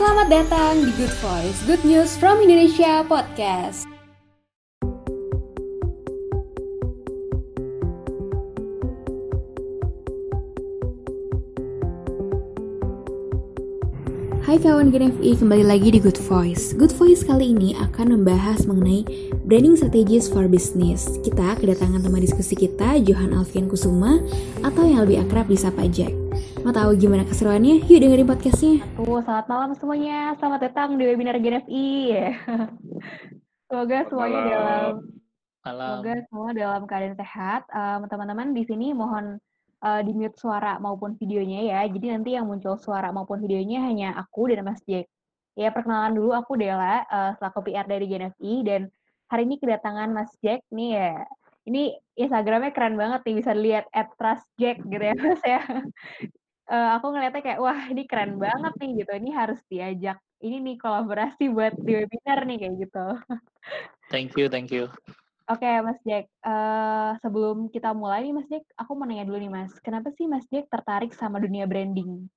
Selamat 0.00 0.32
datang 0.32 0.80
di 0.80 0.96
Good 0.96 1.12
Voice, 1.20 1.60
Good 1.68 1.84
News 1.84 2.16
from 2.16 2.40
Indonesia 2.40 3.04
Podcast. 3.04 3.99
Hai 14.50 14.58
kawan 14.58 14.90
GNFI, 14.90 15.38
kembali 15.38 15.62
lagi 15.62 15.94
di 15.94 16.02
Good 16.02 16.18
Voice. 16.26 16.74
Good 16.74 16.90
Voice 16.98 17.22
kali 17.22 17.54
ini 17.54 17.70
akan 17.86 18.18
membahas 18.18 18.66
mengenai 18.66 19.06
branding 19.46 19.78
strategies 19.78 20.26
for 20.26 20.50
business. 20.50 21.06
Kita 21.22 21.54
kedatangan 21.54 22.02
teman 22.02 22.18
diskusi 22.18 22.58
kita, 22.58 22.98
Johan 22.98 23.30
Alfian 23.30 23.70
Kusuma, 23.70 24.18
atau 24.66 24.90
yang 24.90 25.06
lebih 25.06 25.22
akrab 25.22 25.46
disapa 25.46 25.86
Jack. 25.86 26.10
Mau 26.66 26.74
tahu 26.74 26.98
gimana 26.98 27.22
keseruannya? 27.30 27.86
Yuk 27.86 27.98
dengerin 28.02 28.26
podcastnya. 28.26 28.82
Oh, 28.98 29.22
selamat 29.22 29.46
malam 29.46 29.70
semuanya. 29.78 30.34
Selamat 30.42 30.66
datang 30.66 30.98
di 30.98 31.06
webinar 31.06 31.38
GNFI. 31.38 31.90
Semoga 33.70 33.98
semuanya 34.10 34.34
malam. 34.34 34.50
dalam 34.50 34.94
Malam. 35.62 35.90
semoga 35.94 36.14
semua 36.26 36.48
dalam 36.58 36.82
keadaan 36.90 37.14
sehat. 37.14 37.70
Um, 37.70 38.10
teman-teman 38.10 38.50
di 38.50 38.66
sini 38.66 38.98
mohon 38.98 39.38
uh, 39.84 40.00
di 40.04 40.12
mute 40.12 40.36
suara 40.36 40.76
maupun 40.78 41.16
videonya 41.16 41.60
ya. 41.66 41.80
Jadi 41.88 42.06
nanti 42.12 42.30
yang 42.36 42.46
muncul 42.48 42.76
suara 42.80 43.10
maupun 43.10 43.40
videonya 43.40 43.84
hanya 43.84 44.08
aku 44.20 44.52
dan 44.52 44.64
Mas 44.64 44.80
Jack. 44.84 45.08
Ya, 45.58 45.68
perkenalan 45.74 46.14
dulu 46.14 46.30
aku 46.32 46.56
Dela, 46.56 47.04
uh, 47.10 47.34
selaku 47.36 47.68
PR 47.68 47.84
dari 47.84 48.06
GNFI 48.06 48.54
dan 48.64 48.80
hari 49.28 49.42
ini 49.44 49.56
kedatangan 49.58 50.08
Mas 50.14 50.32
Jack 50.40 50.64
nih 50.70 50.90
ya. 50.96 51.12
Ini 51.68 51.82
Instagramnya 52.16 52.72
keren 52.72 52.96
banget 52.96 53.20
nih 53.26 53.34
bisa 53.36 53.50
dilihat 53.52 53.86
at 53.92 54.08
Trust 54.16 54.46
Jack 54.56 54.80
gitu 54.80 55.02
ya 55.02 55.14
Mas 55.16 55.42
ya. 55.44 55.60
Eh, 56.70 56.90
aku 56.94 57.10
ngeliatnya 57.10 57.42
kayak 57.42 57.58
wah 57.58 57.82
ini 57.90 58.06
keren 58.06 58.38
banget 58.38 58.70
nih 58.78 59.02
gitu. 59.02 59.10
Ini 59.18 59.30
harus 59.34 59.58
diajak 59.66 60.22
ini 60.38 60.56
nih 60.62 60.76
kolaborasi 60.80 61.52
buat 61.52 61.74
di 61.76 61.92
webinar 61.98 62.46
nih 62.48 62.56
kayak 62.62 62.74
gitu. 62.86 63.06
Thank 64.08 64.38
you, 64.38 64.46
thank 64.46 64.70
you. 64.70 64.86
Oke, 65.50 65.66
Mas 65.82 65.98
Jack. 66.06 66.30
eh 66.46 67.12
sebelum 67.18 67.66
kita 67.74 67.90
mulai 67.90 68.22
nih, 68.22 68.34
Mas 68.38 68.46
Jack, 68.46 68.70
aku 68.78 68.94
mau 68.94 69.02
nanya 69.02 69.26
dulu 69.26 69.42
nih, 69.42 69.50
Mas. 69.50 69.74
Kenapa 69.82 70.14
sih 70.14 70.30
Mas 70.30 70.46
Jack 70.46 70.70
tertarik 70.70 71.10
sama 71.10 71.42
dunia 71.42 71.66
branding? 71.66 72.30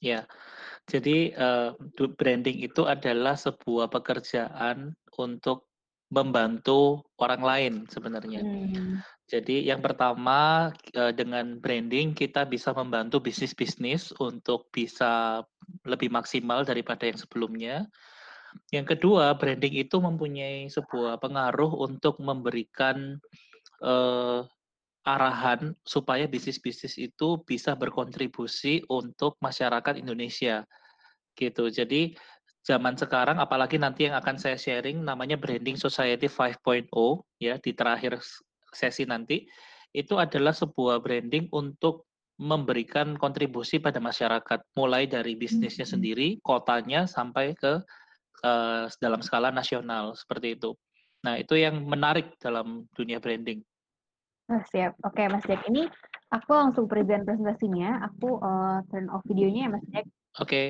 Ya, 0.00 0.24
jadi 0.88 1.36
eh, 1.36 1.70
du- 1.96 2.16
branding 2.16 2.64
itu 2.64 2.88
adalah 2.88 3.36
sebuah 3.36 3.92
pekerjaan 3.92 4.96
untuk 5.20 5.68
membantu 6.08 7.04
orang 7.20 7.42
lain 7.44 7.74
sebenarnya. 7.92 8.40
Hmm. 8.44 9.00
Jadi 9.28 9.64
yang 9.64 9.84
pertama 9.84 10.72
eh, 10.92 11.12
dengan 11.12 11.60
branding 11.60 12.16
kita 12.16 12.48
bisa 12.48 12.72
membantu 12.72 13.20
bisnis-bisnis 13.20 14.16
untuk 14.16 14.68
bisa 14.72 15.44
lebih 15.84 16.08
maksimal 16.08 16.64
daripada 16.64 17.08
yang 17.08 17.20
sebelumnya. 17.20 17.84
Yang 18.72 18.96
kedua, 18.98 19.34
branding 19.38 19.74
itu 19.78 19.96
mempunyai 19.98 20.66
sebuah 20.70 21.22
pengaruh 21.22 21.70
untuk 21.78 22.18
memberikan 22.18 23.18
eh, 23.82 24.40
arahan 25.04 25.76
supaya 25.84 26.24
bisnis-bisnis 26.24 26.96
itu 26.96 27.38
bisa 27.44 27.76
berkontribusi 27.76 28.88
untuk 28.88 29.36
masyarakat 29.38 30.00
Indonesia 30.00 30.64
gitu. 31.36 31.68
Jadi 31.68 32.16
zaman 32.64 32.96
sekarang 32.96 33.36
apalagi 33.36 33.76
nanti 33.76 34.08
yang 34.08 34.16
akan 34.16 34.40
saya 34.40 34.56
sharing 34.56 35.04
namanya 35.04 35.36
Branding 35.36 35.76
Society 35.76 36.24
5.0 36.24 36.88
ya 37.36 37.60
di 37.60 37.76
terakhir 37.76 38.16
sesi 38.72 39.04
nanti 39.04 39.44
itu 39.94 40.18
adalah 40.18 40.50
sebuah 40.50 40.98
branding 41.04 41.52
untuk 41.54 42.10
memberikan 42.34 43.14
kontribusi 43.14 43.78
pada 43.78 44.02
masyarakat 44.02 44.58
mulai 44.74 45.06
dari 45.06 45.38
bisnisnya 45.38 45.86
Hmm. 45.86 45.94
sendiri, 45.94 46.28
kotanya 46.42 47.06
sampai 47.06 47.54
ke 47.54 47.78
eh, 48.42 48.84
dalam 48.98 49.20
skala 49.22 49.54
nasional 49.54 50.16
seperti 50.18 50.58
itu. 50.58 50.74
Nah, 51.24 51.40
itu 51.40 51.56
yang 51.56 51.84
menarik 51.86 52.36
dalam 52.42 52.84
dunia 52.92 53.22
branding. 53.22 53.64
Oh, 54.52 54.60
siap. 54.68 54.92
Oke, 55.00 55.24
Mas 55.32 55.40
Jack. 55.48 55.64
Ini 55.72 55.88
aku 56.28 56.50
langsung 56.52 56.84
present 56.84 57.24
presentasinya. 57.24 58.04
Aku 58.12 58.40
eh, 58.42 58.78
turn 58.92 59.08
off 59.08 59.24
videonya 59.24 59.68
ya, 59.68 59.70
Mas 59.72 59.84
Jack. 59.88 60.06
Oke. 60.42 60.62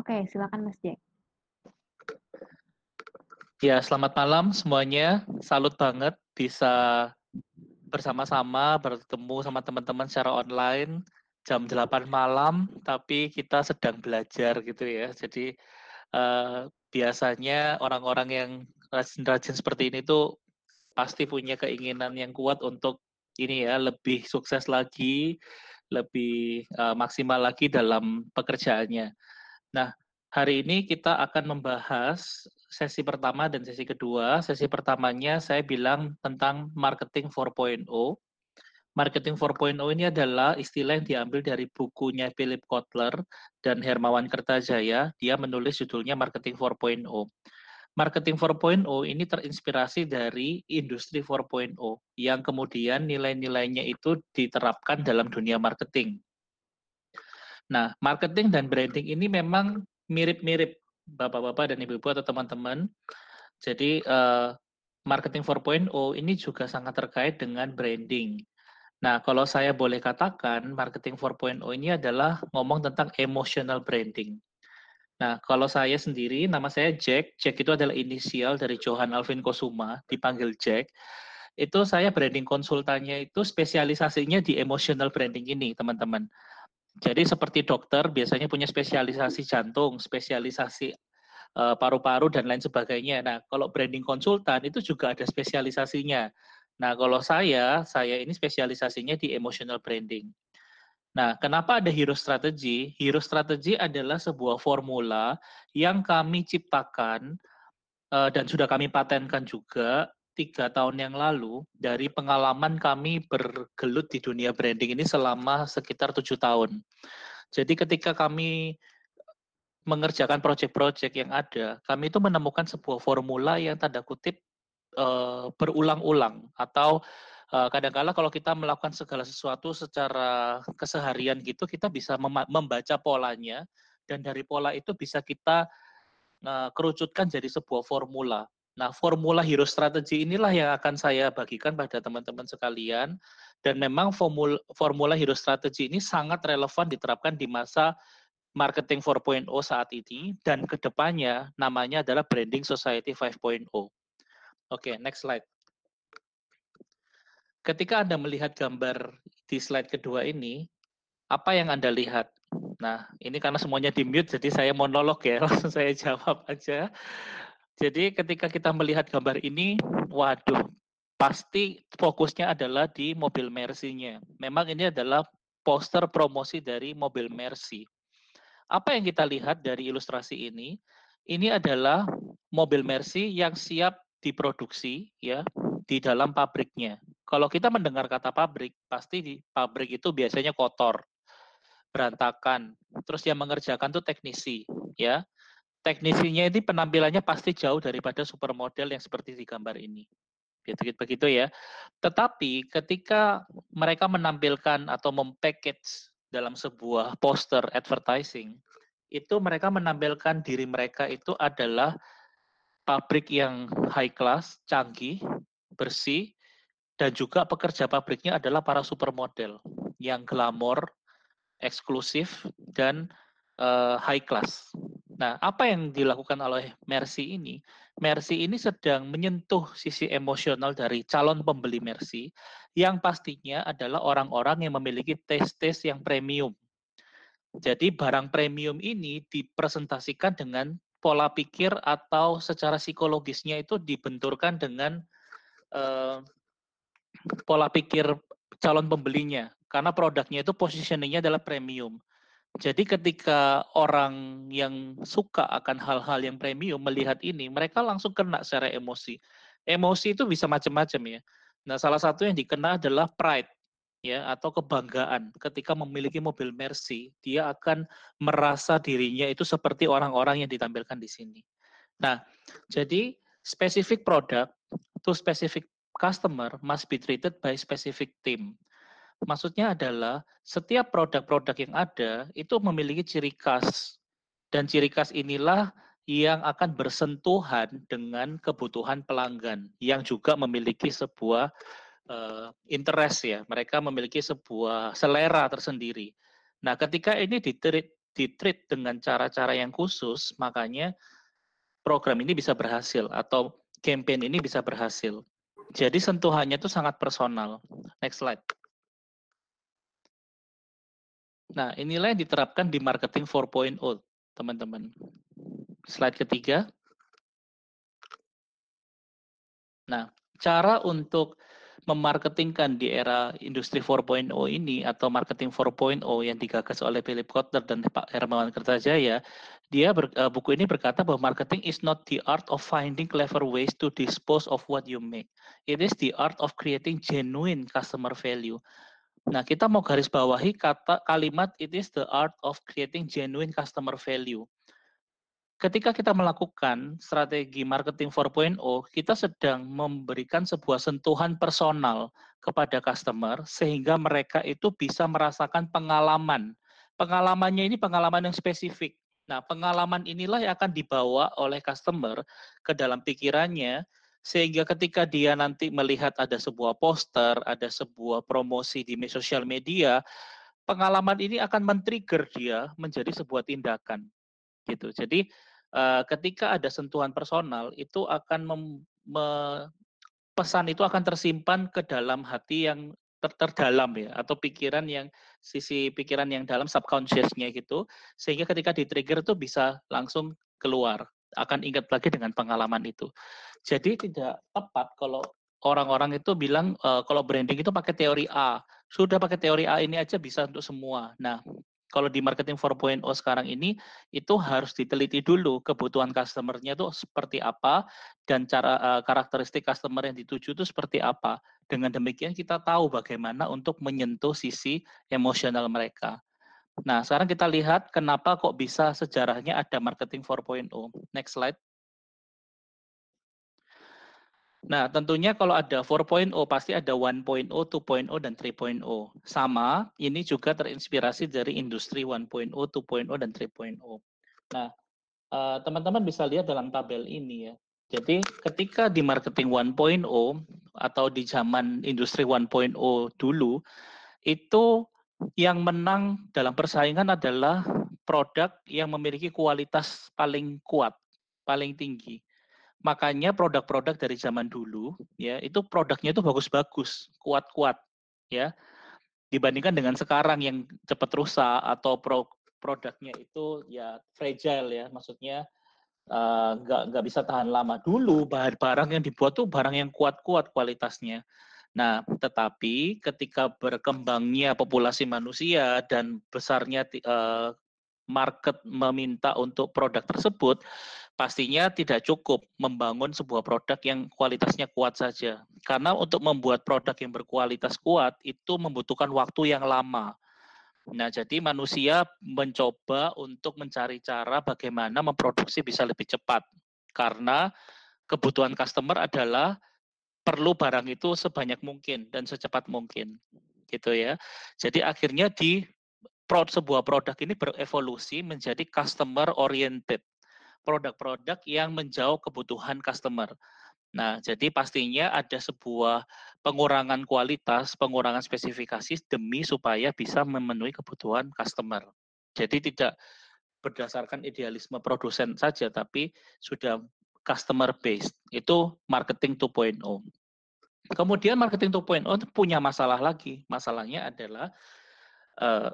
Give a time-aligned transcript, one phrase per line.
[0.00, 1.11] Oke, silakan Mas Jack.
[3.62, 5.22] Ya, selamat malam semuanya.
[5.38, 7.06] Salut banget bisa
[7.94, 11.06] bersama-sama bertemu sama teman-teman secara online
[11.46, 15.14] jam 8 malam, tapi kita sedang belajar gitu ya.
[15.14, 15.54] Jadi
[16.10, 18.50] eh, biasanya orang-orang yang
[18.90, 20.42] rajin-rajin seperti ini tuh
[20.98, 22.98] pasti punya keinginan yang kuat untuk
[23.38, 25.38] ini ya lebih sukses lagi,
[25.86, 29.14] lebih eh, maksimal lagi dalam pekerjaannya.
[29.70, 29.94] Nah,
[30.34, 34.40] hari ini kita akan membahas sesi pertama dan sesi kedua.
[34.40, 37.84] Sesi pertamanya saya bilang tentang marketing 4.0.
[38.92, 43.12] Marketing 4.0 ini adalah istilah yang diambil dari bukunya Philip Kotler
[43.60, 45.12] dan Hermawan Kertajaya.
[45.16, 47.08] Dia menulis judulnya Marketing 4.0.
[47.92, 51.76] Marketing 4.0 ini terinspirasi dari industri 4.0
[52.16, 56.16] yang kemudian nilai-nilainya itu diterapkan dalam dunia marketing.
[57.68, 62.86] Nah, marketing dan branding ini memang mirip-mirip Bapak-bapak dan Ibu-ibu atau teman-teman.
[63.62, 64.48] Jadi eh,
[65.06, 68.38] marketing 4.0 ini juga sangat terkait dengan branding.
[69.02, 74.38] Nah, kalau saya boleh katakan marketing 4.0 ini adalah ngomong tentang emotional branding.
[75.18, 77.34] Nah, kalau saya sendiri, nama saya Jack.
[77.38, 80.90] Jack itu adalah inisial dari Johan Alvin Kosuma, dipanggil Jack.
[81.58, 86.30] Itu saya branding konsultannya itu spesialisasinya di emotional branding ini, teman-teman.
[87.00, 90.92] Jadi seperti dokter biasanya punya spesialisasi jantung, spesialisasi
[91.56, 93.24] eh, paru-paru dan lain sebagainya.
[93.24, 96.28] Nah, kalau branding konsultan itu juga ada spesialisasinya.
[96.82, 100.28] Nah, kalau saya, saya ini spesialisasinya di emotional branding.
[101.12, 102.96] Nah, kenapa ada hero strategy?
[102.96, 105.36] Hero strategy adalah sebuah formula
[105.76, 107.40] yang kami ciptakan
[108.12, 114.18] eh, dan sudah kami patenkan juga tiga tahun yang lalu dari pengalaman kami bergelut di
[114.18, 116.80] dunia branding ini selama sekitar tujuh tahun.
[117.52, 118.80] Jadi ketika kami
[119.84, 124.40] mengerjakan proyek-proyek yang ada, kami itu menemukan sebuah formula yang tanda kutip
[124.96, 127.04] eh, berulang-ulang atau
[127.52, 132.16] eh, kadang-kala kalau kita melakukan segala sesuatu secara keseharian gitu, kita bisa
[132.48, 133.68] membaca polanya
[134.08, 135.68] dan dari pola itu bisa kita
[136.46, 138.48] eh, kerucutkan jadi sebuah formula.
[138.72, 143.20] Nah, formula hero strategy inilah yang akan saya bagikan pada teman-teman sekalian.
[143.60, 147.92] Dan memang formula, formula hero strategy ini sangat relevan diterapkan di masa
[148.52, 153.68] marketing 4.0 saat ini dan ke depannya namanya adalah branding society 5.0.
[154.72, 155.44] Oke, next slide.
[157.62, 159.14] Ketika Anda melihat gambar
[159.46, 160.66] di slide kedua ini,
[161.30, 162.28] apa yang Anda lihat?
[162.82, 166.90] Nah, ini karena semuanya di mute, jadi saya monolog ya, langsung saya jawab aja.
[167.80, 169.80] Jadi ketika kita melihat gambar ini,
[170.12, 170.68] waduh,
[171.16, 174.20] pasti fokusnya adalah di mobil Mercy-nya.
[174.42, 175.24] Memang ini adalah
[175.62, 177.86] poster promosi dari mobil Mercy.
[178.68, 180.76] Apa yang kita lihat dari ilustrasi ini?
[181.22, 182.08] Ini adalah
[182.50, 185.46] mobil Mercy yang siap diproduksi ya
[185.86, 186.98] di dalam pabriknya.
[187.26, 191.00] Kalau kita mendengar kata pabrik, pasti di pabrik itu biasanya kotor,
[191.94, 192.76] berantakan.
[193.08, 194.68] Terus yang mengerjakan tuh teknisi,
[195.00, 195.24] ya.
[195.82, 200.06] Teknisinya ini penampilannya pasti jauh daripada supermodel yang seperti di gambar ini
[200.62, 201.50] gitu begitu ya.
[201.98, 203.42] Tetapi ketika
[203.74, 208.56] mereka menampilkan atau mempackage dalam sebuah poster advertising,
[209.12, 211.98] itu mereka menampilkan diri mereka itu adalah
[212.88, 215.20] pabrik yang high class, canggih,
[215.76, 216.32] bersih,
[216.96, 219.60] dan juga pekerja pabriknya adalah para supermodel
[220.00, 220.88] yang glamor,
[221.60, 222.42] eksklusif,
[222.72, 223.12] dan
[223.58, 224.72] uh, high class.
[225.12, 227.60] Nah, apa yang dilakukan oleh Mercy ini?
[228.00, 232.32] Mercy ini sedang menyentuh sisi emosional dari calon pembeli Mercy
[232.72, 236.56] yang pastinya adalah orang-orang yang memiliki tes-tes yang premium.
[237.52, 240.72] Jadi barang premium ini dipresentasikan dengan
[241.04, 245.04] pola pikir atau secara psikologisnya itu dibenturkan dengan
[245.76, 246.24] uh,
[247.44, 248.08] pola pikir
[248.62, 252.00] calon pembelinya karena produknya itu positioningnya adalah premium.
[252.60, 258.68] Jadi ketika orang yang suka akan hal-hal yang premium melihat ini, mereka langsung kena secara
[258.68, 259.16] emosi.
[259.64, 261.20] Emosi itu bisa macam-macam ya.
[261.64, 263.48] Nah, salah satu yang dikena adalah pride
[264.02, 267.86] ya atau kebanggaan ketika memiliki mobil Mercy, dia akan
[268.18, 271.40] merasa dirinya itu seperti orang-orang yang ditampilkan di sini.
[272.02, 272.18] Nah,
[272.66, 273.14] jadi
[273.46, 274.50] specific product
[275.06, 275.64] to specific
[275.94, 278.58] customer must be treated by specific team.
[279.22, 283.98] Maksudnya adalah setiap produk-produk yang ada itu memiliki ciri khas
[284.50, 285.70] dan ciri khas inilah
[286.10, 291.54] yang akan bersentuhan dengan kebutuhan pelanggan yang juga memiliki sebuah
[292.10, 293.46] uh, interest ya.
[293.46, 296.10] Mereka memiliki sebuah selera tersendiri.
[296.66, 297.86] Nah, ketika ini ditreat,
[298.18, 300.90] ditreat dengan cara-cara yang khusus, makanya
[301.86, 305.22] program ini bisa berhasil atau campaign ini bisa berhasil.
[305.72, 307.62] Jadi sentuhannya itu sangat personal.
[308.02, 308.42] Next slide.
[311.52, 313.76] Nah, inilah yang diterapkan di marketing 4.0,
[314.32, 314.88] teman-teman.
[315.84, 316.64] Slide ketiga.
[319.88, 320.08] Nah,
[320.40, 321.36] cara untuk
[321.82, 327.82] memarketingkan di era industri 4.0 ini atau marketing 4.0 yang digagas oleh Philip Kotler dan
[327.82, 329.18] Pak Hermawan Kertajaya,
[329.74, 333.42] dia ber, uh, buku ini berkata bahwa marketing is not the art of finding clever
[333.42, 335.26] ways to dispose of what you make.
[335.66, 338.62] It is the art of creating genuine customer value.
[339.30, 343.94] Nah, kita mau garis bawahi kata kalimat it is the art of creating genuine customer
[343.94, 344.42] value.
[345.62, 348.58] Ketika kita melakukan strategi marketing 4.0,
[348.90, 352.10] kita sedang memberikan sebuah sentuhan personal
[352.42, 356.58] kepada customer sehingga mereka itu bisa merasakan pengalaman.
[356.98, 358.98] Pengalamannya ini pengalaman yang spesifik.
[359.30, 362.26] Nah, pengalaman inilah yang akan dibawa oleh customer
[362.66, 363.86] ke dalam pikirannya
[364.22, 369.98] sehingga ketika dia nanti melihat ada sebuah poster, ada sebuah promosi di sosial media,
[370.62, 374.06] pengalaman ini akan men-trigger dia menjadi sebuah tindakan.
[374.62, 374.94] Gitu.
[374.94, 375.26] Jadi
[375.74, 378.62] uh, ketika ada sentuhan personal itu akan mem,
[379.10, 379.26] me,
[380.38, 385.06] pesan itu akan tersimpan ke dalam hati yang ter terdalam ya atau pikiran yang
[385.38, 387.86] sisi pikiran yang dalam subconsciousnya gitu
[388.18, 393.08] sehingga ketika di trigger itu bisa langsung keluar akan ingat lagi dengan pengalaman itu.
[393.62, 395.22] Jadi tidak tepat kalau
[395.62, 398.60] orang-orang itu bilang uh, kalau branding itu pakai teori A.
[398.92, 401.16] Sudah pakai teori A ini aja bisa untuk semua.
[401.16, 401.40] Nah,
[401.92, 403.76] kalau di marketing 4.0 sekarang ini
[404.08, 407.84] itu harus diteliti dulu kebutuhan customer-nya itu seperti apa
[408.24, 411.36] dan cara uh, karakteristik customer yang dituju itu seperti apa.
[411.68, 414.80] Dengan demikian kita tahu bagaimana untuk menyentuh sisi
[415.12, 416.18] emosional mereka.
[416.80, 420.72] Nah, sekarang kita lihat kenapa kok bisa sejarahnya ada marketing 4.0.
[421.12, 421.58] Next slide.
[424.62, 428.80] Nah, tentunya kalau ada 4.0 pasti ada 1.0, 2.0 dan 3.0.
[429.26, 434.00] Sama, ini juga terinspirasi dari industri 1.0, 2.0 dan 3.0.
[434.54, 434.68] Nah,
[435.34, 437.54] eh, teman-teman bisa lihat dalam tabel ini ya.
[437.92, 440.06] Jadi ketika di marketing 1.0
[440.72, 442.72] atau di zaman industri 1.0
[443.20, 443.60] dulu
[444.24, 444.64] itu
[445.38, 447.64] yang menang dalam persaingan adalah
[448.02, 450.92] produk yang memiliki kualitas paling kuat,
[451.46, 452.20] paling tinggi.
[452.82, 457.78] Makanya produk-produk dari zaman dulu ya itu produknya itu bagus-bagus, kuat-kuat
[458.28, 458.50] ya.
[459.32, 462.28] Dibandingkan dengan sekarang yang cepat rusak atau pro
[462.60, 465.48] produknya itu ya fragile ya, maksudnya
[466.10, 467.78] uh, nggak bisa tahan lama.
[467.80, 471.24] Dulu bahan barang yang dibuat tuh barang yang kuat-kuat kualitasnya.
[471.72, 477.56] Nah, tetapi ketika berkembangnya populasi manusia dan besarnya uh,
[478.04, 480.60] market meminta untuk produk tersebut,
[481.16, 485.48] pastinya tidak cukup membangun sebuah produk yang kualitasnya kuat saja.
[485.64, 490.12] Karena untuk membuat produk yang berkualitas kuat itu membutuhkan waktu yang lama.
[490.92, 496.44] Nah, jadi manusia mencoba untuk mencari cara bagaimana memproduksi bisa lebih cepat.
[496.92, 497.48] Karena
[498.04, 499.56] kebutuhan customer adalah
[500.22, 503.18] perlu barang itu sebanyak mungkin dan secepat mungkin
[503.66, 504.14] gitu ya.
[504.58, 505.66] Jadi akhirnya di
[506.28, 510.00] pro, sebuah produk ini berevolusi menjadi customer oriented.
[510.62, 513.26] Produk-produk yang menjauh kebutuhan customer.
[513.92, 516.06] Nah, jadi pastinya ada sebuah
[516.40, 521.82] pengurangan kualitas, pengurangan spesifikasi demi supaya bisa memenuhi kebutuhan customer.
[522.32, 522.96] Jadi tidak
[523.60, 526.80] berdasarkan idealisme produsen saja, tapi sudah
[527.22, 528.14] customer based.
[528.28, 529.78] Itu marketing 2.0.
[530.92, 533.46] Kemudian marketing 2.0 punya masalah lagi.
[533.46, 534.50] Masalahnya adalah
[535.40, 535.70] uh,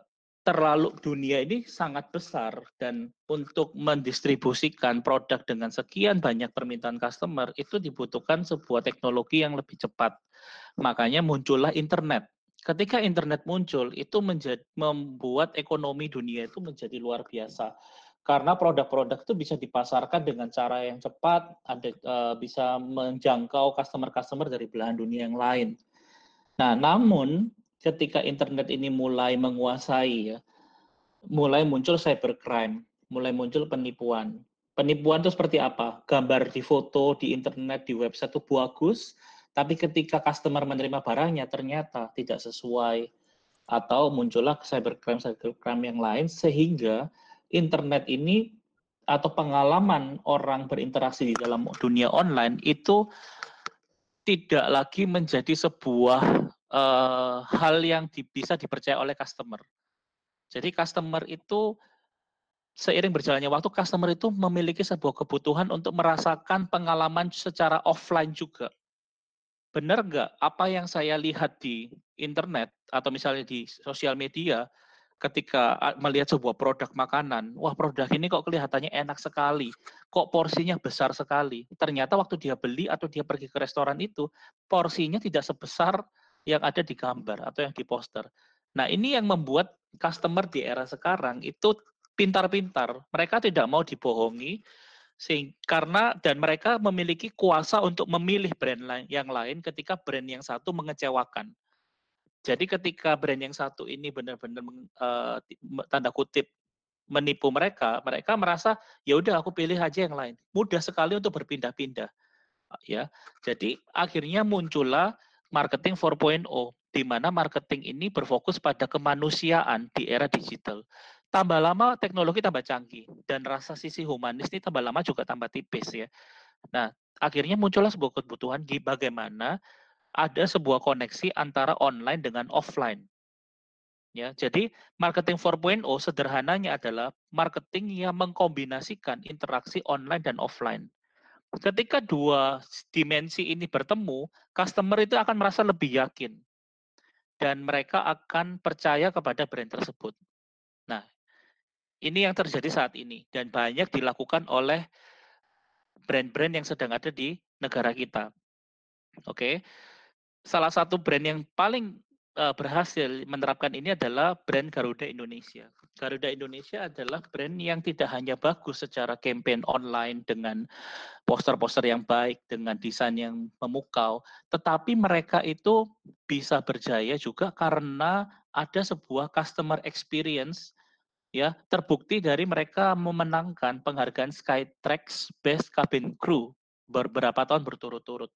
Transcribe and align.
terlalu 0.49 0.97
dunia 1.05 1.45
ini 1.45 1.69
sangat 1.69 2.09
besar 2.09 2.57
dan 2.81 3.13
untuk 3.29 3.69
mendistribusikan 3.77 5.05
produk 5.05 5.45
dengan 5.45 5.69
sekian 5.69 6.25
banyak 6.25 6.49
permintaan 6.57 6.97
customer 6.97 7.53
itu 7.61 7.77
dibutuhkan 7.77 8.49
sebuah 8.49 8.81
teknologi 8.81 9.45
yang 9.45 9.53
lebih 9.61 9.77
cepat. 9.77 10.17
Makanya 10.81 11.21
muncullah 11.21 11.69
internet. 11.77 12.33
Ketika 12.65 12.97
internet 12.97 13.45
muncul 13.45 13.93
itu 13.93 14.25
menjadi, 14.25 14.65
membuat 14.73 15.53
ekonomi 15.53 16.09
dunia 16.09 16.49
itu 16.49 16.65
menjadi 16.65 16.97
luar 16.97 17.29
biasa 17.29 17.77
karena 18.29 18.53
produk-produk 18.61 19.25
itu 19.25 19.33
bisa 19.33 19.57
dipasarkan 19.57 20.21
dengan 20.21 20.53
cara 20.53 20.85
yang 20.85 21.01
cepat, 21.01 21.49
ada 21.65 21.89
uh, 22.05 22.35
bisa 22.37 22.77
menjangkau 22.77 23.73
customer-customer 23.73 24.53
dari 24.53 24.69
belahan 24.69 25.01
dunia 25.01 25.25
yang 25.25 25.33
lain. 25.41 25.81
Nah, 26.61 26.77
namun 26.77 27.49
ketika 27.81 28.21
internet 28.21 28.69
ini 28.69 28.93
mulai 28.93 29.33
menguasai 29.41 30.37
ya, 30.37 30.39
mulai 31.25 31.65
muncul 31.65 31.97
cybercrime, 31.97 32.85
mulai 33.09 33.33
muncul 33.33 33.65
penipuan. 33.65 34.45
Penipuan 34.77 35.25
itu 35.25 35.33
seperti 35.33 35.57
apa? 35.57 36.05
Gambar 36.05 36.53
di 36.53 36.61
foto, 36.61 37.17
di 37.17 37.33
internet, 37.33 37.89
di 37.89 37.97
website 37.97 38.37
itu 38.37 38.45
bagus, 38.45 39.17
tapi 39.57 39.73
ketika 39.73 40.21
customer 40.21 40.69
menerima 40.69 41.01
barangnya 41.01 41.49
ternyata 41.49 42.13
tidak 42.13 42.45
sesuai 42.45 43.09
atau 43.73 44.13
muncullah 44.13 44.61
cybercrime 44.61 45.17
cybercrime 45.17 45.83
yang 45.89 45.97
lain 45.97 46.29
sehingga 46.29 47.09
internet 47.53 48.05
ini 48.09 48.53
atau 49.09 49.33
pengalaman 49.33 50.21
orang 50.29 50.69
berinteraksi 50.69 51.33
di 51.33 51.37
dalam 51.37 51.65
dunia 51.81 52.13
online 52.13 52.61
itu 52.61 53.09
tidak 54.29 54.69
lagi 54.69 55.09
menjadi 55.09 55.57
sebuah 55.57 56.21
uh, 56.69 57.41
hal 57.49 57.81
yang 57.81 58.05
di, 58.13 58.21
bisa 58.29 58.61
dipercaya 58.61 59.01
oleh 59.01 59.17
customer. 59.17 59.57
Jadi 60.53 60.69
customer 60.69 61.25
itu 61.25 61.73
seiring 62.77 63.11
berjalannya 63.11 63.49
waktu 63.49 63.73
customer 63.73 64.13
itu 64.13 64.29
memiliki 64.29 64.85
sebuah 64.85 65.25
kebutuhan 65.25 65.73
untuk 65.73 65.97
merasakan 65.97 66.69
pengalaman 66.69 67.33
secara 67.33 67.81
offline 67.89 68.37
juga. 68.37 68.69
Benar 69.73 70.05
nggak 70.05 70.31
apa 70.37 70.65
yang 70.69 70.85
saya 70.85 71.17
lihat 71.17 71.57
di 71.65 71.89
internet 72.21 72.69
atau 72.93 73.09
misalnya 73.09 73.49
di 73.49 73.65
sosial 73.65 74.13
media 74.13 74.69
ketika 75.19 75.75
melihat 75.99 76.31
sebuah 76.31 76.55
produk 76.55 76.87
makanan, 76.95 77.59
wah 77.59 77.75
produk 77.75 78.07
ini 78.15 78.31
kok 78.31 78.47
kelihatannya 78.47 78.91
enak 78.95 79.19
sekali, 79.19 79.75
kok 80.09 80.31
porsinya 80.31 80.79
besar 80.79 81.11
sekali. 81.11 81.67
Ternyata 81.75 82.15
waktu 82.15 82.39
dia 82.39 82.55
beli 82.55 82.87
atau 82.87 83.11
dia 83.11 83.27
pergi 83.27 83.51
ke 83.51 83.59
restoran 83.59 83.99
itu, 83.99 84.31
porsinya 84.71 85.19
tidak 85.19 85.43
sebesar 85.43 85.99
yang 86.47 86.63
ada 86.63 86.81
di 86.81 86.95
gambar 86.95 87.51
atau 87.51 87.67
yang 87.67 87.75
di 87.75 87.83
poster. 87.83 88.25
Nah 88.79 88.87
ini 88.87 89.19
yang 89.19 89.27
membuat 89.27 89.75
customer 89.99 90.47
di 90.47 90.63
era 90.63 90.87
sekarang 90.87 91.43
itu 91.43 91.75
pintar-pintar. 92.15 93.03
Mereka 93.11 93.43
tidak 93.43 93.67
mau 93.67 93.83
dibohongi, 93.83 94.63
karena 95.67 96.15
dan 96.23 96.39
mereka 96.39 96.79
memiliki 96.79 97.35
kuasa 97.35 97.83
untuk 97.83 98.07
memilih 98.07 98.55
brand 98.55 98.87
lain, 98.87 99.07
yang 99.11 99.27
lain 99.27 99.59
ketika 99.59 99.99
brand 99.99 100.31
yang 100.31 100.47
satu 100.47 100.71
mengecewakan. 100.71 101.51
Jadi 102.47 102.65
ketika 102.71 103.19
brand 103.19 103.43
yang 103.43 103.55
satu 103.55 103.91
ini 103.91 104.15
benar-benar 104.15 104.63
uh, 105.03 105.39
tanda 105.91 106.15
kutip 106.15 106.49
menipu 107.09 107.49
mereka, 107.49 107.99
mereka 108.05 108.37
merasa 108.37 108.77
ya 109.03 109.17
udah 109.17 109.41
aku 109.41 109.51
pilih 109.51 109.77
aja 109.81 110.07
yang 110.07 110.15
lain. 110.15 110.35
Mudah 110.53 110.79
sekali 110.79 111.17
untuk 111.17 111.35
berpindah-pindah. 111.35 112.09
Ya. 112.85 113.09
Jadi 113.43 113.81
akhirnya 113.97 114.45
muncullah 114.45 115.17
marketing 115.49 115.97
4.0 115.97 116.45
di 116.93 117.03
mana 117.05 117.29
marketing 117.33 117.97
ini 117.97 118.07
berfokus 118.13 118.61
pada 118.61 118.85
kemanusiaan 118.85 119.89
di 119.97 120.09
era 120.09 120.29
digital. 120.29 120.85
Tambah 121.29 121.61
lama 121.61 121.97
teknologi 122.01 122.41
tambah 122.41 122.65
canggih 122.65 123.05
dan 123.29 123.45
rasa 123.45 123.77
sisi 123.77 124.01
humanis 124.05 124.49
ini 124.49 124.65
tambah 124.65 124.81
lama 124.81 125.05
juga 125.05 125.29
tambah 125.29 125.49
tipis 125.53 125.93
ya. 125.93 126.09
Nah, 126.73 126.89
akhirnya 127.21 127.61
muncullah 127.61 127.93
sebuah 127.93 128.21
kebutuhan 128.21 128.65
di 128.65 128.81
bagaimana 128.81 129.61
ada 130.15 130.45
sebuah 130.49 130.81
koneksi 130.81 131.35
antara 131.37 131.77
online 131.79 132.25
dengan 132.25 132.47
offline. 132.49 133.05
Ya, 134.17 134.33
jadi 134.35 134.73
marketing 134.97 135.37
4.0 135.37 135.85
sederhananya 136.01 136.81
adalah 136.81 137.13
marketing 137.31 137.93
yang 137.93 138.17
mengkombinasikan 138.17 139.23
interaksi 139.29 139.85
online 139.85 140.25
dan 140.25 140.41
offline. 140.41 140.89
Ketika 141.49 142.03
dua 142.03 142.61
dimensi 142.93 143.53
ini 143.53 143.69
bertemu, 143.71 144.29
customer 144.53 145.01
itu 145.01 145.17
akan 145.17 145.37
merasa 145.39 145.65
lebih 145.65 146.03
yakin 146.03 146.37
dan 147.39 147.63
mereka 147.63 148.05
akan 148.05 148.59
percaya 148.59 149.15
kepada 149.15 149.47
brand 149.47 149.71
tersebut. 149.71 150.13
Nah, 150.91 151.05
ini 152.03 152.27
yang 152.27 152.35
terjadi 152.35 152.69
saat 152.69 152.93
ini 152.99 153.25
dan 153.33 153.49
banyak 153.49 153.89
dilakukan 153.89 154.45
oleh 154.51 154.83
brand-brand 156.05 156.59
yang 156.59 156.67
sedang 156.67 156.91
ada 156.91 157.09
di 157.09 157.39
negara 157.63 157.95
kita. 157.95 158.35
Oke 159.27 159.63
salah 160.49 160.73
satu 160.73 160.97
brand 160.97 161.21
yang 161.21 161.41
paling 161.53 162.01
uh, 162.41 162.57
berhasil 162.57 163.29
menerapkan 163.29 163.77
ini 163.77 163.93
adalah 163.93 164.33
brand 164.49 164.73
Garuda 164.73 165.05
Indonesia. 165.05 165.69
Garuda 165.99 166.33
Indonesia 166.33 166.89
adalah 166.89 167.21
brand 167.29 167.59
yang 167.61 167.85
tidak 167.85 168.09
hanya 168.15 168.39
bagus 168.39 168.81
secara 168.81 169.19
campaign 169.21 169.61
online 169.69 170.25
dengan 170.25 170.65
poster-poster 171.29 171.85
yang 171.85 172.07
baik, 172.09 172.41
dengan 172.49 172.81
desain 172.81 173.19
yang 173.19 173.51
memukau, 173.61 174.25
tetapi 174.49 174.97
mereka 174.97 175.45
itu 175.45 175.85
bisa 176.25 176.65
berjaya 176.65 177.19
juga 177.21 177.53
karena 177.53 178.25
ada 178.55 178.81
sebuah 178.81 179.29
customer 179.35 179.83
experience 179.85 180.73
ya 181.35 181.53
terbukti 181.69 182.25
dari 182.25 182.49
mereka 182.49 182.97
memenangkan 182.97 183.85
penghargaan 183.85 184.33
Skytrax 184.33 185.29
Best 185.45 185.69
Cabin 185.77 186.17
Crew 186.17 186.57
beberapa 186.89 187.45
tahun 187.45 187.69
berturut-turut 187.69 188.33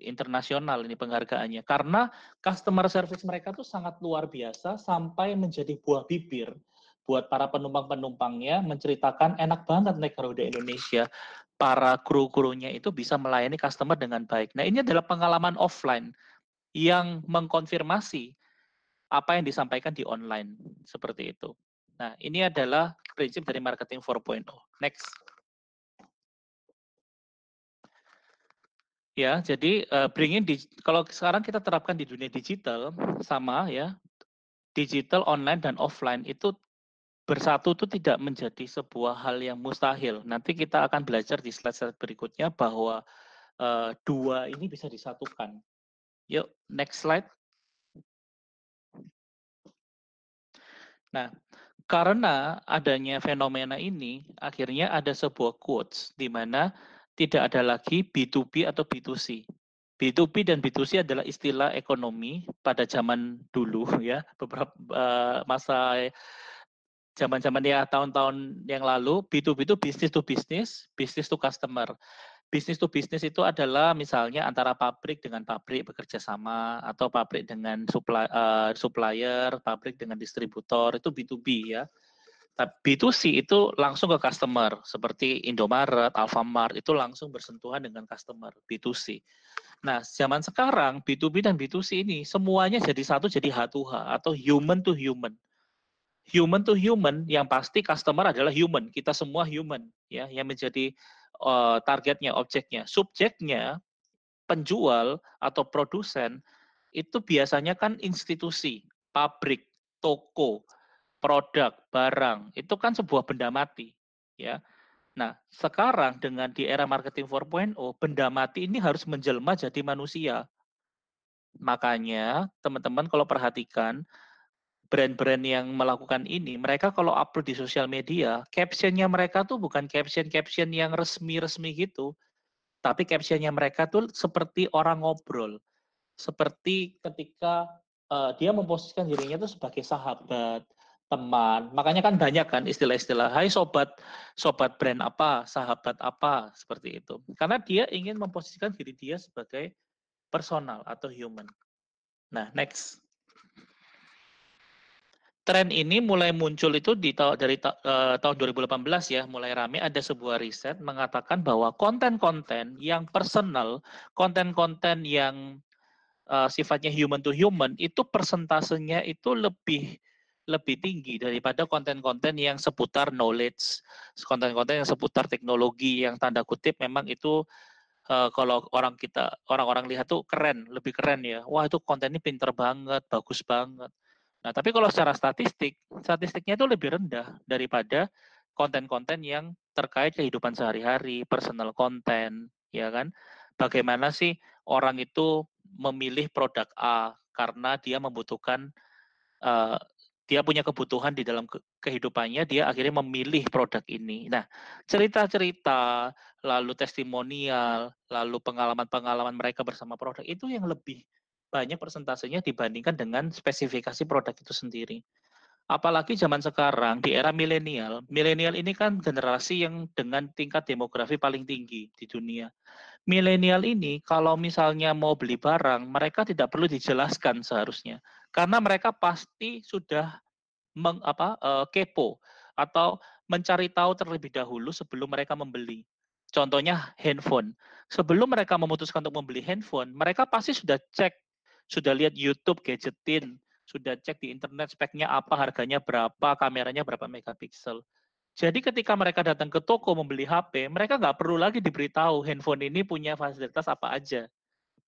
internasional 0.00 0.84
ini 0.84 0.94
penghargaannya 0.94 1.62
karena 1.64 2.12
customer 2.44 2.86
service 2.92 3.24
mereka 3.24 3.52
tuh 3.52 3.64
sangat 3.64 3.96
luar 4.04 4.28
biasa 4.28 4.76
sampai 4.76 5.32
menjadi 5.34 5.76
buah 5.80 6.04
bibir 6.04 6.52
buat 7.06 7.30
para 7.30 7.46
penumpang-penumpangnya 7.46 8.60
menceritakan 8.66 9.38
enak 9.38 9.64
banget 9.64 9.94
naik 9.96 10.18
Garuda 10.18 10.42
Indonesia. 10.42 11.06
Para 11.56 11.96
kru-krunya 12.02 12.68
itu 12.68 12.92
bisa 12.92 13.16
melayani 13.16 13.56
customer 13.56 13.96
dengan 13.96 14.28
baik. 14.28 14.52
Nah, 14.52 14.66
ini 14.66 14.84
adalah 14.84 15.00
pengalaman 15.06 15.56
offline 15.56 16.12
yang 16.76 17.24
mengkonfirmasi 17.24 18.36
apa 19.08 19.40
yang 19.40 19.48
disampaikan 19.48 19.96
di 19.96 20.04
online 20.04 20.52
seperti 20.84 21.32
itu. 21.32 21.56
Nah, 21.96 22.12
ini 22.20 22.44
adalah 22.44 22.92
prinsip 23.16 23.48
dari 23.48 23.62
marketing 23.62 24.04
4.0. 24.04 24.44
Next. 24.84 25.08
Ya, 29.16 29.40
jadi 29.40 29.88
uh, 29.88 30.12
bringing 30.12 30.44
di, 30.44 30.60
kalau 30.84 31.00
sekarang 31.08 31.40
kita 31.40 31.56
terapkan 31.56 31.96
di 31.96 32.04
dunia 32.04 32.28
digital 32.28 32.92
sama 33.24 33.64
ya, 33.72 33.96
digital 34.76 35.24
online 35.24 35.64
dan 35.64 35.80
offline 35.80 36.20
itu 36.28 36.52
bersatu 37.24 37.72
itu 37.72 37.88
tidak 37.88 38.20
menjadi 38.20 38.68
sebuah 38.68 39.16
hal 39.16 39.40
yang 39.40 39.56
mustahil. 39.56 40.20
Nanti 40.28 40.52
kita 40.52 40.84
akan 40.84 41.00
belajar 41.02 41.40
di 41.40 41.48
slide-slide 41.48 41.96
berikutnya 41.96 42.52
bahwa 42.52 43.00
uh, 43.56 43.96
dua 44.04 44.52
ini 44.52 44.68
bisa 44.68 44.84
disatukan. 44.84 45.64
Yuk, 46.28 46.52
next 46.68 47.00
slide. 47.00 47.24
Nah, 51.16 51.32
karena 51.88 52.60
adanya 52.68 53.16
fenomena 53.24 53.80
ini, 53.80 54.28
akhirnya 54.36 54.92
ada 54.92 55.16
sebuah 55.16 55.56
quotes 55.56 56.12
di 56.20 56.28
mana 56.28 56.76
tidak 57.16 57.50
ada 57.50 57.64
lagi 57.64 58.04
B2B 58.04 58.68
atau 58.68 58.84
B2C. 58.84 59.42
B2B 59.96 60.44
dan 60.44 60.60
B2C 60.60 61.00
adalah 61.00 61.24
istilah 61.24 61.72
ekonomi 61.72 62.44
pada 62.60 62.84
zaman 62.84 63.40
dulu 63.48 63.88
ya, 64.04 64.20
beberapa 64.36 64.70
uh, 64.92 65.40
masa 65.48 66.12
zaman-zaman 67.16 67.64
ya 67.64 67.88
tahun-tahun 67.88 68.68
yang 68.68 68.84
lalu 68.84 69.24
B2B 69.32 69.64
itu 69.64 69.74
bisnis 69.80 70.12
to 70.12 70.20
bisnis, 70.20 70.84
bisnis 70.92 71.32
to 71.32 71.40
customer. 71.40 71.88
Bisnis 72.46 72.78
to 72.78 72.86
bisnis 72.86 73.26
itu 73.26 73.42
adalah 73.42 73.90
misalnya 73.96 74.46
antara 74.46 74.76
pabrik 74.76 75.18
dengan 75.18 75.42
pabrik 75.42 75.90
bekerja 75.90 76.22
sama 76.22 76.78
atau 76.84 77.10
pabrik 77.10 77.48
dengan 77.48 77.88
supply, 77.90 78.28
uh, 78.30 78.70
supplier, 78.76 79.58
pabrik 79.64 79.98
dengan 79.98 80.14
distributor 80.14 80.94
itu 80.94 81.10
B2B 81.10 81.74
ya. 81.74 81.88
Tapi 82.56 82.96
B2C 82.96 83.44
itu 83.44 83.68
langsung 83.76 84.08
ke 84.08 84.16
customer, 84.16 84.80
seperti 84.80 85.44
Indomaret, 85.44 86.08
Alfamart, 86.16 86.72
itu 86.72 86.96
langsung 86.96 87.28
bersentuhan 87.28 87.84
dengan 87.84 88.08
customer, 88.08 88.48
B2C. 88.64 89.20
Nah, 89.84 90.00
zaman 90.00 90.40
sekarang 90.40 91.04
B2B 91.04 91.44
dan 91.44 91.60
B2C 91.60 92.00
ini 92.00 92.24
semuanya 92.24 92.80
jadi 92.80 93.02
satu, 93.04 93.28
jadi 93.28 93.52
H2H 93.52 93.92
atau 94.16 94.32
human 94.32 94.80
to 94.80 94.96
human. 94.96 95.36
Human 96.32 96.64
to 96.64 96.72
human, 96.72 97.28
yang 97.28 97.44
pasti 97.44 97.84
customer 97.84 98.32
adalah 98.32 98.50
human, 98.50 98.88
kita 98.88 99.12
semua 99.12 99.44
human, 99.44 99.92
ya, 100.08 100.24
yang 100.32 100.48
menjadi 100.48 100.96
uh, 101.44 101.76
targetnya, 101.84 102.32
objeknya. 102.32 102.88
Subjeknya, 102.88 103.84
penjual 104.48 105.20
atau 105.44 105.62
produsen, 105.68 106.40
itu 106.88 107.20
biasanya 107.20 107.76
kan 107.76 108.00
institusi, 108.00 108.80
pabrik, 109.12 109.68
toko, 110.00 110.64
produk, 111.26 111.74
barang, 111.90 112.54
itu 112.54 112.74
kan 112.78 112.94
sebuah 112.94 113.26
benda 113.26 113.50
mati, 113.50 113.90
ya. 114.38 114.62
Nah, 115.18 115.34
sekarang 115.50 116.22
dengan 116.22 116.54
di 116.54 116.70
era 116.70 116.86
marketing 116.86 117.26
4.0, 117.26 117.74
benda 117.98 118.30
mati 118.30 118.70
ini 118.70 118.78
harus 118.78 119.02
menjelma 119.10 119.58
jadi 119.58 119.82
manusia. 119.82 120.46
Makanya, 121.58 122.46
teman-teman 122.62 123.10
kalau 123.10 123.26
perhatikan, 123.26 124.06
brand-brand 124.86 125.42
yang 125.42 125.66
melakukan 125.74 126.22
ini, 126.30 126.54
mereka 126.54 126.94
kalau 126.94 127.10
upload 127.10 127.50
di 127.50 127.58
sosial 127.58 127.90
media, 127.90 128.46
captionnya 128.54 129.10
mereka 129.10 129.42
tuh 129.42 129.58
bukan 129.58 129.90
caption-caption 129.90 130.70
yang 130.70 130.94
resmi-resmi 130.94 131.74
gitu, 131.74 132.14
tapi 132.86 133.02
captionnya 133.02 133.50
mereka 133.50 133.90
tuh 133.90 134.06
seperti 134.14 134.70
orang 134.70 135.02
ngobrol, 135.02 135.58
seperti 136.14 137.02
ketika 137.02 137.66
uh, 138.14 138.30
dia 138.38 138.54
memposisikan 138.54 139.10
dirinya 139.10 139.42
tuh 139.42 139.50
sebagai 139.58 139.82
sahabat, 139.82 140.62
teman. 141.06 141.70
Makanya 141.70 142.02
kan 142.02 142.18
banyak 142.18 142.46
kan 142.50 142.62
istilah-istilah, 142.66 143.30
hai 143.30 143.46
sobat, 143.46 143.94
sobat 144.34 144.74
brand 144.78 145.02
apa, 145.02 145.46
sahabat 145.46 145.94
apa, 146.02 146.50
seperti 146.54 146.98
itu. 147.02 147.22
Karena 147.38 147.62
dia 147.62 147.86
ingin 147.94 148.18
memposisikan 148.18 148.74
diri 148.74 148.92
dia 148.94 149.16
sebagai 149.16 149.70
personal 150.30 150.82
atau 150.82 151.06
human. 151.06 151.46
Nah, 152.34 152.50
next. 152.52 152.98
Tren 155.46 155.70
ini 155.70 156.02
mulai 156.02 156.34
muncul 156.34 156.74
itu 156.74 156.98
di 156.98 157.14
dari 157.14 157.54
uh, 157.62 158.18
tahun 158.18 158.34
2018 158.34 158.82
ya, 159.14 159.22
mulai 159.30 159.54
rame 159.54 159.78
ada 159.78 160.02
sebuah 160.02 160.42
riset 160.42 160.82
mengatakan 160.82 161.38
bahwa 161.46 161.70
konten-konten 161.70 162.74
yang 162.82 163.06
personal, 163.06 163.78
konten-konten 164.18 165.06
yang 165.06 165.62
uh, 166.26 166.50
sifatnya 166.50 166.90
human 166.90 167.22
to 167.22 167.30
human 167.30 167.78
itu 167.78 168.02
persentasenya 168.02 169.06
itu 169.06 169.38
lebih 169.38 170.02
lebih 170.46 170.78
tinggi 170.78 171.18
daripada 171.18 171.66
konten-konten 171.66 172.38
yang 172.38 172.56
seputar 172.56 173.10
knowledge, 173.10 173.82
konten-konten 174.22 174.82
yang 174.82 174.88
seputar 174.88 175.26
teknologi 175.26 176.06
yang 176.06 176.16
tanda 176.22 176.46
kutip 176.46 176.78
memang 176.78 177.10
itu 177.10 177.42
uh, 178.06 178.30
kalau 178.30 178.62
orang 178.70 178.94
kita 178.94 179.34
orang-orang 179.50 179.90
lihat 179.90 180.06
tuh 180.06 180.22
keren, 180.22 180.70
lebih 180.70 180.94
keren 180.94 181.26
ya. 181.26 181.42
Wah, 181.50 181.66
itu 181.66 181.82
kontennya 181.82 182.22
pinter 182.22 182.54
banget, 182.54 183.02
bagus 183.10 183.42
banget. 183.42 183.90
Nah, 184.46 184.54
tapi 184.54 184.70
kalau 184.70 184.86
secara 184.86 185.10
statistik, 185.10 185.74
statistiknya 186.06 186.54
itu 186.54 186.66
lebih 186.70 186.94
rendah 186.94 187.42
daripada 187.42 188.06
konten-konten 188.54 189.26
yang 189.26 189.50
terkait 189.74 190.14
kehidupan 190.14 190.54
sehari-hari, 190.54 191.26
personal 191.26 191.74
content, 191.74 192.46
ya 192.70 192.88
kan? 192.94 193.10
Bagaimana 193.58 194.14
sih 194.14 194.38
orang 194.64 195.02
itu 195.02 195.42
memilih 195.76 196.30
produk 196.30 196.70
A 196.78 197.18
karena 197.34 197.76
dia 197.76 198.00
membutuhkan 198.00 198.72
uh, 199.44 199.76
dia 200.26 200.42
punya 200.42 200.66
kebutuhan 200.66 201.14
di 201.14 201.22
dalam 201.22 201.46
kehidupannya, 201.78 202.42
dia 202.50 202.66
akhirnya 202.66 202.98
memilih 202.98 203.46
produk 203.46 203.80
ini. 203.86 204.26
Nah, 204.26 204.42
cerita-cerita, 204.90 206.10
lalu 206.42 206.74
testimonial, 206.74 207.94
lalu 208.10 208.42
pengalaman-pengalaman 208.42 209.38
mereka 209.38 209.62
bersama 209.62 209.94
produk 209.94 210.26
itu 210.26 210.50
yang 210.50 210.66
lebih 210.66 211.06
banyak 211.46 211.78
persentasenya 211.78 212.42
dibandingkan 212.42 212.98
dengan 212.98 213.30
spesifikasi 213.30 214.02
produk 214.04 214.34
itu 214.34 214.50
sendiri. 214.50 214.98
Apalagi 215.66 216.14
zaman 216.14 216.38
sekarang 216.38 217.02
di 217.02 217.10
era 217.10 217.34
milenial, 217.34 218.06
milenial 218.06 218.54
ini 218.54 218.70
kan 218.70 219.02
generasi 219.02 219.66
yang 219.66 219.90
dengan 219.98 220.30
tingkat 220.30 220.62
demografi 220.62 221.18
paling 221.18 221.42
tinggi 221.42 221.90
di 221.90 222.06
dunia. 222.06 222.46
Milenial 223.06 223.66
ini 223.66 223.98
kalau 224.02 224.38
misalnya 224.38 224.94
mau 224.94 225.18
beli 225.18 225.34
barang, 225.34 225.90
mereka 225.90 226.22
tidak 226.22 226.54
perlu 226.54 226.70
dijelaskan 226.70 227.42
seharusnya 227.42 227.98
karena 228.36 228.60
mereka 228.60 228.92
pasti 228.92 229.64
sudah 229.64 230.12
meng, 230.76 231.00
apa, 231.00 231.40
uh, 231.40 231.64
kepo 231.72 232.20
atau 232.52 233.00
mencari 233.24 233.72
tahu 233.72 233.96
terlebih 233.96 234.28
dahulu 234.28 234.68
sebelum 234.76 235.08
mereka 235.08 235.32
membeli. 235.32 235.88
Contohnya 236.28 236.92
handphone. 237.00 237.56
Sebelum 237.88 238.28
mereka 238.28 238.60
memutuskan 238.60 239.00
untuk 239.00 239.24
membeli 239.24 239.40
handphone, 239.40 239.88
mereka 239.96 240.28
pasti 240.28 240.52
sudah 240.52 240.76
cek, 240.92 241.16
sudah 241.64 241.96
lihat 241.96 242.12
YouTube 242.12 242.60
gadgetin, 242.60 243.40
sudah 243.64 243.96
cek 243.96 244.20
di 244.20 244.36
internet 244.36 244.68
speknya 244.68 245.08
apa, 245.08 245.32
harganya 245.32 245.80
berapa, 245.80 246.36
kameranya 246.36 246.84
berapa 246.84 247.08
megapiksel. 247.08 247.80
Jadi 248.36 248.60
ketika 248.60 248.92
mereka 248.92 249.24
datang 249.24 249.48
ke 249.48 249.64
toko 249.64 249.96
membeli 249.96 250.28
HP, 250.28 250.68
mereka 250.68 251.00
nggak 251.00 251.16
perlu 251.16 251.40
lagi 251.40 251.64
diberitahu 251.64 252.20
handphone 252.20 252.68
ini 252.68 252.84
punya 252.84 253.16
fasilitas 253.16 253.64
apa 253.64 253.96
aja 253.96 254.28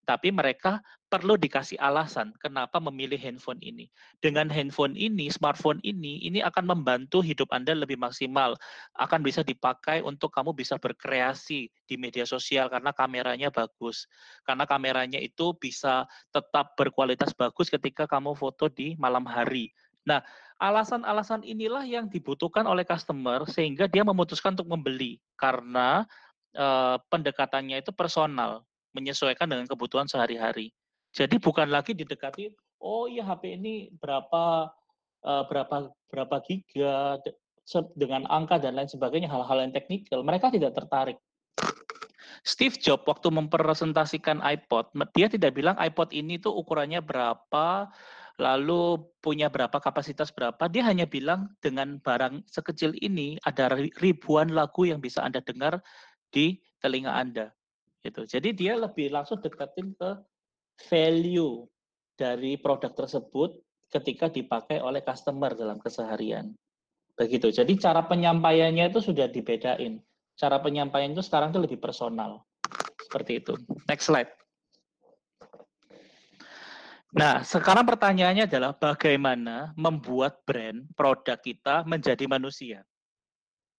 tapi 0.08 0.32
mereka 0.32 0.80
perlu 1.12 1.36
dikasih 1.36 1.76
alasan 1.76 2.32
kenapa 2.40 2.80
memilih 2.80 3.20
handphone 3.20 3.60
ini. 3.60 3.92
Dengan 4.24 4.48
handphone 4.48 4.96
ini, 4.96 5.28
smartphone 5.28 5.84
ini, 5.84 6.24
ini 6.24 6.40
akan 6.40 6.64
membantu 6.64 7.20
hidup 7.20 7.52
Anda 7.52 7.76
lebih 7.76 8.00
maksimal. 8.00 8.56
Akan 8.96 9.20
bisa 9.20 9.44
dipakai 9.44 10.00
untuk 10.00 10.32
kamu 10.32 10.56
bisa 10.56 10.80
berkreasi 10.80 11.68
di 11.84 11.94
media 12.00 12.24
sosial 12.24 12.72
karena 12.72 12.96
kameranya 12.96 13.52
bagus. 13.52 14.08
Karena 14.48 14.64
kameranya 14.64 15.20
itu 15.20 15.52
bisa 15.60 16.08
tetap 16.32 16.72
berkualitas 16.80 17.36
bagus 17.36 17.68
ketika 17.68 18.08
kamu 18.08 18.32
foto 18.32 18.72
di 18.72 18.96
malam 18.96 19.28
hari. 19.28 19.76
Nah, 20.08 20.24
alasan-alasan 20.56 21.44
inilah 21.44 21.84
yang 21.84 22.08
dibutuhkan 22.08 22.64
oleh 22.64 22.88
customer 22.88 23.44
sehingga 23.44 23.84
dia 23.84 24.08
memutuskan 24.08 24.56
untuk 24.56 24.72
membeli 24.72 25.20
karena 25.36 26.08
uh, 26.56 26.96
pendekatannya 27.12 27.84
itu 27.84 27.92
personal 27.92 28.67
menyesuaikan 28.92 29.48
dengan 29.48 29.66
kebutuhan 29.68 30.08
sehari-hari. 30.08 30.72
Jadi 31.12 31.40
bukan 31.40 31.72
lagi 31.72 31.96
didekati, 31.96 32.52
oh 32.84 33.08
iya 33.08 33.24
HP 33.24 33.58
ini 33.58 33.88
berapa 33.96 34.68
uh, 35.24 35.44
berapa 35.48 35.90
berapa 36.12 36.36
giga 36.44 37.18
dengan 37.96 38.24
angka 38.32 38.56
dan 38.60 38.76
lain 38.76 38.88
sebagainya 38.88 39.28
hal-hal 39.28 39.60
yang 39.60 39.72
teknikal. 39.72 40.24
Mereka 40.24 40.52
tidak 40.52 40.76
tertarik. 40.76 41.18
Steve 42.46 42.78
Jobs 42.80 43.04
waktu 43.04 43.28
mempresentasikan 43.28 44.40
iPod, 44.40 44.94
dia 45.12 45.28
tidak 45.28 45.58
bilang 45.58 45.76
iPod 45.76 46.14
ini 46.14 46.40
tuh 46.40 46.54
ukurannya 46.54 47.02
berapa, 47.02 47.90
lalu 48.40 49.04
punya 49.20 49.50
berapa 49.52 49.74
kapasitas 49.82 50.32
berapa. 50.32 50.70
Dia 50.70 50.86
hanya 50.86 51.04
bilang 51.04 51.52
dengan 51.60 51.98
barang 52.00 52.46
sekecil 52.48 52.94
ini 53.02 53.36
ada 53.42 53.74
ribuan 54.00 54.54
lagu 54.54 54.86
yang 54.86 55.02
bisa 55.02 55.20
Anda 55.26 55.44
dengar 55.44 55.82
di 56.30 56.62
telinga 56.78 57.10
Anda 57.10 57.57
gitu. 58.02 58.24
Jadi 58.24 58.54
dia 58.54 58.78
lebih 58.78 59.10
langsung 59.10 59.42
deketin 59.42 59.94
ke 59.94 60.10
value 60.88 61.66
dari 62.18 62.58
produk 62.58 62.94
tersebut 62.94 63.58
ketika 63.88 64.28
dipakai 64.28 64.78
oleh 64.84 65.00
customer 65.02 65.54
dalam 65.56 65.80
keseharian. 65.80 66.52
Begitu. 67.18 67.50
Jadi 67.50 67.74
cara 67.80 68.06
penyampaiannya 68.06 68.94
itu 68.94 69.02
sudah 69.02 69.26
dibedain. 69.26 69.98
Cara 70.38 70.62
penyampaian 70.62 71.10
itu 71.10 71.24
sekarang 71.24 71.50
itu 71.50 71.58
lebih 71.58 71.82
personal. 71.82 72.46
Seperti 73.02 73.42
itu. 73.42 73.58
Next 73.90 74.06
slide. 74.06 74.30
Nah, 77.08 77.40
sekarang 77.40 77.88
pertanyaannya 77.88 78.44
adalah 78.44 78.76
bagaimana 78.76 79.72
membuat 79.74 80.44
brand 80.44 80.84
produk 80.92 81.40
kita 81.40 81.82
menjadi 81.88 82.28
manusia. 82.28 82.84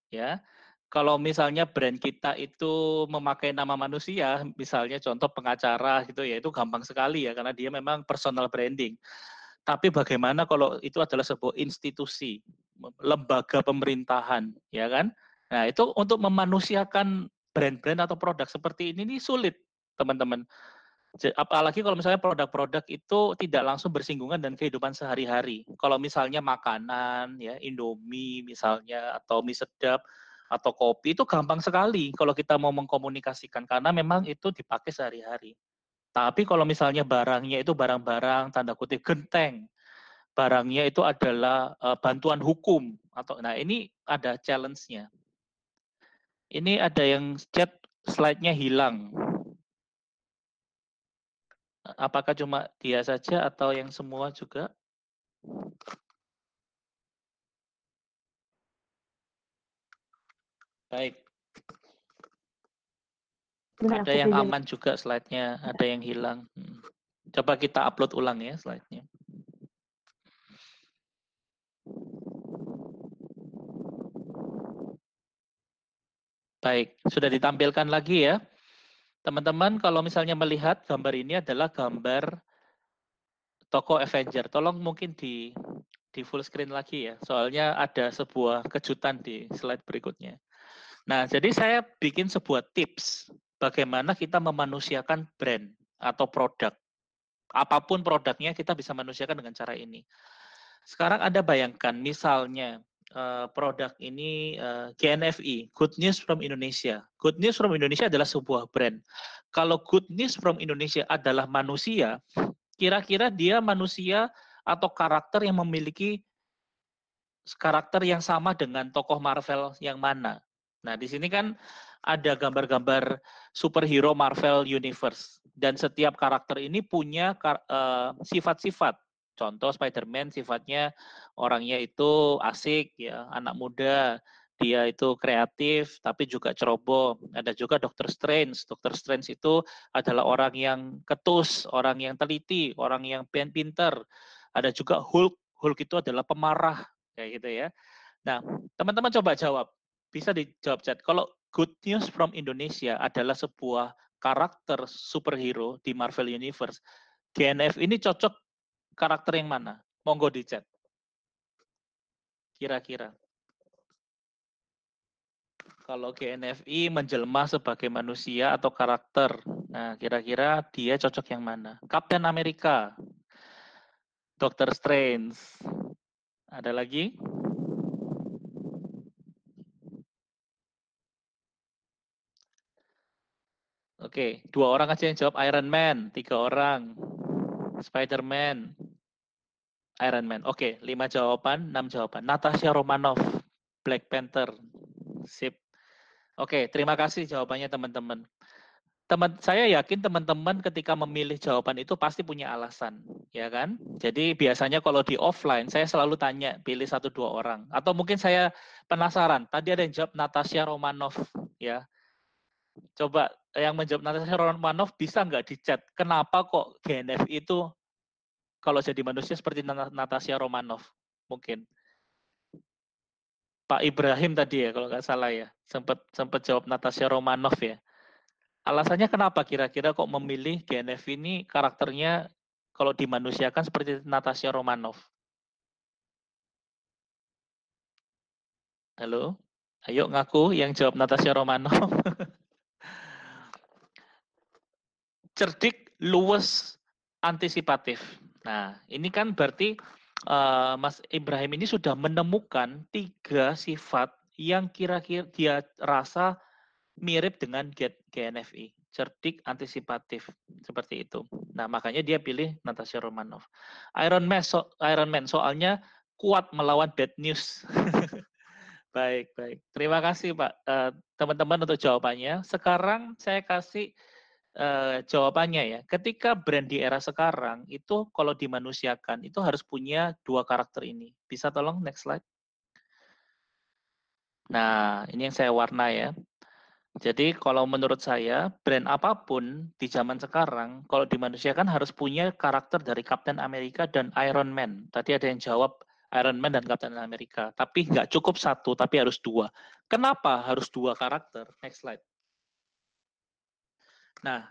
Ya. 0.10 0.42
Kalau 0.90 1.22
misalnya 1.22 1.70
brand 1.70 2.02
kita 2.02 2.34
itu 2.34 3.06
memakai 3.14 3.54
nama 3.54 3.78
manusia, 3.78 4.42
misalnya 4.58 4.98
contoh 4.98 5.30
pengacara 5.30 6.02
gitu 6.10 6.26
ya, 6.26 6.42
itu 6.42 6.50
gampang 6.50 6.82
sekali 6.82 7.30
ya 7.30 7.38
karena 7.38 7.54
dia 7.54 7.70
memang 7.70 8.02
personal 8.10 8.50
branding. 8.50 8.98
Tapi 9.62 9.94
bagaimana 9.94 10.50
kalau 10.50 10.82
itu 10.82 10.98
adalah 10.98 11.22
sebuah 11.22 11.54
institusi, 11.62 12.42
lembaga 13.06 13.62
pemerintahan, 13.62 14.50
ya 14.74 14.90
kan? 14.90 15.14
Nah, 15.54 15.70
itu 15.70 15.94
untuk 15.94 16.18
memanusiakan 16.26 17.30
brand-brand 17.54 18.10
atau 18.10 18.18
produk 18.18 18.50
seperti 18.50 18.90
ini 18.90 19.06
ini 19.06 19.22
sulit, 19.22 19.62
teman-teman 19.94 20.42
apalagi 21.36 21.82
kalau 21.82 21.98
misalnya 21.98 22.22
produk-produk 22.22 22.86
itu 22.86 23.34
tidak 23.42 23.64
langsung 23.66 23.90
bersinggungan 23.90 24.38
dengan 24.38 24.56
kehidupan 24.56 24.94
sehari-hari. 24.94 25.66
Kalau 25.82 25.98
misalnya 25.98 26.40
makanan, 26.40 27.42
ya 27.42 27.58
Indomie 27.66 28.46
misalnya 28.46 29.18
atau 29.18 29.42
mie 29.42 29.58
sedap 29.58 30.06
atau 30.50 30.74
kopi 30.74 31.14
itu 31.14 31.24
gampang 31.30 31.62
sekali 31.62 32.10
kalau 32.18 32.34
kita 32.34 32.58
mau 32.58 32.74
mengkomunikasikan 32.74 33.70
karena 33.70 33.94
memang 33.94 34.26
itu 34.26 34.50
dipakai 34.50 34.90
sehari-hari. 34.90 35.54
Tapi 36.10 36.42
kalau 36.42 36.66
misalnya 36.66 37.06
barangnya 37.06 37.62
itu 37.62 37.78
barang-barang 37.78 38.50
tanda 38.50 38.74
kutip 38.74 39.06
genteng, 39.06 39.70
barangnya 40.34 40.90
itu 40.90 41.06
adalah 41.06 41.78
uh, 41.78 41.94
bantuan 42.02 42.42
hukum 42.42 42.98
atau 43.14 43.38
nah 43.46 43.54
ini 43.54 43.94
ada 44.10 44.36
challenge-nya. 44.42 45.06
Ini 46.50 46.82
ada 46.82 47.06
yang 47.06 47.38
chat 47.54 47.70
slide-nya 48.10 48.58
hilang. 48.58 49.14
Apakah 51.94 52.34
cuma 52.34 52.66
dia 52.82 53.06
saja 53.06 53.46
atau 53.46 53.70
yang 53.70 53.94
semua 53.94 54.34
juga? 54.34 54.74
Baik. 60.90 61.14
Ada 63.80 64.12
yang 64.12 64.36
aman 64.36 64.66
juga 64.68 65.00
slide-nya, 65.00 65.62
ada 65.64 65.86
yang 65.88 66.04
hilang. 66.04 66.50
Hmm. 66.58 66.84
Coba 67.32 67.56
kita 67.56 67.86
upload 67.86 68.18
ulang 68.18 68.42
ya 68.42 68.58
slide-nya. 68.60 69.06
Baik, 76.60 77.00
sudah 77.08 77.32
ditampilkan 77.32 77.88
lagi 77.88 78.28
ya. 78.28 78.44
Teman-teman 79.24 79.80
kalau 79.80 80.04
misalnya 80.04 80.36
melihat 80.36 80.84
gambar 80.84 81.14
ini 81.16 81.40
adalah 81.40 81.72
gambar 81.72 82.36
toko 83.72 83.96
Avenger. 83.96 84.52
Tolong 84.52 84.76
mungkin 84.76 85.16
di 85.16 85.56
di 86.12 86.22
full 86.26 86.44
screen 86.44 86.76
lagi 86.76 87.08
ya. 87.08 87.16
Soalnya 87.24 87.80
ada 87.80 88.12
sebuah 88.12 88.68
kejutan 88.68 89.24
di 89.24 89.48
slide 89.56 89.88
berikutnya. 89.88 90.36
Nah, 91.10 91.26
jadi 91.26 91.50
saya 91.50 91.82
bikin 91.98 92.30
sebuah 92.30 92.62
tips 92.78 93.34
bagaimana 93.58 94.14
kita 94.14 94.38
memanusiakan 94.38 95.26
brand 95.42 95.66
atau 95.98 96.30
produk. 96.30 96.70
Apa 97.50 97.82
pun 97.82 98.06
produknya 98.06 98.54
kita 98.54 98.78
bisa 98.78 98.94
manusiakan 98.94 99.42
dengan 99.42 99.58
cara 99.58 99.74
ini. 99.74 100.06
Sekarang 100.86 101.18
Anda 101.26 101.42
bayangkan 101.42 101.98
misalnya 101.98 102.86
uh, 103.18 103.50
produk 103.50 103.90
ini 103.98 104.54
eh, 104.62 104.94
GNFI, 105.02 105.74
Good 105.74 105.98
News 105.98 106.22
from 106.22 106.46
Indonesia. 106.46 107.02
Good 107.18 107.42
News 107.42 107.58
from 107.58 107.74
Indonesia 107.74 108.06
adalah 108.06 108.30
sebuah 108.30 108.70
brand. 108.70 109.02
Kalau 109.50 109.82
Good 109.82 110.14
News 110.14 110.38
from 110.38 110.62
Indonesia 110.62 111.10
adalah 111.10 111.50
manusia, 111.50 112.22
kira-kira 112.78 113.34
dia 113.34 113.58
manusia 113.58 114.30
atau 114.62 114.94
karakter 114.94 115.42
yang 115.42 115.58
memiliki 115.58 116.22
karakter 117.58 118.06
yang 118.06 118.22
sama 118.22 118.54
dengan 118.54 118.94
tokoh 118.94 119.18
Marvel 119.18 119.74
yang 119.82 119.98
mana? 119.98 120.38
Nah, 120.86 120.96
di 120.96 121.08
sini 121.12 121.28
kan 121.28 121.56
ada 122.00 122.36
gambar-gambar 122.40 123.20
superhero 123.52 124.16
Marvel 124.16 124.64
Universe 124.64 125.44
dan 125.52 125.76
setiap 125.76 126.16
karakter 126.16 126.64
ini 126.64 126.80
punya 126.80 127.36
eh, 127.36 128.10
sifat-sifat. 128.24 128.96
Uh, 128.96 129.08
Contoh 129.40 129.72
Spider-Man 129.72 130.36
sifatnya 130.36 130.92
orangnya 131.40 131.80
itu 131.80 132.36
asik 132.44 132.92
ya, 133.00 133.24
anak 133.32 133.56
muda, 133.56 134.20
dia 134.60 134.84
itu 134.92 135.16
kreatif 135.16 136.04
tapi 136.04 136.28
juga 136.28 136.52
ceroboh. 136.52 137.16
Ada 137.32 137.56
juga 137.56 137.80
Doctor 137.80 138.12
Strange. 138.12 138.68
Doctor 138.68 138.92
Strange 139.00 139.32
itu 139.32 139.64
adalah 139.96 140.28
orang 140.28 140.52
yang 140.60 140.80
ketus, 141.08 141.64
orang 141.72 142.04
yang 142.04 142.20
teliti, 142.20 142.76
orang 142.76 143.08
yang 143.08 143.24
pinter. 143.32 143.96
Ada 144.52 144.76
juga 144.76 145.00
Hulk. 145.00 145.40
Hulk 145.56 145.80
itu 145.88 145.96
adalah 146.04 146.28
pemarah 146.28 146.84
kayak 147.16 147.40
gitu 147.40 147.50
ya. 147.64 147.68
Nah, 148.28 148.44
teman-teman 148.76 149.12
coba 149.16 149.40
jawab. 149.40 149.72
Bisa 150.10 150.34
dijawab 150.34 150.82
chat. 150.82 151.00
Kalau 151.06 151.30
Good 151.54 151.74
News 151.86 152.10
from 152.10 152.34
Indonesia 152.38 152.98
adalah 153.02 153.34
sebuah 153.34 153.94
karakter 154.22 154.86
superhero 154.86 155.80
di 155.82 155.96
Marvel 155.96 156.30
Universe. 156.30 156.84
GNF 157.34 157.80
ini 157.80 157.98
cocok 157.98 158.34
karakter 158.94 159.40
yang 159.40 159.50
mana? 159.50 159.80
Monggo 160.04 160.30
di 160.30 160.44
chat. 160.46 160.66
Kira-kira. 162.60 163.16
Kalau 165.90 166.14
GNFI 166.14 166.94
menjelma 166.94 167.50
sebagai 167.50 167.90
manusia 167.90 168.54
atau 168.54 168.70
karakter, 168.70 169.42
nah 169.74 169.98
kira-kira 169.98 170.62
dia 170.70 171.02
cocok 171.02 171.34
yang 171.34 171.42
mana? 171.42 171.82
Captain 171.90 172.22
Amerika, 172.30 172.94
Doctor 174.38 174.70
Strange, 174.78 175.34
ada 176.46 176.70
lagi? 176.70 177.18
Oke, 184.00 184.48
dua 184.48 184.72
orang 184.72 184.88
aja 184.88 185.12
yang 185.12 185.18
jawab 185.20 185.36
Iron 185.44 185.68
Man, 185.68 186.08
tiga 186.16 186.40
orang. 186.40 186.96
Spider-Man, 187.80 188.76
Iron 190.04 190.26
Man. 190.28 190.42
Oke, 190.48 190.80
lima 190.84 191.08
jawaban, 191.12 191.72
enam 191.72 191.92
jawaban. 191.92 192.24
Natasha 192.24 192.72
Romanoff, 192.72 193.20
Black 193.84 194.08
Panther. 194.08 194.52
Sip. 195.28 195.56
Oke, 196.40 196.72
terima 196.72 196.96
kasih 196.96 197.28
jawabannya 197.28 197.68
teman-teman. 197.68 198.24
Teman 199.10 199.42
saya 199.42 199.66
yakin 199.66 200.06
teman-teman 200.06 200.62
ketika 200.62 200.94
memilih 200.94 201.36
jawaban 201.36 201.82
itu 201.82 201.98
pasti 201.98 202.22
punya 202.22 202.54
alasan, 202.54 203.02
ya 203.34 203.50
kan? 203.50 203.76
Jadi 203.98 204.38
biasanya 204.38 204.86
kalau 204.86 205.02
di 205.02 205.18
offline 205.18 205.66
saya 205.66 205.90
selalu 205.90 206.14
tanya 206.14 206.62
pilih 206.62 206.86
satu 206.86 207.10
dua 207.10 207.34
orang 207.34 207.66
atau 207.74 207.92
mungkin 207.98 208.22
saya 208.22 208.54
penasaran. 208.86 209.50
Tadi 209.50 209.74
ada 209.74 209.82
yang 209.82 209.92
jawab 209.98 210.14
Natasha 210.14 210.62
Romanoff, 210.62 211.18
ya. 211.58 211.90
Coba 212.98 213.32
yang 213.58 213.74
menjawab 213.74 214.04
Natasha 214.06 214.36
Romanoff 214.38 214.94
bisa 214.96 215.24
nggak 215.26 215.46
di 215.48 215.56
chat? 215.60 215.82
Kenapa 215.98 216.46
kok 216.46 216.80
GNF 216.86 217.26
itu 217.30 217.70
kalau 218.60 218.84
jadi 218.84 219.00
manusia 219.02 219.34
seperti 219.40 219.64
Natasha 219.66 220.36
Romanov 220.36 220.84
mungkin. 221.32 221.64
Pak 223.70 223.86
Ibrahim 223.86 224.34
tadi 224.34 224.66
ya 224.66 224.74
kalau 224.74 224.90
nggak 224.90 225.06
salah 225.06 225.30
ya 225.30 225.48
sempat 225.70 226.02
sempat 226.12 226.42
jawab 226.42 226.66
Natasha 226.66 227.06
Romanov 227.08 227.56
ya. 227.62 227.78
Alasannya 228.68 229.08
kenapa 229.08 229.42
kira-kira 229.48 229.96
kok 229.96 230.10
memilih 230.10 230.62
GNF 230.68 231.06
ini 231.10 231.48
karakternya 231.48 232.28
kalau 232.76 232.92
dimanusiakan 232.92 233.64
seperti 233.64 234.04
Natasha 234.04 234.52
Romanov? 234.52 235.00
Halo, 239.00 239.40
ayo 239.88 240.12
ngaku 240.12 240.52
yang 240.60 240.76
jawab 240.76 241.00
Natasha 241.00 241.32
Romanov. 241.32 241.88
Cerdik, 245.40 245.96
luwes, 246.04 246.76
antisipatif. 247.24 248.04
Nah, 248.44 248.76
ini 248.92 249.08
kan 249.08 249.32
berarti 249.32 249.80
uh, 250.28 250.76
Mas 250.76 251.00
Ibrahim 251.16 251.56
ini 251.56 251.64
sudah 251.64 251.96
menemukan 251.96 252.84
tiga 252.92 253.56
sifat 253.56 254.12
yang 254.36 254.68
kira-kira 254.68 255.24
dia 255.32 255.64
rasa 255.80 256.36
mirip 257.00 257.40
dengan 257.40 257.72
GNFI, 258.12 258.76
cerdik, 258.92 259.40
antisipatif, 259.48 260.28
seperti 260.60 261.08
itu. 261.08 261.24
Nah, 261.56 261.72
makanya 261.72 262.04
dia 262.04 262.20
pilih 262.20 262.60
Natasha 262.68 263.00
Romanov. 263.00 263.48
Iron 263.96 264.28
Man, 264.28 264.44
so, 264.44 264.68
Iron 264.84 265.08
Man 265.08 265.24
soalnya 265.24 265.80
kuat 266.20 266.52
melawan 266.52 266.92
bad 267.00 267.16
news. 267.16 267.64
baik, 268.96 269.32
baik. 269.40 269.64
Terima 269.72 270.04
kasih 270.04 270.36
Pak, 270.36 270.52
eh, 270.68 270.92
teman-teman 271.16 271.64
uh, 271.64 271.64
untuk 271.64 271.80
jawabannya. 271.80 272.44
Sekarang 272.44 273.16
saya 273.16 273.40
kasih 273.40 273.96
uh, 274.60 275.02
jawabannya 275.08 275.64
ya, 275.66 275.80
ketika 275.88 276.36
brand 276.36 276.68
di 276.68 276.84
era 276.84 277.00
sekarang 277.00 277.64
itu 277.72 278.12
kalau 278.12 278.36
dimanusiakan 278.36 279.24
itu 279.24 279.40
harus 279.40 279.64
punya 279.64 280.14
dua 280.28 280.44
karakter 280.44 280.84
ini. 280.84 281.16
Bisa 281.26 281.50
tolong 281.50 281.80
next 281.80 282.04
slide? 282.04 282.26
Nah, 284.52 285.06
ini 285.14 285.30
yang 285.30 285.36
saya 285.36 285.54
warna 285.54 285.88
ya. 285.94 286.10
Jadi 287.00 287.38
kalau 287.38 287.64
menurut 287.70 288.02
saya, 288.02 288.50
brand 288.66 288.90
apa 288.90 289.14
pun 289.24 289.70
di 289.78 289.88
zaman 289.88 290.20
sekarang, 290.20 290.84
kalau 290.90 291.06
dimanusiakan 291.06 291.70
harus 291.70 291.94
punya 291.94 292.34
karakter 292.34 292.82
dari 292.82 293.06
Captain 293.06 293.38
America 293.40 293.86
dan 293.86 294.12
Iron 294.20 294.52
Man. 294.52 294.90
Tadi 294.90 295.16
ada 295.16 295.30
yang 295.30 295.40
jawab 295.40 295.80
Iron 296.18 296.42
Man 296.42 296.58
dan 296.58 296.66
Captain 296.66 296.98
America. 296.98 297.54
Tapi 297.54 297.88
nggak 297.94 298.10
cukup 298.10 298.42
satu, 298.42 298.74
tapi 298.74 299.00
harus 299.00 299.22
dua. 299.22 299.54
Kenapa 299.86 300.42
harus 300.42 300.68
dua 300.74 300.98
karakter? 300.98 301.46
Next 301.62 301.86
slide. 301.86 302.02
Nah, 304.24 304.48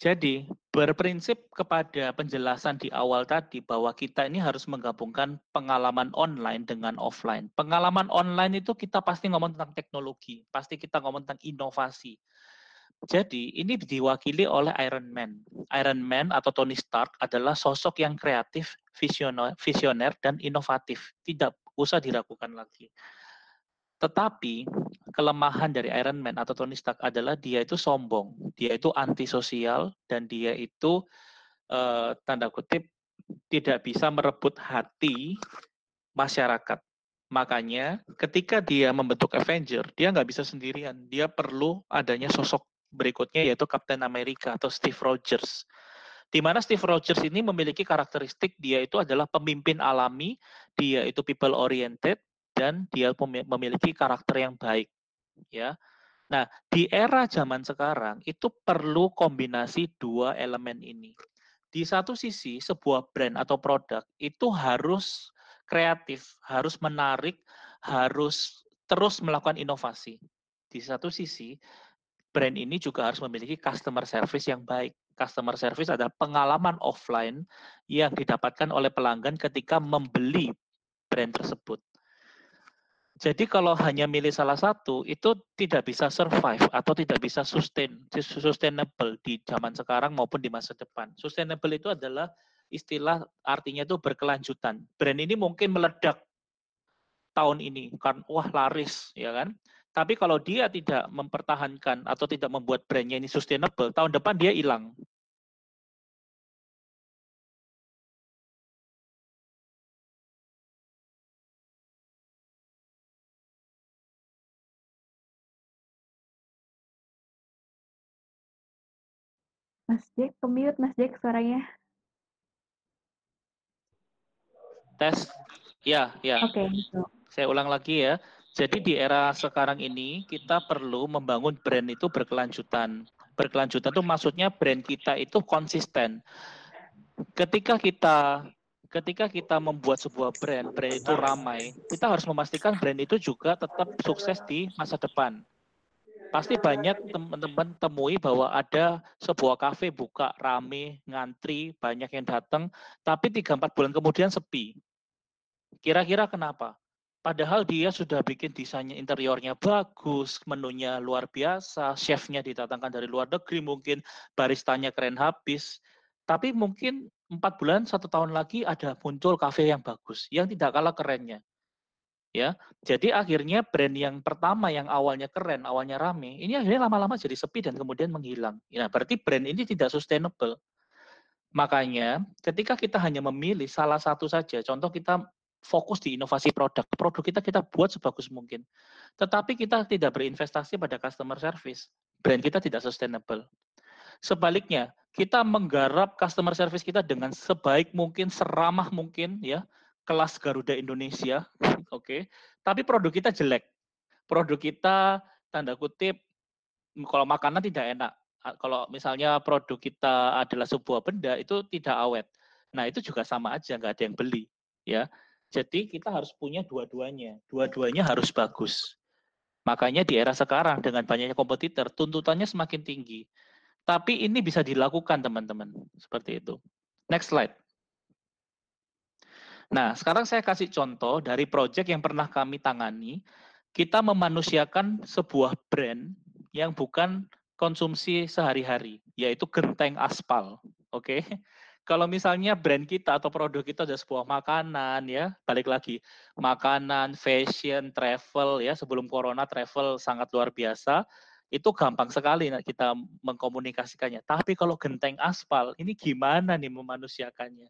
jadi 0.00 0.44
berprinsip 0.74 1.48
kepada 1.54 2.10
penjelasan 2.18 2.82
di 2.82 2.90
awal 2.90 3.22
tadi 3.24 3.62
bahwa 3.62 3.94
kita 3.94 4.26
ini 4.26 4.42
harus 4.42 4.66
menggabungkan 4.66 5.38
pengalaman 5.54 6.10
online 6.18 6.66
dengan 6.66 6.98
offline. 6.98 7.46
Pengalaman 7.54 8.10
online 8.10 8.58
itu 8.58 8.74
kita 8.74 8.98
pasti 9.00 9.30
ngomong 9.30 9.54
tentang 9.54 9.72
teknologi, 9.72 10.42
pasti 10.50 10.74
kita 10.74 10.98
ngomong 10.98 11.22
tentang 11.24 11.40
inovasi. 11.46 12.18
Jadi 13.04 13.52
ini 13.60 13.76
diwakili 13.76 14.48
oleh 14.48 14.72
Iron 14.80 15.12
Man. 15.12 15.44
Iron 15.76 16.00
Man 16.00 16.32
atau 16.32 16.50
Tony 16.50 16.74
Stark 16.74 17.14
adalah 17.20 17.52
sosok 17.52 18.00
yang 18.00 18.16
kreatif, 18.16 18.74
visioner, 18.96 20.12
dan 20.24 20.40
inovatif. 20.40 21.12
Tidak 21.22 21.52
usah 21.76 22.00
diragukan 22.00 22.50
lagi. 22.56 22.88
Tetapi 23.98 24.66
kelemahan 25.14 25.70
dari 25.70 25.88
Iron 25.94 26.18
Man 26.18 26.36
atau 26.36 26.52
Tony 26.52 26.74
Stark 26.74 26.98
adalah 27.00 27.38
dia 27.38 27.62
itu 27.62 27.78
sombong, 27.78 28.34
dia 28.58 28.74
itu 28.74 28.90
antisosial 28.94 29.94
dan 30.10 30.26
dia 30.26 30.52
itu 30.52 31.02
uh, 31.70 32.12
tanda 32.26 32.50
kutip 32.50 32.90
tidak 33.48 33.86
bisa 33.86 34.10
merebut 34.10 34.58
hati 34.58 35.38
masyarakat. 36.18 36.82
Makanya 37.32 38.02
ketika 38.20 38.60
dia 38.60 38.92
membentuk 38.94 39.32
Avenger, 39.34 39.86
dia 39.96 40.12
nggak 40.12 40.28
bisa 40.28 40.42
sendirian. 40.46 40.94
Dia 41.08 41.26
perlu 41.26 41.82
adanya 41.88 42.28
sosok 42.30 42.62
berikutnya 42.94 43.42
yaitu 43.42 43.66
Captain 43.66 44.02
America 44.06 44.54
atau 44.54 44.70
Steve 44.70 44.96
Rogers. 45.02 45.66
Di 46.30 46.42
mana 46.42 46.58
Steve 46.58 46.82
Rogers 46.82 47.22
ini 47.22 47.42
memiliki 47.42 47.86
karakteristik 47.86 48.58
dia 48.58 48.82
itu 48.82 48.98
adalah 48.98 49.26
pemimpin 49.30 49.78
alami, 49.78 50.34
dia 50.74 51.06
itu 51.06 51.22
people 51.22 51.54
oriented, 51.54 52.18
dan 52.54 52.86
dia 52.94 53.10
memiliki 53.44 53.90
karakter 53.90 54.46
yang 54.48 54.54
baik 54.54 54.88
ya. 55.50 55.74
Nah, 56.30 56.48
di 56.72 56.88
era 56.88 57.28
zaman 57.28 57.66
sekarang 57.66 58.24
itu 58.24 58.48
perlu 58.64 59.12
kombinasi 59.12 59.92
dua 60.00 60.32
elemen 60.38 60.80
ini. 60.80 61.12
Di 61.68 61.82
satu 61.82 62.14
sisi 62.14 62.62
sebuah 62.62 63.10
brand 63.10 63.36
atau 63.36 63.58
produk 63.58 64.00
itu 64.16 64.48
harus 64.54 65.28
kreatif, 65.66 66.38
harus 66.46 66.78
menarik, 66.78 67.42
harus 67.82 68.64
terus 68.86 69.18
melakukan 69.20 69.58
inovasi. 69.58 70.16
Di 70.70 70.80
satu 70.80 71.10
sisi 71.10 71.58
brand 72.30 72.54
ini 72.54 72.78
juga 72.78 73.10
harus 73.10 73.22
memiliki 73.22 73.58
customer 73.58 74.06
service 74.06 74.46
yang 74.48 74.62
baik. 74.62 74.94
Customer 75.14 75.54
service 75.54 75.94
adalah 75.94 76.10
pengalaman 76.18 76.74
offline 76.82 77.46
yang 77.86 78.10
didapatkan 78.10 78.70
oleh 78.74 78.90
pelanggan 78.90 79.38
ketika 79.38 79.78
membeli 79.78 80.50
brand 81.06 81.30
tersebut. 81.30 81.78
Jadi 83.14 83.46
kalau 83.46 83.78
hanya 83.78 84.10
milih 84.10 84.34
salah 84.34 84.58
satu 84.58 85.06
itu 85.06 85.38
tidak 85.54 85.86
bisa 85.86 86.10
survive 86.10 86.66
atau 86.74 86.92
tidak 86.98 87.22
bisa 87.22 87.46
sustain 87.46 88.02
sustainable 88.18 89.14
di 89.22 89.38
zaman 89.46 89.70
sekarang 89.70 90.18
maupun 90.18 90.42
di 90.42 90.50
masa 90.50 90.74
depan. 90.74 91.14
Sustainable 91.14 91.70
itu 91.70 91.94
adalah 91.94 92.26
istilah 92.74 93.22
artinya 93.46 93.86
itu 93.86 93.94
berkelanjutan. 94.02 94.82
Brand 94.98 95.20
ini 95.22 95.38
mungkin 95.38 95.70
meledak 95.70 96.26
tahun 97.38 97.62
ini 97.62 97.94
kan 98.02 98.26
wah 98.26 98.50
laris 98.50 99.14
ya 99.14 99.30
kan. 99.30 99.54
Tapi 99.94 100.18
kalau 100.18 100.42
dia 100.42 100.66
tidak 100.66 101.06
mempertahankan 101.14 102.02
atau 102.02 102.26
tidak 102.26 102.50
membuat 102.50 102.82
brandnya 102.90 103.14
ini 103.14 103.30
sustainable, 103.30 103.94
tahun 103.94 104.10
depan 104.10 104.34
dia 104.34 104.50
hilang. 104.50 104.90
Mas 119.94 120.10
Jack, 120.18 120.34
kemute 120.42 120.74
Mas 120.82 120.90
Jack 120.98 121.22
suaranya. 121.22 121.62
Tes. 124.98 125.30
Ya, 125.86 126.10
ya. 126.18 126.42
Oke, 126.42 126.58
okay, 126.58 126.82
gitu. 126.82 127.06
Saya 127.30 127.46
ulang 127.46 127.70
lagi 127.70 128.02
ya. 128.02 128.18
Jadi 128.58 128.82
di 128.82 128.98
era 128.98 129.30
sekarang 129.30 129.78
ini 129.78 130.26
kita 130.26 130.66
perlu 130.66 131.06
membangun 131.06 131.54
brand 131.62 131.86
itu 131.86 132.10
berkelanjutan. 132.10 133.06
Berkelanjutan 133.38 133.94
itu 133.94 134.02
maksudnya 134.02 134.50
brand 134.50 134.82
kita 134.82 135.14
itu 135.14 135.38
konsisten. 135.46 136.18
Ketika 137.38 137.78
kita 137.78 138.50
ketika 138.90 139.30
kita 139.30 139.62
membuat 139.62 140.02
sebuah 140.02 140.34
brand, 140.42 140.74
brand 140.74 140.98
itu 140.98 141.12
ramai, 141.14 141.70
kita 141.86 142.10
harus 142.10 142.26
memastikan 142.26 142.74
brand 142.82 142.98
itu 142.98 143.14
juga 143.22 143.54
tetap 143.54 143.94
sukses 144.02 144.42
di 144.42 144.66
masa 144.74 144.98
depan 144.98 145.46
pasti 146.34 146.58
banyak 146.58 147.14
teman-teman 147.14 147.78
temui 147.78 148.18
bahwa 148.18 148.50
ada 148.50 148.98
sebuah 149.22 149.54
kafe 149.54 149.94
buka 149.94 150.34
rame, 150.42 150.98
ngantri, 151.06 151.70
banyak 151.78 152.10
yang 152.10 152.26
datang, 152.26 152.74
tapi 153.06 153.30
3-4 153.30 153.70
bulan 153.70 153.94
kemudian 153.94 154.34
sepi. 154.34 154.74
Kira-kira 155.78 156.26
kenapa? 156.26 156.74
Padahal 157.22 157.62
dia 157.62 157.94
sudah 157.94 158.18
bikin 158.26 158.50
desainnya 158.50 158.98
interiornya 158.98 159.54
bagus, 159.54 160.42
menunya 160.42 160.98
luar 160.98 161.30
biasa, 161.30 161.94
chefnya 161.94 162.42
didatangkan 162.42 162.90
dari 162.90 163.06
luar 163.06 163.30
negeri, 163.30 163.62
mungkin 163.62 164.02
baristanya 164.34 164.90
keren 164.90 165.14
habis. 165.14 165.78
Tapi 166.26 166.50
mungkin 166.50 167.06
empat 167.30 167.62
bulan, 167.62 167.86
satu 167.86 168.10
tahun 168.10 168.34
lagi 168.34 168.66
ada 168.66 168.98
muncul 169.06 169.38
kafe 169.38 169.70
yang 169.70 169.86
bagus, 169.86 170.26
yang 170.34 170.50
tidak 170.50 170.74
kalah 170.74 170.98
kerennya 170.98 171.38
ya. 172.34 172.58
Jadi 172.82 173.14
akhirnya 173.14 173.62
brand 173.64 173.94
yang 173.94 174.18
pertama 174.20 174.68
yang 174.68 174.90
awalnya 174.90 175.30
keren, 175.30 175.64
awalnya 175.64 175.96
rame, 175.96 176.36
ini 176.42 176.58
akhirnya 176.58 176.90
lama-lama 176.90 177.14
jadi 177.14 177.38
sepi 177.38 177.64
dan 177.64 177.78
kemudian 177.78 178.10
menghilang. 178.10 178.58
Ya, 178.68 178.90
berarti 178.90 179.16
brand 179.16 179.46
ini 179.46 179.62
tidak 179.64 179.88
sustainable. 179.94 180.58
Makanya 181.54 182.26
ketika 182.42 182.74
kita 182.74 182.98
hanya 182.98 183.22
memilih 183.22 183.70
salah 183.70 184.02
satu 184.02 184.26
saja, 184.26 184.60
contoh 184.66 184.90
kita 184.90 185.22
fokus 185.64 186.02
di 186.02 186.18
inovasi 186.18 186.52
produk, 186.52 186.84
produk 186.92 187.22
kita 187.24 187.40
kita 187.40 187.64
buat 187.64 187.88
sebagus 187.94 188.28
mungkin. 188.28 188.66
Tetapi 189.16 189.56
kita 189.56 189.88
tidak 189.88 190.12
berinvestasi 190.12 190.76
pada 190.76 191.00
customer 191.00 191.40
service, 191.40 191.88
brand 192.20 192.42
kita 192.42 192.60
tidak 192.60 192.84
sustainable. 192.84 193.46
Sebaliknya, 194.20 194.92
kita 195.14 195.40
menggarap 195.46 196.18
customer 196.18 196.52
service 196.58 196.84
kita 196.84 197.00
dengan 197.00 197.30
sebaik 197.30 197.94
mungkin, 197.96 198.28
seramah 198.28 198.90
mungkin 198.90 199.38
ya, 199.40 199.64
kelas 200.04 200.36
Garuda 200.38 200.76
Indonesia, 200.76 201.48
oke. 201.92 202.04
Okay. 202.04 202.20
Tapi 202.60 202.84
produk 202.84 203.12
kita 203.12 203.32
jelek. 203.32 203.64
Produk 204.24 204.56
kita 204.56 205.20
tanda 205.52 205.76
kutip 205.76 206.16
kalau 207.08 207.26
makanan 207.26 207.60
tidak 207.64 207.98
enak. 207.98 208.12
Kalau 208.60 208.84
misalnya 208.92 209.40
produk 209.40 209.80
kita 209.80 210.38
adalah 210.44 210.68
sebuah 210.68 211.00
benda 211.00 211.40
itu 211.40 211.64
tidak 211.72 211.96
awet. 211.96 212.26
Nah, 212.76 212.84
itu 212.84 213.00
juga 213.00 213.24
sama 213.24 213.56
aja 213.56 213.80
nggak 213.80 213.92
ada 213.96 214.02
yang 214.04 214.16
beli, 214.16 214.44
ya. 214.84 215.08
Jadi 215.54 215.86
kita 215.88 216.10
harus 216.10 216.34
punya 216.34 216.66
dua-duanya. 216.66 217.38
Dua-duanya 217.48 218.04
harus 218.04 218.34
bagus. 218.34 218.98
Makanya 219.64 220.04
di 220.04 220.20
era 220.20 220.36
sekarang 220.36 220.84
dengan 220.84 221.08
banyaknya 221.08 221.32
kompetitor, 221.32 221.88
tuntutannya 221.88 222.44
semakin 222.44 222.84
tinggi. 222.84 223.24
Tapi 223.86 224.26
ini 224.28 224.44
bisa 224.44 224.60
dilakukan 224.60 225.24
teman-teman, 225.24 225.72
seperti 225.96 226.42
itu. 226.42 226.60
Next 227.08 227.32
slide. 227.32 227.54
Nah, 229.72 229.96
sekarang 229.96 230.28
saya 230.28 230.44
kasih 230.44 230.68
contoh 230.68 231.24
dari 231.24 231.48
proyek 231.48 231.88
yang 231.88 232.04
pernah 232.04 232.28
kami 232.28 232.60
tangani. 232.60 233.24
Kita 233.74 234.04
memanusiakan 234.04 235.02
sebuah 235.02 235.58
brand 235.66 236.14
yang 236.54 236.70
bukan 236.70 237.26
konsumsi 237.58 238.30
sehari-hari, 238.30 239.02
yaitu 239.18 239.48
genteng 239.50 239.98
aspal. 239.98 240.62
Oke. 240.94 241.20
Okay? 241.20 241.22
Kalau 241.84 242.08
misalnya 242.08 242.56
brand 242.56 242.88
kita 242.88 243.20
atau 243.20 243.28
produk 243.28 243.60
kita 243.60 243.84
ada 243.84 243.92
sebuah 243.92 244.24
makanan 244.24 245.04
ya, 245.04 245.36
balik 245.44 245.68
lagi, 245.68 246.00
makanan, 246.32 247.12
fashion, 247.12 247.92
travel 247.92 248.64
ya, 248.64 248.72
sebelum 248.72 249.04
corona 249.04 249.44
travel 249.44 250.00
sangat 250.00 250.32
luar 250.32 250.48
biasa, 250.48 251.04
itu 251.52 251.68
gampang 251.76 252.08
sekali 252.08 252.48
kita 252.64 252.96
mengkomunikasikannya. 253.20 254.24
Tapi 254.24 254.56
kalau 254.56 254.80
genteng 254.80 255.20
aspal, 255.20 255.76
ini 255.76 255.92
gimana 255.92 256.56
nih 256.56 256.72
memanusiakannya? 256.72 257.68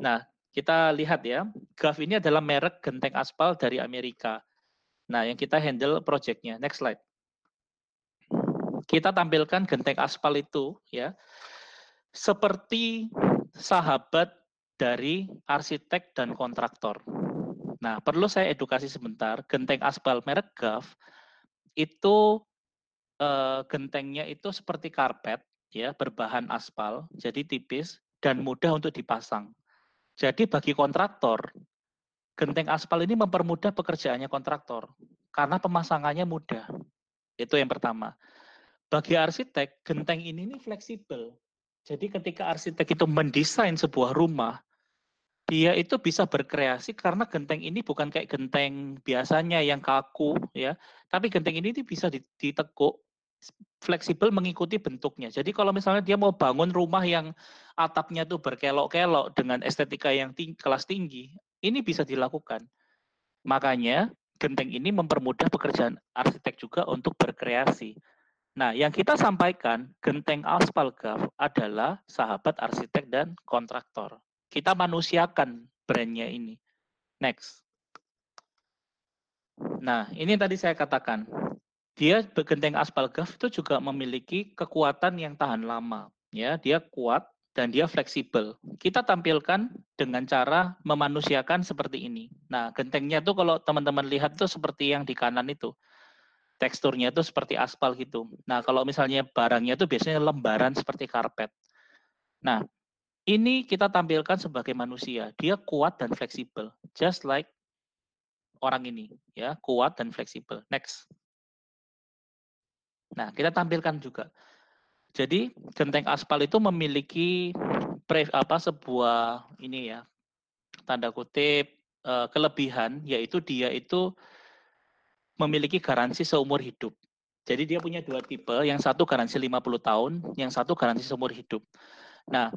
Nah, 0.00 0.24
kita 0.54 0.94
lihat 0.94 1.26
ya, 1.26 1.50
GAF 1.74 1.98
ini 1.98 2.22
adalah 2.22 2.38
merek 2.38 2.78
genteng 2.78 3.10
aspal 3.18 3.58
dari 3.58 3.82
Amerika. 3.82 4.38
Nah, 5.10 5.26
yang 5.26 5.34
kita 5.34 5.58
handle 5.58 5.98
projectnya. 6.06 6.62
Next 6.62 6.78
slide. 6.78 7.02
Kita 8.86 9.10
tampilkan 9.10 9.66
genteng 9.66 9.98
aspal 9.98 10.38
itu 10.38 10.78
ya, 10.94 11.10
seperti 12.14 13.10
sahabat 13.58 14.30
dari 14.78 15.26
arsitek 15.50 16.14
dan 16.14 16.38
kontraktor. 16.38 17.02
Nah, 17.82 17.98
perlu 17.98 18.30
saya 18.30 18.54
edukasi 18.54 18.86
sebentar, 18.86 19.42
genteng 19.50 19.82
aspal 19.82 20.22
merek 20.22 20.54
GAF 20.54 20.94
itu 21.74 22.38
eh, 23.18 23.60
gentengnya 23.66 24.22
itu 24.30 24.54
seperti 24.54 24.94
karpet 24.94 25.42
ya, 25.74 25.90
berbahan 25.98 26.46
aspal, 26.54 27.10
jadi 27.18 27.42
tipis 27.42 27.98
dan 28.22 28.38
mudah 28.46 28.78
untuk 28.78 28.94
dipasang. 28.94 29.50
Jadi 30.14 30.46
bagi 30.46 30.72
kontraktor, 30.72 31.50
genteng 32.38 32.70
aspal 32.70 33.02
ini 33.02 33.18
mempermudah 33.18 33.74
pekerjaannya 33.74 34.30
kontraktor 34.30 34.90
karena 35.34 35.58
pemasangannya 35.58 36.22
mudah. 36.22 36.70
Itu 37.34 37.58
yang 37.58 37.66
pertama. 37.66 38.14
Bagi 38.86 39.18
arsitek, 39.18 39.82
genteng 39.82 40.22
ini, 40.22 40.46
ini 40.46 40.56
fleksibel. 40.62 41.34
Jadi 41.82 42.06
ketika 42.08 42.48
arsitek 42.54 42.94
itu 42.94 43.04
mendesain 43.10 43.74
sebuah 43.74 44.14
rumah, 44.14 44.62
dia 45.44 45.76
itu 45.76 46.00
bisa 46.00 46.24
berkreasi 46.24 46.96
karena 46.96 47.28
genteng 47.28 47.60
ini 47.60 47.84
bukan 47.84 48.08
kayak 48.08 48.32
genteng 48.32 48.96
biasanya 49.04 49.60
yang 49.60 49.84
kaku 49.84 50.38
ya, 50.56 50.78
tapi 51.12 51.28
genteng 51.28 51.60
ini 51.60 51.76
bisa 51.84 52.08
ditekuk 52.40 53.04
fleksibel 53.84 54.32
mengikuti 54.32 54.80
bentuknya. 54.80 55.28
Jadi 55.28 55.52
kalau 55.52 55.70
misalnya 55.70 56.00
dia 56.00 56.16
mau 56.16 56.32
bangun 56.32 56.72
rumah 56.72 57.04
yang 57.04 57.36
atapnya 57.76 58.24
tuh 58.24 58.40
berkelok-kelok 58.40 59.36
dengan 59.36 59.60
estetika 59.60 60.08
yang 60.08 60.32
tinggi, 60.32 60.56
kelas 60.56 60.88
tinggi, 60.88 61.28
ini 61.60 61.84
bisa 61.84 62.04
dilakukan. 62.04 62.64
Makanya 63.44 64.08
genteng 64.40 64.72
ini 64.72 64.90
mempermudah 64.90 65.52
pekerjaan 65.52 66.00
arsitek 66.16 66.56
juga 66.56 66.82
untuk 66.88 67.12
berkreasi. 67.20 67.96
Nah, 68.54 68.70
yang 68.70 68.94
kita 68.94 69.18
sampaikan, 69.18 69.90
genteng 69.98 70.46
aspal 70.46 70.94
GAF 70.94 71.26
adalah 71.34 71.98
sahabat 72.06 72.54
arsitek 72.62 73.10
dan 73.10 73.26
kontraktor. 73.42 74.22
Kita 74.46 74.78
manusiakan 74.78 75.66
brandnya 75.84 76.30
ini. 76.30 76.54
Next. 77.18 77.66
Nah, 79.82 80.06
ini 80.14 80.38
tadi 80.38 80.54
saya 80.54 80.78
katakan. 80.78 81.43
Dia 81.94 82.26
genteng 82.26 82.74
aspal 82.74 83.06
gas 83.06 83.30
itu 83.38 83.62
juga 83.62 83.78
memiliki 83.78 84.50
kekuatan 84.58 85.14
yang 85.14 85.38
tahan 85.38 85.62
lama. 85.62 86.10
Ya, 86.34 86.58
dia 86.58 86.82
kuat 86.82 87.30
dan 87.54 87.70
dia 87.70 87.86
fleksibel. 87.86 88.58
Kita 88.82 89.06
tampilkan 89.06 89.70
dengan 89.94 90.26
cara 90.26 90.74
memanusiakan 90.82 91.62
seperti 91.62 92.10
ini. 92.10 92.26
Nah, 92.50 92.74
gentengnya 92.74 93.22
itu 93.22 93.30
kalau 93.30 93.62
teman-teman 93.62 94.02
lihat 94.10 94.34
tuh 94.34 94.50
seperti 94.50 94.90
yang 94.90 95.06
di 95.06 95.14
kanan 95.14 95.46
itu. 95.46 95.70
Teksturnya 96.58 97.14
itu 97.14 97.22
seperti 97.22 97.54
aspal 97.54 97.94
gitu. 97.94 98.26
Nah, 98.50 98.66
kalau 98.66 98.82
misalnya 98.82 99.22
barangnya 99.22 99.78
itu 99.78 99.86
biasanya 99.86 100.18
lembaran 100.18 100.74
seperti 100.74 101.06
karpet. 101.06 101.54
Nah, 102.42 102.66
ini 103.24 103.62
kita 103.62 103.86
tampilkan 103.86 104.36
sebagai 104.36 104.74
manusia. 104.74 105.30
Dia 105.38 105.54
kuat 105.54 106.02
dan 106.02 106.10
fleksibel, 106.10 106.74
just 106.98 107.22
like 107.22 107.46
orang 108.58 108.84
ini, 108.90 109.14
ya, 109.38 109.54
kuat 109.62 109.94
dan 109.94 110.10
fleksibel. 110.10 110.60
Next. 110.74 111.06
Nah, 113.14 113.30
kita 113.30 113.54
tampilkan 113.54 113.98
juga. 114.02 114.28
Jadi, 115.14 115.54
genteng 115.78 116.10
aspal 116.10 116.42
itu 116.42 116.58
memiliki 116.58 117.54
pre, 118.10 118.26
apa 118.34 118.58
sebuah 118.58 119.46
ini 119.62 119.94
ya, 119.94 120.02
tanda 120.84 121.14
kutip 121.14 121.70
eh, 122.04 122.26
kelebihan 122.34 123.00
yaitu 123.06 123.38
dia 123.38 123.70
itu 123.70 124.10
memiliki 125.38 125.78
garansi 125.78 126.26
seumur 126.26 126.58
hidup. 126.58 126.94
Jadi 127.44 127.76
dia 127.76 127.78
punya 127.78 128.00
dua 128.00 128.24
tipe, 128.24 128.56
yang 128.64 128.80
satu 128.80 129.04
garansi 129.04 129.36
50 129.36 129.76
tahun, 129.78 130.12
yang 130.34 130.48
satu 130.48 130.72
garansi 130.72 131.04
seumur 131.04 131.28
hidup. 131.28 131.60
Nah, 132.24 132.48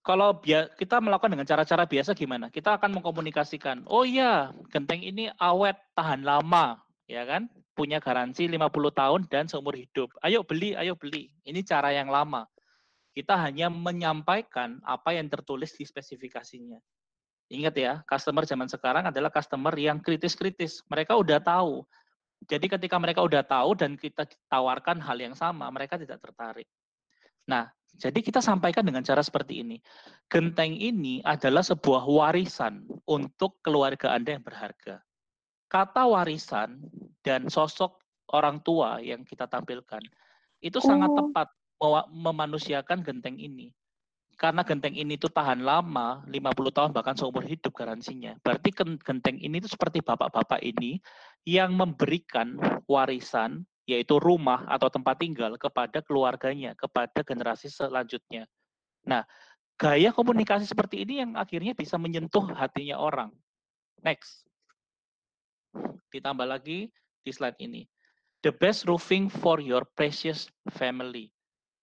kalau 0.00 0.38
kita 0.78 1.02
melakukan 1.02 1.34
dengan 1.34 1.44
cara-cara 1.44 1.84
biasa 1.84 2.14
gimana? 2.14 2.48
Kita 2.48 2.78
akan 2.78 3.00
mengkomunikasikan, 3.00 3.84
oh 3.90 4.06
iya, 4.06 4.54
genteng 4.70 5.02
ini 5.02 5.28
awet, 5.42 5.74
tahan 5.98 6.22
lama, 6.22 6.78
ya 7.10 7.26
kan? 7.26 7.50
Punya 7.74 7.98
garansi 7.98 8.46
50 8.46 8.70
tahun 8.94 9.20
dan 9.26 9.50
seumur 9.50 9.74
hidup. 9.74 10.14
Ayo 10.22 10.46
beli, 10.46 10.78
ayo 10.78 10.94
beli. 10.94 11.34
Ini 11.42 11.66
cara 11.66 11.90
yang 11.90 12.06
lama. 12.06 12.46
Kita 13.10 13.34
hanya 13.34 13.66
menyampaikan 13.66 14.78
apa 14.86 15.18
yang 15.18 15.26
tertulis 15.26 15.74
di 15.74 15.82
spesifikasinya. 15.82 16.78
Ingat 17.50 17.74
ya, 17.74 17.92
customer 18.06 18.46
zaman 18.46 18.70
sekarang 18.70 19.10
adalah 19.10 19.34
customer 19.34 19.74
yang 19.74 19.98
kritis-kritis. 19.98 20.86
Mereka 20.86 21.18
udah 21.18 21.42
tahu. 21.42 21.82
Jadi 22.46 22.70
ketika 22.70 22.96
mereka 23.02 23.26
udah 23.26 23.42
tahu 23.42 23.74
dan 23.74 23.98
kita 23.98 24.30
tawarkan 24.46 25.02
hal 25.02 25.18
yang 25.18 25.34
sama, 25.34 25.66
mereka 25.74 25.98
tidak 25.98 26.22
tertarik. 26.22 26.70
Nah, 27.50 27.66
jadi 27.98 28.22
kita 28.22 28.38
sampaikan 28.38 28.86
dengan 28.86 29.02
cara 29.02 29.18
seperti 29.18 29.66
ini. 29.66 29.82
Genteng 30.30 30.78
ini 30.78 31.18
adalah 31.26 31.66
sebuah 31.66 32.06
warisan 32.06 32.86
untuk 33.02 33.58
keluarga 33.66 34.14
Anda 34.14 34.38
yang 34.38 34.46
berharga. 34.46 35.02
Kata 35.70 36.02
warisan 36.10 36.82
dan 37.22 37.46
sosok 37.46 38.02
orang 38.34 38.58
tua 38.66 38.98
yang 38.98 39.22
kita 39.22 39.46
tampilkan 39.46 40.02
itu 40.58 40.82
oh. 40.82 40.84
sangat 40.84 41.10
tepat 41.14 41.48
memanusiakan 42.10 43.00
genteng 43.00 43.38
ini. 43.40 43.72
Karena 44.36 44.64
genteng 44.64 44.96
ini 44.96 45.20
itu 45.20 45.28
tahan 45.28 45.60
lama, 45.60 46.24
50 46.24 46.32
tahun 46.72 46.90
bahkan 46.96 47.12
seumur 47.12 47.44
hidup 47.44 47.76
garansinya. 47.76 48.40
Berarti 48.40 48.72
genteng 49.04 49.36
ini 49.36 49.60
itu 49.60 49.68
seperti 49.68 50.00
bapak-bapak 50.00 50.64
ini 50.64 50.96
yang 51.44 51.76
memberikan 51.76 52.56
warisan 52.88 53.68
yaitu 53.84 54.16
rumah 54.16 54.64
atau 54.64 54.88
tempat 54.88 55.20
tinggal 55.20 55.60
kepada 55.60 56.00
keluarganya, 56.00 56.72
kepada 56.72 57.20
generasi 57.20 57.68
selanjutnya. 57.68 58.48
Nah, 59.04 59.28
gaya 59.76 60.08
komunikasi 60.08 60.64
seperti 60.64 61.04
ini 61.04 61.20
yang 61.20 61.30
akhirnya 61.36 61.76
bisa 61.76 62.00
menyentuh 62.00 62.48
hatinya 62.56 62.96
orang. 62.96 63.32
Next. 64.00 64.49
Ditambah 66.10 66.46
lagi 66.46 66.90
di 67.22 67.30
slide 67.30 67.58
ini. 67.62 67.86
The 68.40 68.50
best 68.56 68.88
roofing 68.88 69.28
for 69.28 69.60
your 69.60 69.84
precious 69.84 70.48
family. 70.72 71.28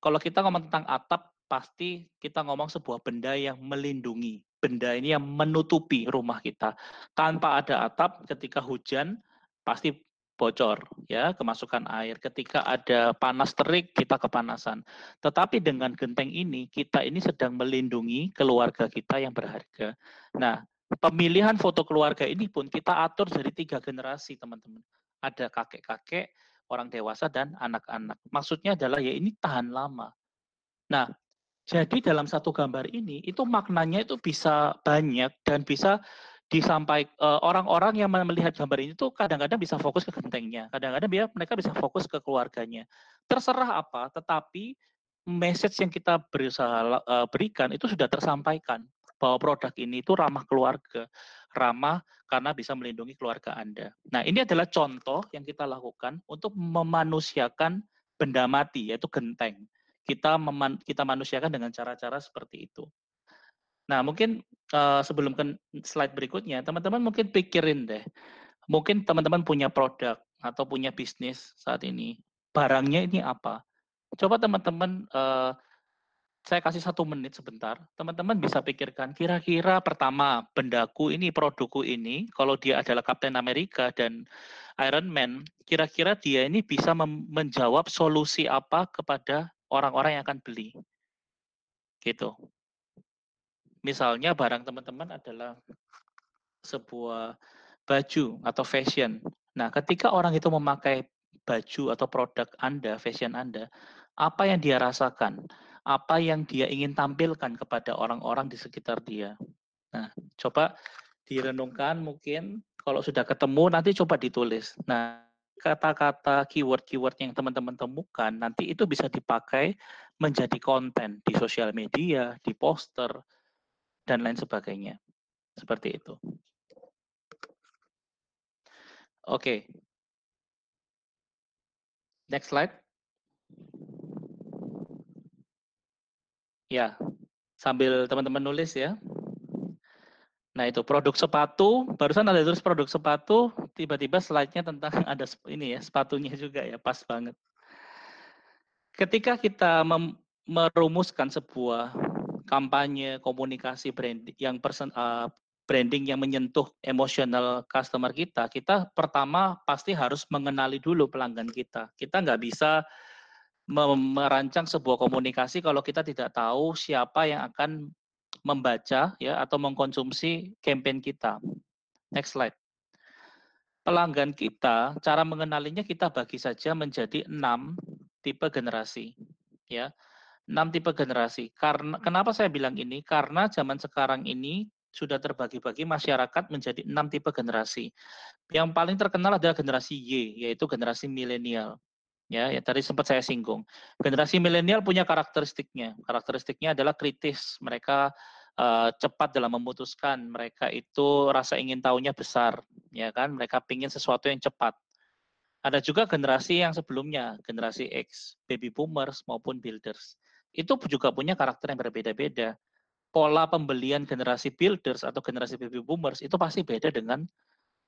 Kalau 0.02 0.18
kita 0.18 0.42
ngomong 0.42 0.70
tentang 0.70 0.86
atap, 0.90 1.30
pasti 1.46 2.06
kita 2.18 2.42
ngomong 2.44 2.68
sebuah 2.68 3.02
benda 3.06 3.38
yang 3.38 3.62
melindungi. 3.62 4.42
Benda 4.58 4.98
ini 4.98 5.14
yang 5.14 5.22
menutupi 5.22 6.10
rumah 6.10 6.42
kita. 6.42 6.74
Tanpa 7.14 7.62
ada 7.62 7.86
atap, 7.86 8.26
ketika 8.26 8.58
hujan, 8.58 9.22
pasti 9.62 9.94
bocor 10.38 10.78
ya 11.10 11.34
kemasukan 11.34 11.90
air 11.90 12.22
ketika 12.22 12.62
ada 12.62 13.12
panas 13.18 13.58
terik 13.58 13.92
kita 13.98 14.22
kepanasan 14.22 14.86
tetapi 15.20 15.58
dengan 15.58 15.98
genteng 15.98 16.30
ini 16.30 16.70
kita 16.70 17.02
ini 17.02 17.18
sedang 17.18 17.58
melindungi 17.58 18.32
keluarga 18.38 18.86
kita 18.86 19.18
yang 19.18 19.34
berharga 19.34 19.98
nah 20.38 20.62
pemilihan 20.96 21.60
foto 21.60 21.84
keluarga 21.84 22.24
ini 22.24 22.48
pun 22.48 22.72
kita 22.72 23.04
atur 23.04 23.28
dari 23.28 23.52
tiga 23.52 23.84
generasi 23.84 24.40
teman-teman. 24.40 24.80
Ada 25.20 25.52
kakek-kakek 25.52 26.32
orang 26.72 26.88
dewasa 26.88 27.28
dan 27.28 27.52
anak-anak. 27.60 28.16
Maksudnya 28.32 28.80
adalah 28.80 29.04
ya 29.04 29.12
ini 29.12 29.36
tahan 29.36 29.72
lama. 29.72 30.08
Nah 30.88 31.12
jadi 31.68 32.00
dalam 32.00 32.24
satu 32.24 32.56
gambar 32.56 32.88
ini 32.96 33.20
itu 33.28 33.44
maknanya 33.44 34.08
itu 34.08 34.16
bisa 34.16 34.72
banyak 34.88 35.36
dan 35.44 35.68
bisa 35.68 36.00
disampaikan 36.48 37.12
uh, 37.20 37.44
orang-orang 37.44 38.00
yang 38.00 38.08
melihat 38.08 38.56
gambar 38.56 38.80
ini 38.80 38.96
tuh 38.96 39.12
kadang-kadang 39.12 39.60
bisa 39.60 39.76
fokus 39.76 40.08
ke 40.08 40.16
gentengnya, 40.16 40.72
kadang-kadang 40.72 41.12
dia 41.12 41.24
mereka 41.36 41.60
bisa 41.60 41.76
fokus 41.76 42.08
ke 42.08 42.24
keluarganya. 42.24 42.88
Terserah 43.28 43.84
apa, 43.84 44.08
tetapi 44.16 44.80
message 45.28 45.76
yang 45.84 45.92
kita 45.92 46.24
berusaha 46.32 47.04
uh, 47.04 47.28
berikan 47.28 47.68
itu 47.76 47.92
sudah 47.92 48.08
tersampaikan 48.08 48.88
bahwa 49.18 49.38
produk 49.42 49.74
ini 49.78 50.06
itu 50.06 50.14
ramah 50.14 50.46
keluarga, 50.46 51.10
ramah 51.54 52.02
karena 52.30 52.54
bisa 52.54 52.78
melindungi 52.78 53.18
keluarga 53.18 53.58
Anda. 53.58 53.90
Nah, 54.14 54.22
ini 54.22 54.44
adalah 54.46 54.70
contoh 54.70 55.26
yang 55.34 55.44
kita 55.44 55.66
lakukan 55.66 56.22
untuk 56.30 56.54
memanusiakan 56.54 57.82
benda 58.18 58.46
mati 58.46 58.94
yaitu 58.94 59.10
genteng. 59.10 59.66
Kita 60.08 60.40
meman 60.40 60.80
kita 60.82 61.04
manusiakan 61.04 61.52
dengan 61.52 61.74
cara-cara 61.74 62.22
seperti 62.22 62.70
itu. 62.72 62.84
Nah, 63.88 64.04
mungkin 64.04 64.44
uh, 64.76 65.00
sebelum 65.00 65.32
ke 65.32 65.56
slide 65.88 66.12
berikutnya, 66.12 66.60
teman-teman 66.64 67.00
mungkin 67.00 67.32
pikirin 67.32 67.88
deh. 67.88 68.04
Mungkin 68.68 69.08
teman-teman 69.08 69.48
punya 69.48 69.72
produk 69.72 70.20
atau 70.44 70.68
punya 70.68 70.92
bisnis 70.92 71.56
saat 71.56 71.88
ini. 71.88 72.20
Barangnya 72.52 73.08
ini 73.08 73.24
apa? 73.24 73.64
Coba 74.20 74.36
teman-teman, 74.40 75.08
uh, 75.16 75.56
saya 76.48 76.64
kasih 76.64 76.80
satu 76.80 77.04
menit 77.04 77.36
sebentar. 77.36 77.76
Teman-teman 78.00 78.40
bisa 78.40 78.64
pikirkan, 78.64 79.12
kira-kira 79.12 79.84
pertama, 79.84 80.48
bendaku 80.56 81.12
ini, 81.12 81.28
produkku 81.28 81.84
ini, 81.84 82.32
kalau 82.32 82.56
dia 82.56 82.80
adalah 82.80 83.04
Captain 83.04 83.36
America 83.36 83.92
dan 83.92 84.24
Iron 84.80 85.12
Man, 85.12 85.44
kira-kira 85.68 86.16
dia 86.16 86.48
ini 86.48 86.64
bisa 86.64 86.96
menjawab 87.28 87.92
solusi 87.92 88.48
apa 88.48 88.88
kepada 88.88 89.52
orang-orang 89.68 90.16
yang 90.16 90.24
akan 90.24 90.40
beli. 90.40 90.72
Gitu. 92.00 92.32
Misalnya 93.84 94.32
barang 94.32 94.64
teman-teman 94.64 95.20
adalah 95.20 95.60
sebuah 96.64 97.36
baju 97.84 98.26
atau 98.48 98.64
fashion. 98.64 99.20
Nah, 99.52 99.68
ketika 99.68 100.16
orang 100.16 100.32
itu 100.32 100.48
memakai 100.48 101.04
baju 101.44 101.92
atau 101.92 102.08
produk 102.08 102.48
Anda, 102.64 102.96
fashion 102.96 103.36
Anda, 103.36 103.68
apa 104.16 104.48
yang 104.48 104.64
dia 104.64 104.80
rasakan? 104.80 105.44
Apa 105.88 106.20
yang 106.20 106.44
dia 106.44 106.68
ingin 106.68 106.92
tampilkan 106.92 107.56
kepada 107.56 107.96
orang-orang 107.96 108.52
di 108.52 108.60
sekitar 108.60 109.00
dia? 109.08 109.40
Nah, 109.96 110.12
coba 110.36 110.76
direnungkan 111.24 112.04
mungkin 112.04 112.60
kalau 112.84 113.00
sudah 113.00 113.24
ketemu 113.24 113.72
nanti 113.72 113.96
coba 113.96 114.20
ditulis. 114.20 114.76
Nah, 114.84 115.24
kata-kata 115.64 116.44
keyword-keyword 116.52 117.16
yang 117.24 117.32
teman-teman 117.32 117.80
temukan 117.80 118.32
nanti 118.36 118.70
itu 118.72 118.84
bisa 118.84 119.08
dipakai 119.08 119.80
menjadi 120.20 120.60
konten 120.60 121.24
di 121.24 121.34
sosial 121.40 121.72
media, 121.72 122.36
di 122.44 122.52
poster 122.52 123.10
dan 124.04 124.24
lain 124.24 124.38
sebagainya. 124.38 125.00
Seperti 125.58 125.98
itu. 125.98 126.14
Oke. 129.28 129.42
Okay. 129.42 129.60
Next 132.28 132.52
slide. 132.52 132.72
Ya, 136.68 137.00
sambil 137.56 138.06
teman-teman 138.12 138.44
nulis 138.44 138.76
ya. 138.76 139.00
Nah 140.58 140.66
itu 140.66 140.82
produk 140.82 141.14
sepatu, 141.14 141.86
barusan 142.02 142.26
ada 142.26 142.42
tulis 142.42 142.66
produk 142.66 142.90
sepatu, 142.90 143.54
tiba-tiba 143.78 144.18
slide-nya 144.18 144.66
tentang 144.66 144.90
ada 145.12 145.26
ini 145.46 145.78
ya, 145.78 145.80
sepatunya 145.80 146.34
juga 146.34 146.66
ya, 146.66 146.82
pas 146.82 146.98
banget. 147.06 147.38
Ketika 148.98 149.38
kita 149.38 149.86
merumuskan 150.50 151.30
sebuah 151.30 151.94
kampanye 152.50 153.22
komunikasi 153.22 153.94
brand 153.94 154.26
yang 154.42 154.58
person, 154.58 154.90
uh, 154.98 155.30
branding 155.70 156.10
yang 156.10 156.18
menyentuh 156.18 156.66
emosional 156.82 157.62
customer 157.70 158.10
kita, 158.10 158.50
kita 158.50 158.90
pertama 158.98 159.62
pasti 159.68 159.94
harus 159.94 160.26
mengenali 160.34 160.82
dulu 160.82 161.06
pelanggan 161.06 161.52
kita. 161.52 161.94
Kita 161.94 162.24
nggak 162.24 162.42
bisa 162.42 162.82
merancang 163.68 164.64
sebuah 164.64 164.96
komunikasi 164.96 165.60
kalau 165.60 165.84
kita 165.84 166.00
tidak 166.00 166.32
tahu 166.32 166.72
siapa 166.72 167.28
yang 167.28 167.52
akan 167.52 167.92
membaca 168.48 169.12
ya 169.20 169.34
atau 169.44 169.60
mengkonsumsi 169.60 170.56
campaign 170.64 171.04
kita. 171.04 171.36
Next 172.16 172.34
slide. 172.36 172.56
Pelanggan 173.84 174.36
kita, 174.36 175.00
cara 175.00 175.24
mengenalinya 175.24 175.84
kita 175.84 176.12
bagi 176.12 176.40
saja 176.40 176.76
menjadi 176.76 177.28
enam 177.28 177.76
tipe 178.24 178.48
generasi. 178.52 179.16
Ya, 179.68 179.92
enam 180.48 180.72
tipe 180.72 180.92
generasi. 180.96 181.52
Karena 181.56 182.00
kenapa 182.00 182.32
saya 182.32 182.48
bilang 182.48 182.76
ini? 182.80 183.04
Karena 183.04 183.52
zaman 183.52 183.80
sekarang 183.80 184.24
ini 184.28 184.68
sudah 184.92 185.20
terbagi-bagi 185.20 185.84
masyarakat 185.84 186.48
menjadi 186.52 186.84
enam 186.88 187.12
tipe 187.12 187.32
generasi. 187.32 187.92
Yang 188.52 188.68
paling 188.72 188.96
terkenal 188.96 189.36
adalah 189.36 189.56
generasi 189.56 189.96
Y, 189.96 190.44
yaitu 190.48 190.64
generasi 190.68 191.12
milenial. 191.12 191.80
Ya, 192.28 192.52
yang 192.52 192.60
tadi 192.60 192.84
sempat 192.84 193.08
saya 193.08 193.24
singgung. 193.24 193.64
Generasi 194.04 194.44
milenial 194.44 194.84
punya 194.84 195.08
karakteristiknya. 195.08 195.96
Karakteristiknya 196.04 196.76
adalah 196.76 196.92
kritis. 196.92 197.56
Mereka 197.64 198.12
uh, 198.60 198.90
cepat 199.00 199.32
dalam 199.32 199.56
memutuskan. 199.56 200.28
Mereka 200.28 200.68
itu 200.76 201.32
rasa 201.32 201.56
ingin 201.56 201.80
tahunya 201.80 202.12
besar, 202.12 202.60
ya 202.92 203.16
kan? 203.16 203.32
Mereka 203.32 203.64
ingin 203.72 203.88
sesuatu 203.88 204.28
yang 204.28 204.44
cepat. 204.44 204.76
Ada 205.64 205.80
juga 205.80 206.04
generasi 206.04 206.64
yang 206.64 206.76
sebelumnya, 206.76 207.40
generasi 207.48 207.88
X, 207.90 208.36
baby 208.46 208.70
boomers 208.76 209.24
maupun 209.24 209.64
builders. 209.64 210.20
Itu 210.52 210.76
juga 210.88 211.16
punya 211.16 211.34
karakter 211.34 211.72
yang 211.72 211.80
berbeda-beda. 211.80 212.60
Pola 213.08 213.48
pembelian 213.48 214.04
generasi 214.04 214.52
builders 214.52 215.08
atau 215.08 215.24
generasi 215.24 215.56
baby 215.56 215.80
boomers 215.80 216.20
itu 216.20 216.36
pasti 216.36 216.62
beda 216.62 216.92
dengan 216.92 217.24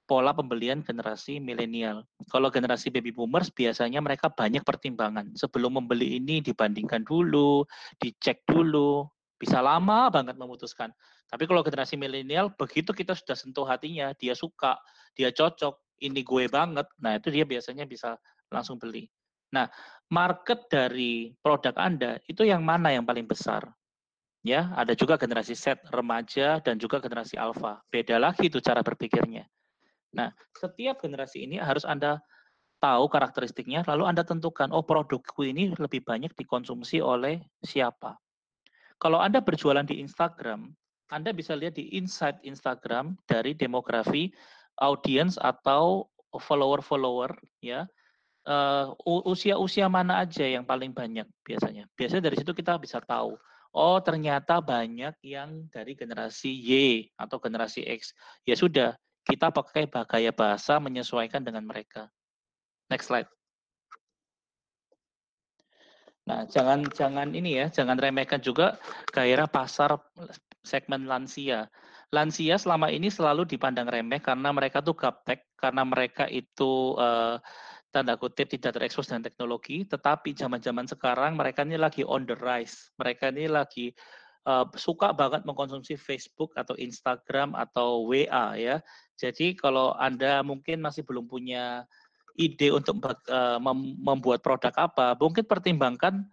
pola 0.09 0.33
pembelian 0.33 0.81
generasi 0.81 1.37
milenial. 1.37 2.01
Kalau 2.33 2.49
generasi 2.49 2.89
baby 2.89 3.13
boomers 3.13 3.53
biasanya 3.53 4.01
mereka 4.01 4.33
banyak 4.33 4.65
pertimbangan. 4.65 5.37
Sebelum 5.37 5.77
membeli 5.77 6.17
ini 6.17 6.41
dibandingkan 6.41 7.05
dulu, 7.05 7.61
dicek 8.01 8.41
dulu, 8.49 9.05
bisa 9.37 9.61
lama 9.61 10.09
banget 10.09 10.33
memutuskan. 10.33 10.89
Tapi 11.29 11.45
kalau 11.45 11.61
generasi 11.61 11.93
milenial 11.93 12.49
begitu 12.57 12.89
kita 12.89 13.13
sudah 13.13 13.37
sentuh 13.37 13.69
hatinya, 13.69 14.09
dia 14.17 14.33
suka, 14.33 14.81
dia 15.13 15.29
cocok, 15.29 15.77
ini 16.01 16.25
gue 16.25 16.49
banget. 16.49 16.89
Nah, 16.97 17.21
itu 17.21 17.29
dia 17.29 17.45
biasanya 17.45 17.85
bisa 17.85 18.17
langsung 18.49 18.81
beli. 18.81 19.05
Nah, 19.53 19.69
market 20.09 20.65
dari 20.73 21.37
produk 21.37 21.77
Anda 21.77 22.17
itu 22.25 22.49
yang 22.49 22.65
mana 22.65 22.89
yang 22.89 23.05
paling 23.05 23.29
besar? 23.29 23.61
Ya, 24.41 24.73
ada 24.73 24.97
juga 24.97 25.21
generasi 25.21 25.53
Z 25.53 25.85
remaja 25.93 26.57
dan 26.65 26.81
juga 26.81 26.97
generasi 26.97 27.37
alpha. 27.37 27.83
Beda 27.93 28.17
lagi 28.17 28.49
itu 28.49 28.57
cara 28.57 28.81
berpikirnya. 28.81 29.45
Nah, 30.15 30.33
setiap 30.57 31.01
generasi 31.01 31.45
ini 31.45 31.61
harus 31.61 31.85
Anda 31.85 32.21
tahu 32.79 33.11
karakteristiknya, 33.11 33.83
lalu 33.85 34.07
Anda 34.07 34.23
tentukan, 34.23 34.71
oh 34.71 34.81
produkku 34.81 35.43
ini 35.45 35.75
lebih 35.75 36.01
banyak 36.01 36.31
dikonsumsi 36.33 37.03
oleh 37.03 37.43
siapa. 37.61 38.15
Kalau 38.99 39.19
Anda 39.19 39.43
berjualan 39.43 39.83
di 39.83 39.99
Instagram, 39.99 40.71
Anda 41.11 41.33
bisa 41.33 41.55
lihat 41.55 41.75
di 41.75 41.93
insight 41.97 42.39
Instagram 42.45 43.17
dari 43.27 43.55
demografi 43.55 44.31
audiens 44.79 45.35
atau 45.41 46.07
follower-follower 46.35 47.35
ya. 47.59 47.89
Uh, 48.49 48.95
usia-usia 49.29 49.85
mana 49.91 50.25
aja 50.25 50.41
yang 50.41 50.65
paling 50.65 50.95
banyak 50.95 51.27
biasanya. 51.45 51.85
Biasanya 51.93 52.31
dari 52.31 52.37
situ 52.39 52.55
kita 52.55 52.81
bisa 52.81 52.97
tahu 53.03 53.37
oh 53.73 53.97
ternyata 54.01 54.57
banyak 54.61 55.13
yang 55.21 55.69
dari 55.69 55.93
generasi 55.93 56.49
Y 56.49 56.71
atau 57.17 57.37
generasi 57.37 57.85
X. 57.85 58.13
Ya 58.45 58.57
sudah, 58.57 58.97
kita 59.29 59.53
pakai 59.53 59.85
gaya 59.85 60.33
bahasa 60.33 60.81
menyesuaikan 60.81 61.45
dengan 61.45 61.61
mereka. 61.61 62.09
Next 62.89 63.13
slide. 63.13 63.29
Nah, 66.25 66.45
jangan 66.45 66.85
jangan 66.93 67.33
ini 67.33 67.57
ya, 67.57 67.73
jangan 67.73 67.97
remehkan 67.97 68.41
juga 68.41 68.77
gairah 69.13 69.49
pasar 69.49 69.97
segmen 70.61 71.09
lansia. 71.09 71.69
Lansia 72.13 72.57
selama 72.57 72.89
ini 72.89 73.09
selalu 73.09 73.45
dipandang 73.45 73.89
remeh 73.89 74.21
karena 74.21 74.49
mereka 74.53 74.81
tuh 74.81 74.97
gaptek, 74.97 75.45
karena 75.57 75.85
mereka 75.85 76.25
itu 76.29 76.97
uh, 76.97 77.37
tanda 77.89 78.13
kutip 78.17 78.49
tidak 78.49 78.77
terekspos 78.77 79.09
dengan 79.09 79.25
teknologi, 79.25 79.85
tetapi 79.85 80.37
zaman-zaman 80.37 80.85
sekarang 80.85 81.33
mereka 81.33 81.65
ini 81.65 81.81
lagi 81.81 82.05
on 82.05 82.29
the 82.29 82.37
rise. 82.37 82.93
Mereka 83.01 83.33
ini 83.33 83.49
lagi 83.49 83.89
uh, 84.45 84.69
suka 84.77 85.13
banget 85.13 85.45
mengkonsumsi 85.49 85.97
Facebook 85.97 86.53
atau 86.53 86.77
Instagram 86.77 87.57
atau 87.57 88.05
WA 88.05 88.53
ya. 88.57 88.77
Jadi 89.19 89.51
kalau 89.59 89.91
Anda 89.99 90.39
mungkin 90.47 90.79
masih 90.79 91.03
belum 91.03 91.27
punya 91.27 91.83
ide 92.39 92.71
untuk 92.71 93.03
mem 93.59 93.79
membuat 93.99 94.39
produk 94.39 94.71
apa, 94.79 95.11
mungkin 95.19 95.43
pertimbangkan 95.43 96.23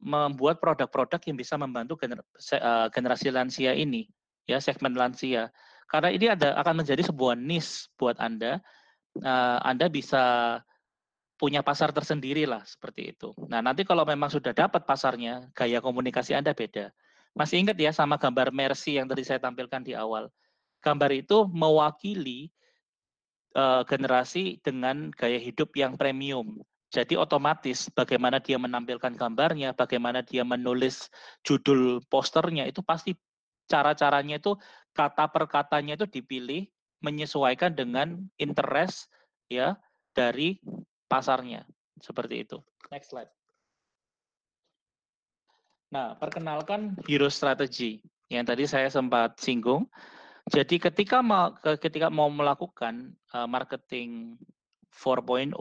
membuat 0.00 0.60
produk-produk 0.60 1.20
yang 1.28 1.36
bisa 1.36 1.60
membantu 1.60 2.00
uh, 2.00 2.88
generasi 2.88 3.28
lansia 3.28 3.76
ini, 3.76 4.08
ya 4.48 4.56
segmen 4.56 4.96
lansia. 4.96 5.52
Karena 5.88 6.08
ini 6.08 6.32
ada 6.32 6.56
akan 6.60 6.80
menjadi 6.84 7.04
sebuah 7.04 7.36
niche 7.36 7.92
buat 8.00 8.16
Anda. 8.16 8.60
Uh, 9.14 9.62
anda 9.62 9.86
bisa 9.86 10.58
punya 11.38 11.62
pasar 11.62 11.94
tersendiri 11.94 12.48
lah 12.48 12.66
seperti 12.66 13.14
itu. 13.14 13.30
Nah 13.46 13.62
nanti 13.62 13.86
kalau 13.86 14.02
memang 14.02 14.32
sudah 14.32 14.50
dapat 14.50 14.82
pasarnya, 14.88 15.50
gaya 15.54 15.78
komunikasi 15.78 16.34
Anda 16.34 16.50
beda. 16.50 16.90
Masih 17.34 17.62
ingat 17.62 17.74
ya 17.78 17.90
sama 17.90 18.14
gambar 18.18 18.54
Mercy 18.54 18.98
yang 18.98 19.10
tadi 19.10 19.26
saya 19.26 19.42
tampilkan 19.42 19.82
di 19.82 19.94
awal. 19.94 20.30
Gambar 20.84 21.10
itu 21.16 21.48
mewakili 21.48 22.52
uh, 23.56 23.80
generasi 23.88 24.60
dengan 24.60 25.08
gaya 25.16 25.40
hidup 25.40 25.72
yang 25.72 25.96
premium. 25.96 26.60
Jadi 26.92 27.16
otomatis 27.16 27.90
bagaimana 27.90 28.38
dia 28.38 28.60
menampilkan 28.60 29.16
gambarnya, 29.16 29.72
bagaimana 29.72 30.20
dia 30.22 30.44
menulis 30.44 31.10
judul 31.42 32.04
posternya 32.06 32.68
itu 32.68 32.84
pasti 32.84 33.16
cara-caranya 33.66 34.38
itu 34.38 34.54
kata 34.94 35.26
per 35.32 35.48
katanya 35.50 35.98
itu 35.98 36.06
dipilih 36.06 36.68
menyesuaikan 37.02 37.74
dengan 37.74 38.22
interest 38.38 39.10
ya 39.50 39.74
dari 40.14 40.62
pasarnya. 41.10 41.66
Seperti 41.98 42.46
itu. 42.46 42.60
Next 42.92 43.10
slide. 43.10 43.32
Nah, 45.90 46.14
perkenalkan 46.18 46.98
hero 47.06 47.30
strategy 47.30 48.02
yang 48.30 48.46
tadi 48.46 48.66
saya 48.66 48.90
sempat 48.90 49.38
singgung. 49.38 49.86
Jadi 50.52 50.76
ketika 50.76 51.24
mau 51.24 51.56
ketika 51.80 52.12
mau 52.12 52.28
melakukan 52.28 53.16
uh, 53.32 53.48
marketing 53.48 54.36
4.0, 54.92 55.56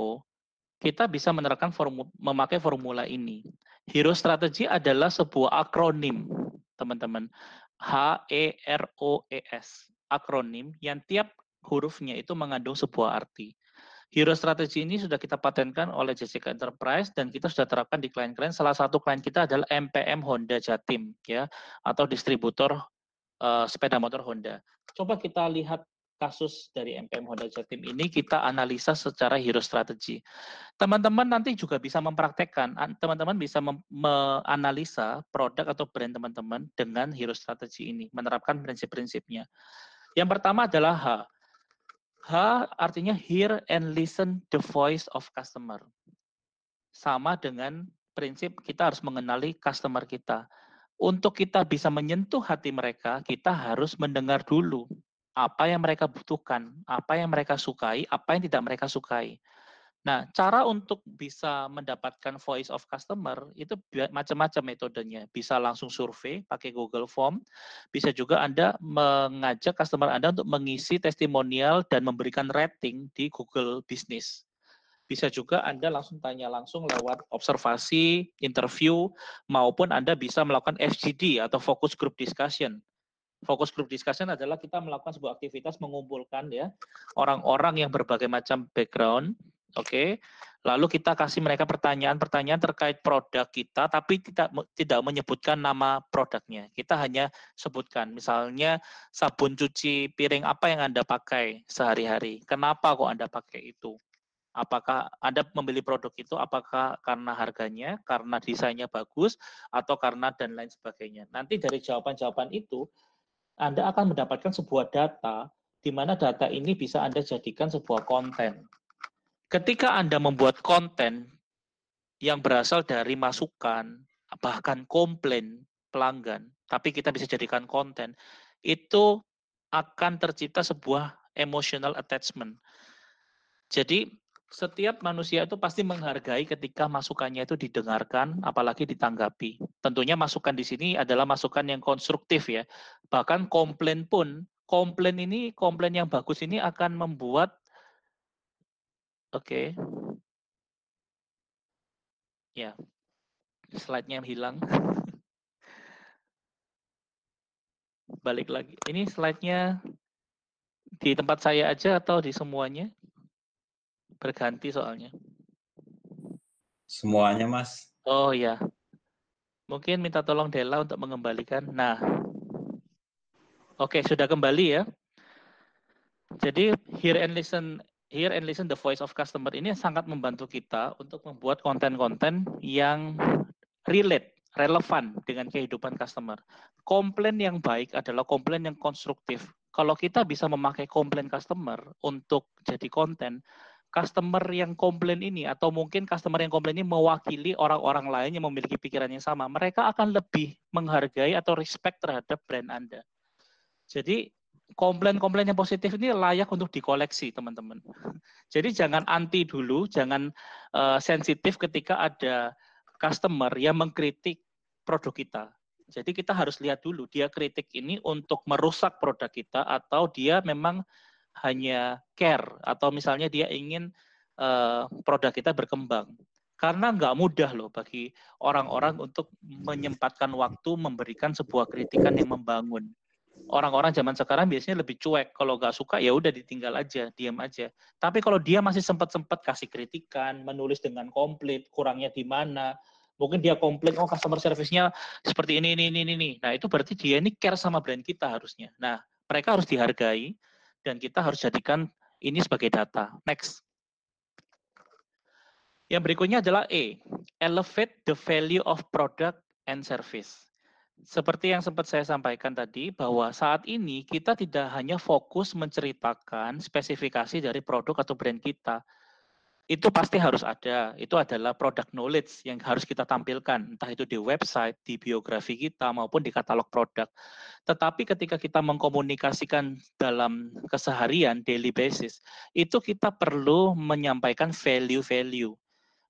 kita 0.83 1.07
bisa 1.07 1.31
menerapkan 1.31 1.71
formu, 1.71 2.11
memakai 2.19 2.59
formula 2.59 3.07
ini. 3.07 3.47
Hero 3.87 4.11
strategy 4.11 4.67
adalah 4.67 5.07
sebuah 5.07 5.67
akronim, 5.67 6.27
teman-teman. 6.75 7.31
H 7.79 8.23
E 8.31 8.59
R 8.63 8.83
O 8.99 9.23
E 9.31 9.39
S. 9.51 9.91
Akronim 10.11 10.75
yang 10.83 10.99
tiap 11.07 11.31
hurufnya 11.63 12.15
itu 12.19 12.35
mengandung 12.35 12.75
sebuah 12.75 13.23
arti. 13.23 13.55
Hero 14.13 14.37
Strategy 14.37 14.85
ini 14.85 15.01
sudah 15.01 15.17
kita 15.17 15.41
patenkan 15.41 15.89
oleh 15.89 16.13
Jessica 16.13 16.53
Enterprise 16.53 17.09
dan 17.17 17.33
kita 17.33 17.49
sudah 17.49 17.65
terapkan 17.65 17.97
di 17.97 18.13
klien-klien. 18.13 18.53
Salah 18.53 18.77
satu 18.77 19.01
klien 19.01 19.17
kita 19.17 19.49
adalah 19.49 19.65
MPM 19.73 20.21
Honda 20.21 20.61
Jatim 20.61 21.17
ya 21.25 21.49
atau 21.81 22.05
distributor 22.05 22.77
uh, 23.41 23.65
sepeda 23.65 23.97
motor 23.97 24.21
Honda. 24.21 24.59
Coba 24.93 25.17
kita 25.17 25.47
lihat 25.49 25.81
kasus 26.23 26.71
dari 26.71 26.95
MPM 26.95 27.27
Honda 27.27 27.51
Jatim 27.51 27.83
ini 27.83 28.07
kita 28.07 28.47
analisa 28.47 28.95
secara 28.95 29.35
hero 29.35 29.59
strategy. 29.59 30.23
Teman-teman 30.79 31.27
nanti 31.27 31.51
juga 31.51 31.75
bisa 31.81 31.99
mempraktekkan, 31.99 32.79
teman-teman 33.03 33.35
bisa 33.35 33.59
menganalisa 33.91 35.19
produk 35.35 35.75
atau 35.75 35.83
brand 35.83 36.15
teman-teman 36.15 36.71
dengan 36.79 37.11
hero 37.11 37.35
strategy 37.35 37.91
ini, 37.91 38.07
menerapkan 38.15 38.63
prinsip-prinsipnya. 38.63 39.43
Yang 40.15 40.29
pertama 40.39 40.69
adalah 40.69 40.95
H. 40.95 41.07
H 42.23 42.33
artinya 42.79 43.11
hear 43.11 43.59
and 43.67 43.91
listen 43.91 44.39
the 44.55 44.61
voice 44.63 45.11
of 45.11 45.27
customer. 45.35 45.83
Sama 46.95 47.35
dengan 47.35 47.83
prinsip 48.15 48.63
kita 48.63 48.93
harus 48.93 49.03
mengenali 49.03 49.57
customer 49.59 50.07
kita. 50.07 50.47
Untuk 51.03 51.35
kita 51.35 51.67
bisa 51.67 51.91
menyentuh 51.91 52.39
hati 52.39 52.71
mereka, 52.71 53.19
kita 53.27 53.51
harus 53.51 53.99
mendengar 53.99 54.39
dulu 54.47 54.87
apa 55.35 55.67
yang 55.67 55.83
mereka 55.83 56.07
butuhkan, 56.07 56.71
apa 56.87 57.19
yang 57.19 57.27
mereka 57.27 57.59
sukai, 57.59 58.07
apa 58.07 58.39
yang 58.39 58.47
tidak 58.47 58.63
mereka 58.63 58.87
sukai. 58.87 59.35
Nah, 60.07 60.27
cara 60.31 60.63
untuk 60.63 61.03
bisa 61.03 61.67
mendapatkan 61.67 62.39
voice 62.39 62.71
of 62.71 62.87
customer 62.87 63.51
itu 63.59 63.75
macam-macam 64.15 64.63
metodenya. 64.63 65.27
Bisa 65.35 65.59
langsung 65.59 65.91
survei 65.91 66.39
pakai 66.47 66.71
Google 66.71 67.11
Form, 67.11 67.43
bisa 67.91 68.15
juga 68.15 68.39
Anda 68.39 68.79
mengajak 68.79 69.75
customer 69.75 70.07
Anda 70.07 70.31
untuk 70.31 70.47
mengisi 70.47 71.03
testimonial 71.03 71.83
dan 71.91 72.07
memberikan 72.07 72.47
rating 72.47 73.11
di 73.11 73.27
Google 73.27 73.83
Business. 73.83 74.47
Bisa 75.13 75.29
juga 75.29 75.61
Anda 75.61 75.93
langsung 75.93 76.17
tanya 76.17 76.49
langsung 76.49 76.89
lewat 76.89 77.29
observasi, 77.29 78.33
interview, 78.41 79.13
maupun 79.45 79.93
Anda 79.93 80.17
bisa 80.17 80.41
melakukan 80.41 80.81
FGD 80.81 81.37
atau 81.37 81.61
focus 81.61 81.93
group 81.93 82.17
discussion 82.17 82.81
fokus 83.43 83.75
group 83.75 83.91
discussion 83.91 84.31
adalah 84.31 84.55
kita 84.55 84.79
melakukan 84.79 85.19
sebuah 85.19 85.35
aktivitas 85.35 85.75
mengumpulkan 85.83 86.47
ya 86.47 86.71
orang-orang 87.19 87.83
yang 87.83 87.91
berbagai 87.91 88.31
macam 88.31 88.71
background 88.71 89.35
Oke. 89.73 90.21
Lalu 90.63 90.85
kita 90.95 91.11
kasih 91.11 91.43
mereka 91.43 91.67
pertanyaan-pertanyaan 91.67 92.61
terkait 92.61 93.03
produk 93.03 93.43
kita, 93.51 93.91
tapi 93.91 94.23
tidak 94.23 94.47
tidak 94.79 95.03
menyebutkan 95.03 95.59
nama 95.59 95.99
produknya. 96.07 96.71
Kita 96.71 96.95
hanya 96.95 97.27
sebutkan, 97.59 98.15
misalnya 98.15 98.79
sabun 99.11 99.59
cuci 99.59 100.15
piring 100.15 100.47
apa 100.47 100.71
yang 100.71 100.79
anda 100.87 101.03
pakai 101.03 101.67
sehari-hari. 101.67 102.47
Kenapa 102.47 102.95
kok 102.95 103.11
anda 103.11 103.27
pakai 103.27 103.75
itu? 103.75 103.99
Apakah 104.53 105.09
anda 105.17 105.41
membeli 105.57 105.81
produk 105.81 106.13
itu? 106.13 106.37
Apakah 106.37 107.01
karena 107.01 107.33
harganya, 107.33 107.97
karena 108.05 108.37
desainnya 108.37 108.85
bagus, 108.85 109.35
atau 109.73 109.97
karena 109.97 110.29
dan 110.33 110.53
lain 110.53 110.69
sebagainya? 110.69 111.25
Nanti 111.33 111.57
dari 111.57 111.81
jawaban-jawaban 111.81 112.53
itu, 112.53 112.85
anda 113.57 113.89
akan 113.89 114.13
mendapatkan 114.13 114.53
sebuah 114.53 114.93
data 114.93 115.49
di 115.83 115.91
mana 115.91 116.15
data 116.15 116.47
ini 116.47 116.73
bisa 116.79 117.03
Anda 117.03 117.21
jadikan 117.21 117.67
sebuah 117.67 118.07
konten 118.07 118.65
ketika 119.53 119.93
Anda 119.93 120.17
membuat 120.17 120.65
konten 120.65 121.29
yang 122.17 122.41
berasal 122.41 122.81
dari 122.81 123.13
masukan, 123.13 124.01
bahkan 124.41 124.89
komplain 124.89 125.61
pelanggan, 125.93 126.49
tapi 126.65 126.89
kita 126.89 127.13
bisa 127.13 127.29
jadikan 127.29 127.69
konten, 127.69 128.17
itu 128.65 129.21
akan 129.69 130.17
tercipta 130.17 130.65
sebuah 130.65 131.13
emotional 131.37 131.93
attachment. 131.93 132.57
Jadi 133.69 134.09
setiap 134.53 135.01
manusia 135.01 135.49
itu 135.49 135.57
pasti 135.57 135.81
menghargai 135.81 136.45
ketika 136.45 136.85
masukannya 136.85 137.41
itu 137.41 137.57
didengarkan, 137.57 138.37
apalagi 138.45 138.85
ditanggapi. 138.85 139.57
Tentunya 139.81 140.13
masukan 140.13 140.53
di 140.53 140.61
sini 140.61 140.93
adalah 140.93 141.25
masukan 141.25 141.65
yang 141.65 141.81
konstruktif 141.81 142.53
ya. 142.53 142.61
Bahkan 143.09 143.49
komplain 143.49 144.05
pun, 144.05 144.45
komplain 144.69 145.17
ini, 145.17 145.57
komplain 145.57 145.97
yang 145.97 146.05
bagus 146.05 146.45
ini 146.45 146.61
akan 146.61 146.93
membuat 146.93 147.57
Oke. 149.33 149.73
Ya. 152.53 152.77
Slide-nya 153.73 154.21
hilang. 154.21 154.61
Balik 158.25 158.53
lagi. 158.53 158.77
Ini 158.85 159.09
slide-nya 159.09 159.81
di 161.01 161.17
tempat 161.17 161.41
saya 161.41 161.73
aja 161.73 161.97
atau 161.97 162.21
di 162.21 162.29
semuanya? 162.29 162.93
Berganti 164.23 164.71
soalnya. 164.71 165.11
Semuanya, 166.87 167.43
Mas. 167.43 167.91
Oh 168.07 168.31
ya. 168.31 168.55
Mungkin 169.67 169.99
minta 169.99 170.23
tolong 170.23 170.47
Dela 170.47 170.79
untuk 170.79 170.95
mengembalikan. 170.95 171.67
Nah. 171.67 171.99
Oke, 173.75 173.99
sudah 173.99 174.23
kembali 174.23 174.65
ya. 174.79 174.87
Jadi 176.39 176.71
hear 177.03 177.19
and 177.19 177.35
listen 177.35 177.83
hear 178.13 178.29
and 178.29 178.45
listen 178.45 178.69
the 178.69 178.77
voice 178.77 179.01
of 179.01 179.09
customer 179.17 179.49
ini 179.57 179.73
sangat 179.73 180.05
membantu 180.05 180.45
kita 180.45 180.93
untuk 181.01 181.25
membuat 181.25 181.65
konten-konten 181.65 182.45
yang 182.61 183.17
relate, 183.89 184.37
relevan 184.53 185.17
dengan 185.25 185.49
kehidupan 185.49 185.97
customer. 185.97 186.37
Komplain 186.85 187.41
yang 187.41 187.57
baik 187.57 187.91
adalah 187.97 188.21
komplain 188.21 188.69
yang 188.69 188.77
konstruktif. 188.77 189.49
Kalau 189.73 189.97
kita 189.97 190.21
bisa 190.21 190.45
memakai 190.45 190.85
komplain 190.85 191.25
customer 191.25 191.81
untuk 192.05 192.53
jadi 192.61 192.85
konten, 192.93 193.41
customer 193.93 194.41
yang 194.49 194.73
komplain 194.73 195.21
ini 195.21 195.45
atau 195.45 195.69
mungkin 195.69 196.09
customer 196.09 196.41
yang 196.41 196.49
komplain 196.49 196.81
ini 196.81 196.85
mewakili 196.85 197.53
orang-orang 197.53 198.09
lain 198.09 198.31
yang 198.33 198.45
memiliki 198.49 198.73
pikiran 198.73 199.05
yang 199.05 199.21
sama, 199.21 199.45
mereka 199.45 199.85
akan 199.93 200.17
lebih 200.17 200.57
menghargai 200.73 201.37
atau 201.37 201.53
respect 201.53 202.01
terhadap 202.01 202.41
brand 202.49 202.73
Anda. 202.73 203.05
Jadi 203.85 204.33
komplain-komplain 204.73 205.53
yang 205.53 205.59
positif 205.59 205.93
ini 206.01 206.09
layak 206.09 206.49
untuk 206.49 206.73
dikoleksi, 206.73 207.29
teman-teman. 207.29 207.77
Jadi 208.49 208.73
jangan 208.73 209.05
anti 209.05 209.45
dulu, 209.45 209.85
jangan 209.85 210.33
uh, 210.73 210.97
sensitif 210.97 211.61
ketika 211.61 212.01
ada 212.01 212.57
customer 212.97 213.53
yang 213.61 213.77
mengkritik 213.77 214.41
produk 214.81 215.13
kita. 215.13 215.43
Jadi 215.93 216.17
kita 216.17 216.33
harus 216.33 216.57
lihat 216.57 216.81
dulu 216.81 217.05
dia 217.05 217.29
kritik 217.29 217.69
ini 217.77 218.01
untuk 218.01 218.41
merusak 218.49 218.97
produk 218.97 219.29
kita 219.29 219.61
atau 219.61 220.09
dia 220.09 220.41
memang 220.41 220.81
hanya 221.41 222.03
care 222.13 222.45
atau 222.61 222.93
misalnya 222.93 223.27
dia 223.27 223.49
ingin 223.49 223.89
uh, 224.37 224.85
produk 225.01 225.33
kita 225.33 225.51
berkembang. 225.55 226.13
Karena 226.53 226.95
nggak 226.95 227.17
mudah 227.19 227.51
loh 227.51 227.67
bagi 227.67 228.13
orang-orang 228.39 228.95
untuk 228.95 229.33
menyempatkan 229.43 230.31
waktu 230.31 230.71
memberikan 230.79 231.35
sebuah 231.35 231.67
kritikan 231.67 232.15
yang 232.15 232.31
membangun 232.31 232.93
orang-orang 233.49 233.91
zaman 233.91 234.15
sekarang 234.15 234.47
biasanya 234.47 234.85
lebih 234.85 234.95
cuek. 235.01 235.33
Kalau 235.35 235.59
nggak 235.59 235.75
suka 235.75 235.99
ya 235.99 236.13
udah 236.15 236.31
ditinggal 236.31 236.73
aja, 236.77 237.09
diam 237.17 237.35
aja. 237.41 237.67
Tapi 237.99 238.23
kalau 238.23 238.39
dia 238.39 238.63
masih 238.63 238.79
sempat-sempat 238.79 239.43
kasih 239.43 239.67
kritikan, 239.67 240.45
menulis 240.45 240.79
dengan 240.79 241.09
komplit, 241.11 241.67
kurangnya 241.73 242.13
di 242.13 242.23
mana, 242.23 242.77
mungkin 243.19 243.43
dia 243.43 243.57
komplain, 243.57 243.97
oh 243.99 244.07
customer 244.07 244.39
service-nya 244.39 244.93
seperti 245.25 245.59
ini, 245.59 245.75
ini, 245.75 245.89
ini, 245.91 246.01
ini. 246.05 246.29
Nah 246.39 246.55
itu 246.55 246.69
berarti 246.69 246.93
dia 246.95 247.19
ini 247.19 247.33
care 247.35 247.59
sama 247.59 247.83
brand 247.83 248.01
kita 248.05 248.29
harusnya. 248.29 248.71
Nah 248.79 249.01
mereka 249.27 249.57
harus 249.57 249.67
dihargai 249.67 250.37
dan 250.83 250.99
kita 250.99 251.23
harus 251.23 251.41
jadikan 251.41 251.87
ini 252.19 252.43
sebagai 252.43 252.69
data. 252.69 253.15
Next. 253.23 253.63
Yang 255.91 256.01
berikutnya 256.11 256.39
adalah 256.39 256.63
E, 256.71 256.99
elevate 257.39 258.03
the 258.07 258.15
value 258.15 258.63
of 258.63 258.83
product 258.91 259.39
and 259.67 259.83
service 259.83 260.53
seperti 261.03 261.51
yang 261.51 261.59
sempat 261.59 261.83
saya 261.83 262.07
sampaikan 262.07 262.55
tadi, 262.55 262.89
bahwa 262.89 263.27
saat 263.35 263.67
ini 263.67 264.07
kita 264.07 264.39
tidak 264.39 264.71
hanya 264.71 264.95
fokus 264.95 265.51
menceritakan 265.51 266.63
spesifikasi 266.63 267.43
dari 267.43 267.59
produk 267.59 268.07
atau 268.07 268.15
brand 268.15 268.39
kita. 268.39 268.79
Itu 269.63 269.89
pasti 269.95 270.19
harus 270.19 270.43
ada. 270.43 270.91
Itu 270.99 271.15
adalah 271.15 271.55
product 271.55 271.95
knowledge 271.95 272.43
yang 272.43 272.59
harus 272.59 272.83
kita 272.83 273.07
tampilkan, 273.07 273.75
entah 273.75 273.89
itu 273.89 274.03
di 274.03 274.19
website, 274.19 274.75
di 274.83 274.99
biografi 274.99 275.55
kita, 275.55 275.95
maupun 275.95 276.19
di 276.19 276.35
katalog 276.35 276.67
produk. 276.67 277.07
Tetapi 277.63 278.03
ketika 278.03 278.35
kita 278.35 278.59
mengkomunikasikan 278.59 279.79
dalam 279.95 280.51
keseharian, 280.67 281.47
daily 281.47 281.71
basis, 281.71 282.19
itu 282.51 282.83
kita 282.83 283.15
perlu 283.15 283.71
menyampaikan 283.71 284.51
value-value 284.51 285.55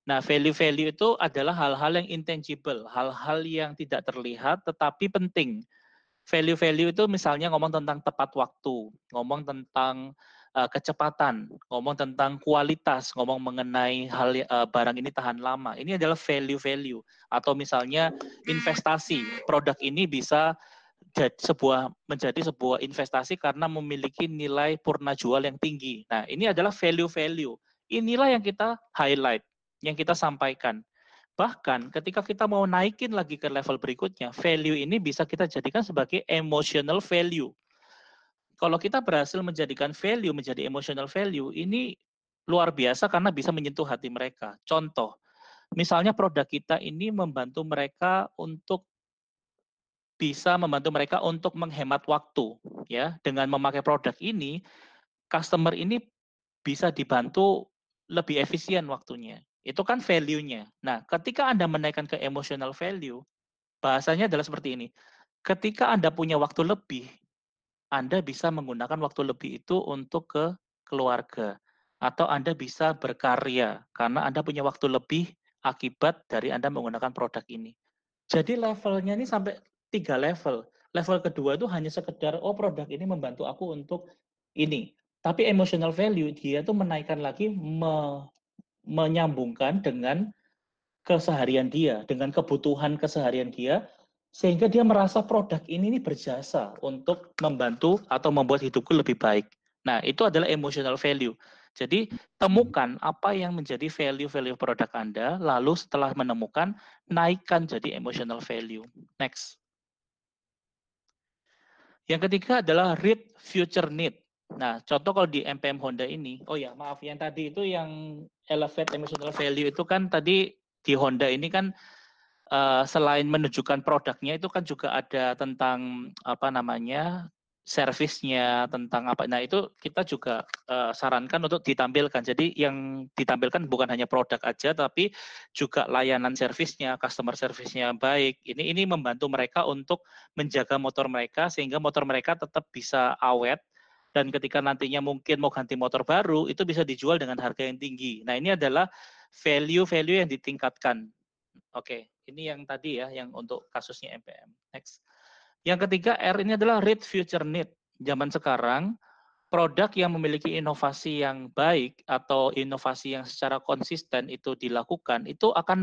Nah, 0.04 0.20
value-value 0.20 0.92
itu 0.92 1.16
adalah 1.16 1.56
hal-hal 1.56 1.96
yang 1.96 2.08
intangible, 2.12 2.84
hal-hal 2.92 3.40
yang 3.40 3.72
tidak 3.72 4.04
terlihat 4.04 4.60
tetapi 4.68 5.08
penting. 5.08 5.64
Value-value 6.28 6.92
itu 6.92 7.04
misalnya 7.08 7.48
ngomong 7.52 7.72
tentang 7.72 8.04
tepat 8.04 8.32
waktu, 8.36 8.92
ngomong 9.12 9.48
tentang 9.48 10.12
uh, 10.54 10.68
kecepatan, 10.70 11.50
ngomong 11.68 11.98
tentang 11.98 12.38
kualitas, 12.40 13.10
ngomong 13.12 13.42
mengenai 13.42 14.06
hal 14.08 14.30
uh, 14.48 14.66
barang 14.70 14.96
ini 14.96 15.10
tahan 15.10 15.42
lama. 15.42 15.74
Ini 15.74 15.98
adalah 15.98 16.16
value-value 16.16 17.02
atau 17.28 17.52
misalnya 17.52 18.14
investasi. 18.46 19.44
Produk 19.44 19.76
ini 19.82 20.06
bisa 20.06 20.54
jadi 21.14 21.34
sebuah 21.38 21.94
menjadi 22.10 22.40
sebuah 22.50 22.82
investasi 22.82 23.38
karena 23.38 23.70
memiliki 23.70 24.26
nilai 24.26 24.80
purna 24.80 25.14
jual 25.14 25.44
yang 25.46 25.58
tinggi. 25.60 26.02
Nah, 26.10 26.26
ini 26.26 26.50
adalah 26.50 26.74
value-value. 26.74 27.54
Inilah 27.92 28.34
yang 28.34 28.42
kita 28.42 28.80
highlight 28.96 29.44
yang 29.84 29.94
kita 29.94 30.16
sampaikan. 30.16 30.80
Bahkan 31.34 31.90
ketika 31.90 32.22
kita 32.22 32.46
mau 32.46 32.64
naikin 32.64 33.12
lagi 33.12 33.36
ke 33.36 33.50
level 33.50 33.76
berikutnya, 33.76 34.30
value 34.32 34.78
ini 34.78 35.02
bisa 35.02 35.26
kita 35.26 35.44
jadikan 35.50 35.82
sebagai 35.82 36.22
emotional 36.30 37.02
value. 37.02 37.50
Kalau 38.64 38.80
kita 38.80 39.04
berhasil 39.04 39.36
menjadikan 39.44 39.92
value 39.92 40.32
menjadi 40.32 40.64
emotional 40.64 41.04
value, 41.04 41.52
ini 41.52 41.92
luar 42.48 42.72
biasa 42.72 43.12
karena 43.12 43.28
bisa 43.28 43.52
menyentuh 43.52 43.84
hati 43.84 44.08
mereka. 44.08 44.56
Contoh, 44.64 45.20
misalnya 45.76 46.16
produk 46.16 46.48
kita 46.48 46.80
ini 46.80 47.12
membantu 47.12 47.60
mereka 47.60 48.32
untuk 48.40 48.88
bisa 50.16 50.56
membantu 50.56 50.88
mereka 50.96 51.20
untuk 51.20 51.52
menghemat 51.60 52.08
waktu 52.08 52.56
ya. 52.88 53.20
Dengan 53.20 53.52
memakai 53.52 53.84
produk 53.84 54.16
ini 54.24 54.64
customer 55.28 55.76
ini 55.76 56.00
bisa 56.64 56.88
dibantu 56.88 57.68
lebih 58.08 58.40
efisien 58.40 58.88
waktunya. 58.88 59.44
Itu 59.60 59.84
kan 59.84 60.00
value-nya. 60.00 60.72
Nah 60.80 61.04
ketika 61.04 61.52
anda 61.52 61.68
menaikkan 61.68 62.08
ke 62.08 62.16
emotional 62.16 62.72
value 62.72 63.20
bahasanya 63.84 64.24
adalah 64.24 64.48
seperti 64.48 64.72
ini. 64.72 64.88
Ketika 65.44 65.92
anda 65.92 66.08
punya 66.08 66.40
waktu 66.40 66.64
lebih 66.64 67.04
anda 67.94 68.18
bisa 68.18 68.50
menggunakan 68.50 68.98
waktu 68.98 69.30
lebih 69.30 69.62
itu 69.62 69.78
untuk 69.78 70.34
ke 70.34 70.44
keluarga 70.82 71.54
atau 72.02 72.26
anda 72.26 72.50
bisa 72.58 72.98
berkarya 72.98 73.86
karena 73.94 74.26
anda 74.26 74.42
punya 74.42 74.66
waktu 74.66 74.90
lebih 74.90 75.30
akibat 75.62 76.26
dari 76.26 76.50
anda 76.50 76.66
menggunakan 76.68 77.14
produk 77.14 77.46
ini 77.46 77.70
jadi 78.28 78.56
levelnya 78.56 79.14
ini 79.14 79.28
sampai 79.28 79.60
tiga 79.92 80.16
level. 80.16 80.64
Level 80.94 81.18
kedua 81.20 81.58
itu 81.58 81.66
hanya 81.68 81.90
sekedar, 81.90 82.38
oh 82.38 82.54
produk 82.54 82.86
ini 82.90 83.04
membantu 83.04 83.44
aku 83.44 83.74
untuk 83.74 84.10
ini. 84.54 84.94
Tapi 85.22 85.48
emotional 85.48 85.90
value, 85.90 86.30
dia 86.34 86.62
itu 86.62 86.72
menaikkan 86.74 87.18
lagi, 87.18 87.50
me, 87.50 88.26
menyambungkan 88.84 89.80
dengan 89.80 90.30
keseharian 91.04 91.72
dia, 91.72 92.04
dengan 92.06 92.30
kebutuhan 92.30 92.96
keseharian 93.00 93.50
dia, 93.50 93.88
sehingga 94.34 94.66
dia 94.66 94.82
merasa 94.82 95.22
produk 95.22 95.62
ini, 95.70 95.94
ini 95.94 96.00
berjasa 96.02 96.74
untuk 96.82 97.38
membantu 97.38 98.02
atau 98.10 98.34
membuat 98.34 98.66
hidupku 98.66 98.90
lebih 98.90 99.14
baik. 99.14 99.46
Nah, 99.86 100.02
itu 100.02 100.26
adalah 100.26 100.50
emotional 100.50 100.98
value. 100.98 101.38
Jadi, 101.70 102.10
temukan 102.34 102.98
apa 102.98 103.30
yang 103.30 103.54
menjadi 103.54 103.86
value-value 103.86 104.58
produk 104.58 104.90
Anda, 104.90 105.38
lalu 105.38 105.78
setelah 105.78 106.10
menemukan, 106.18 106.74
naikkan 107.06 107.70
jadi 107.70 107.94
emotional 107.94 108.42
value. 108.42 108.82
Next. 109.22 109.54
Yang 112.10 112.26
ketiga 112.26 112.58
adalah 112.58 112.98
read 112.98 113.22
future 113.38 113.86
need. 113.86 114.18
Nah, 114.58 114.82
contoh 114.82 115.14
kalau 115.14 115.30
di 115.30 115.46
MPM 115.46 115.78
Honda 115.78 116.06
ini, 116.10 116.42
oh 116.50 116.58
ya 116.58 116.74
maaf, 116.74 116.98
yang 117.06 117.22
tadi 117.22 117.54
itu 117.54 117.62
yang 117.62 118.22
elevate 118.50 118.98
emotional 118.98 119.30
value 119.30 119.70
itu 119.70 119.82
kan 119.86 120.10
tadi 120.10 120.52
di 120.84 120.92
Honda 120.94 121.30
ini 121.30 121.48
kan 121.48 121.72
uh, 122.54 122.82
selain 122.86 123.26
menunjukkan 123.26 123.82
produknya 123.82 124.38
itu 124.38 124.46
kan 124.46 124.62
juga 124.62 124.94
ada 124.94 125.34
tentang 125.34 126.10
apa 126.22 126.48
namanya 126.54 127.26
servisnya 127.64 128.68
tentang 128.68 129.08
apa. 129.08 129.24
Nah 129.24 129.40
itu 129.40 129.72
kita 129.80 130.04
juga 130.04 130.44
uh, 130.68 130.92
sarankan 130.92 131.40
untuk 131.48 131.64
ditampilkan. 131.64 132.20
Jadi 132.20 132.52
yang 132.60 133.08
ditampilkan 133.16 133.64
bukan 133.72 133.88
hanya 133.88 134.04
produk 134.04 134.36
aja, 134.44 134.76
tapi 134.76 135.08
juga 135.56 135.88
layanan 135.88 136.36
servisnya, 136.36 137.00
customer 137.00 137.32
servisnya 137.32 137.96
baik. 137.96 138.44
Ini 138.44 138.68
ini 138.76 138.84
membantu 138.84 139.32
mereka 139.32 139.64
untuk 139.64 140.04
menjaga 140.36 140.76
motor 140.76 141.08
mereka 141.08 141.48
sehingga 141.48 141.80
motor 141.80 142.04
mereka 142.04 142.36
tetap 142.36 142.68
bisa 142.68 143.16
awet 143.16 143.64
dan 144.12 144.30
ketika 144.30 144.60
nantinya 144.62 145.00
mungkin 145.02 145.40
mau 145.42 145.50
ganti 145.50 145.74
motor 145.74 146.06
baru 146.06 146.46
itu 146.46 146.62
bisa 146.68 146.86
dijual 146.86 147.16
dengan 147.16 147.40
harga 147.40 147.64
yang 147.64 147.80
tinggi. 147.80 148.22
Nah 148.28 148.36
ini 148.36 148.54
adalah 148.54 148.86
value-value 149.40 150.22
yang 150.22 150.30
ditingkatkan. 150.30 151.10
Oke, 151.74 152.13
ini 152.28 152.48
yang 152.52 152.64
tadi 152.64 153.00
ya, 153.00 153.08
yang 153.12 153.32
untuk 153.32 153.68
kasusnya 153.70 154.16
MPM. 154.20 154.50
Next. 154.72 155.00
Yang 155.64 155.88
ketiga 155.88 156.20
R 156.20 156.36
ini 156.44 156.60
adalah 156.60 156.80
read 156.84 157.00
future 157.00 157.44
need. 157.44 157.72
Zaman 158.00 158.28
sekarang 158.28 158.98
produk 159.48 159.88
yang 159.94 160.12
memiliki 160.12 160.58
inovasi 160.58 161.22
yang 161.22 161.48
baik 161.54 162.02
atau 162.10 162.50
inovasi 162.52 163.14
yang 163.14 163.24
secara 163.24 163.62
konsisten 163.62 164.26
itu 164.26 164.58
dilakukan 164.58 165.30
itu 165.30 165.54
akan 165.54 165.78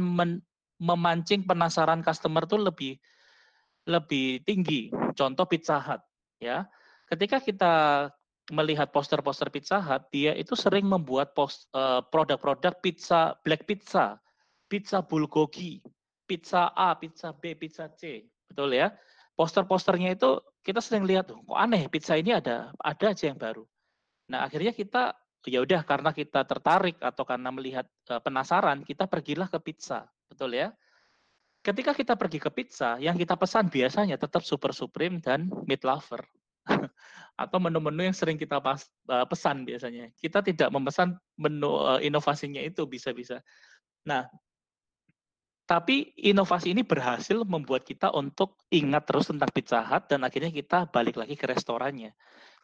memancing 0.76 1.48
penasaran 1.48 2.04
customer 2.04 2.44
itu 2.44 2.60
lebih 2.60 2.94
lebih 3.88 4.44
tinggi. 4.44 4.92
Contoh 5.16 5.48
Pizza 5.48 5.80
Hut 5.80 6.02
ya. 6.38 6.68
Ketika 7.08 7.40
kita 7.40 7.74
melihat 8.52 8.92
poster-poster 8.92 9.48
Pizza 9.48 9.80
Hut, 9.80 10.04
dia 10.12 10.36
itu 10.36 10.58
sering 10.58 10.86
membuat 10.86 11.32
eh, 11.38 12.02
produk-produk 12.12 12.76
pizza 12.84 13.40
black 13.46 13.64
pizza, 13.64 14.20
pizza 14.68 15.00
bulgogi, 15.00 15.80
pizza 16.32 16.72
A, 16.72 16.96
pizza 16.96 17.36
B, 17.36 17.60
pizza 17.60 17.92
C. 17.92 18.24
Betul 18.48 18.80
ya? 18.80 18.96
poster-posternya 19.42 20.14
itu 20.14 20.38
kita 20.62 20.78
sering 20.84 21.10
lihat 21.10 21.34
kok 21.34 21.58
aneh 21.58 21.90
pizza 21.90 22.14
ini 22.14 22.36
ada 22.36 22.70
ada 22.78 23.06
aja 23.10 23.26
yang 23.34 23.40
baru. 23.42 23.66
Nah 24.30 24.46
akhirnya 24.46 24.70
kita 24.76 25.18
ya 25.50 25.66
udah 25.66 25.82
karena 25.82 26.14
kita 26.14 26.46
tertarik 26.46 27.02
atau 27.02 27.26
karena 27.26 27.50
melihat 27.50 27.90
uh, 28.14 28.22
penasaran 28.22 28.86
kita 28.86 29.10
pergilah 29.10 29.50
ke 29.50 29.58
pizza 29.58 30.06
betul 30.30 30.54
ya. 30.54 30.70
Ketika 31.62 31.94
kita 31.94 32.14
pergi 32.18 32.42
ke 32.42 32.50
pizza 32.54 32.98
yang 33.02 33.18
kita 33.18 33.38
pesan 33.38 33.70
biasanya 33.70 34.18
tetap 34.18 34.42
super 34.46 34.74
supreme 34.74 35.22
dan 35.22 35.50
meat 35.66 35.82
lover 35.82 36.22
atau 37.44 37.58
menu-menu 37.58 38.10
yang 38.10 38.18
sering 38.18 38.38
kita 38.38 38.62
pas, 38.62 38.86
uh, 39.10 39.26
pesan 39.26 39.66
biasanya. 39.66 40.10
Kita 40.18 40.42
tidak 40.42 40.74
memesan 40.74 41.18
menu 41.38 41.70
uh, 41.70 42.02
inovasinya 42.02 42.62
itu 42.66 42.90
bisa-bisa. 42.90 43.46
Nah, 44.10 44.26
tapi 45.72 46.12
inovasi 46.20 46.76
ini 46.76 46.84
berhasil 46.84 47.48
membuat 47.48 47.88
kita 47.88 48.12
untuk 48.12 48.60
ingat 48.76 49.08
terus 49.08 49.32
tentang 49.32 49.48
Pizza 49.56 49.80
Hut 49.80 50.04
dan 50.12 50.28
akhirnya 50.28 50.52
kita 50.52 50.92
balik 50.92 51.16
lagi 51.16 51.40
ke 51.40 51.48
restorannya. 51.48 52.12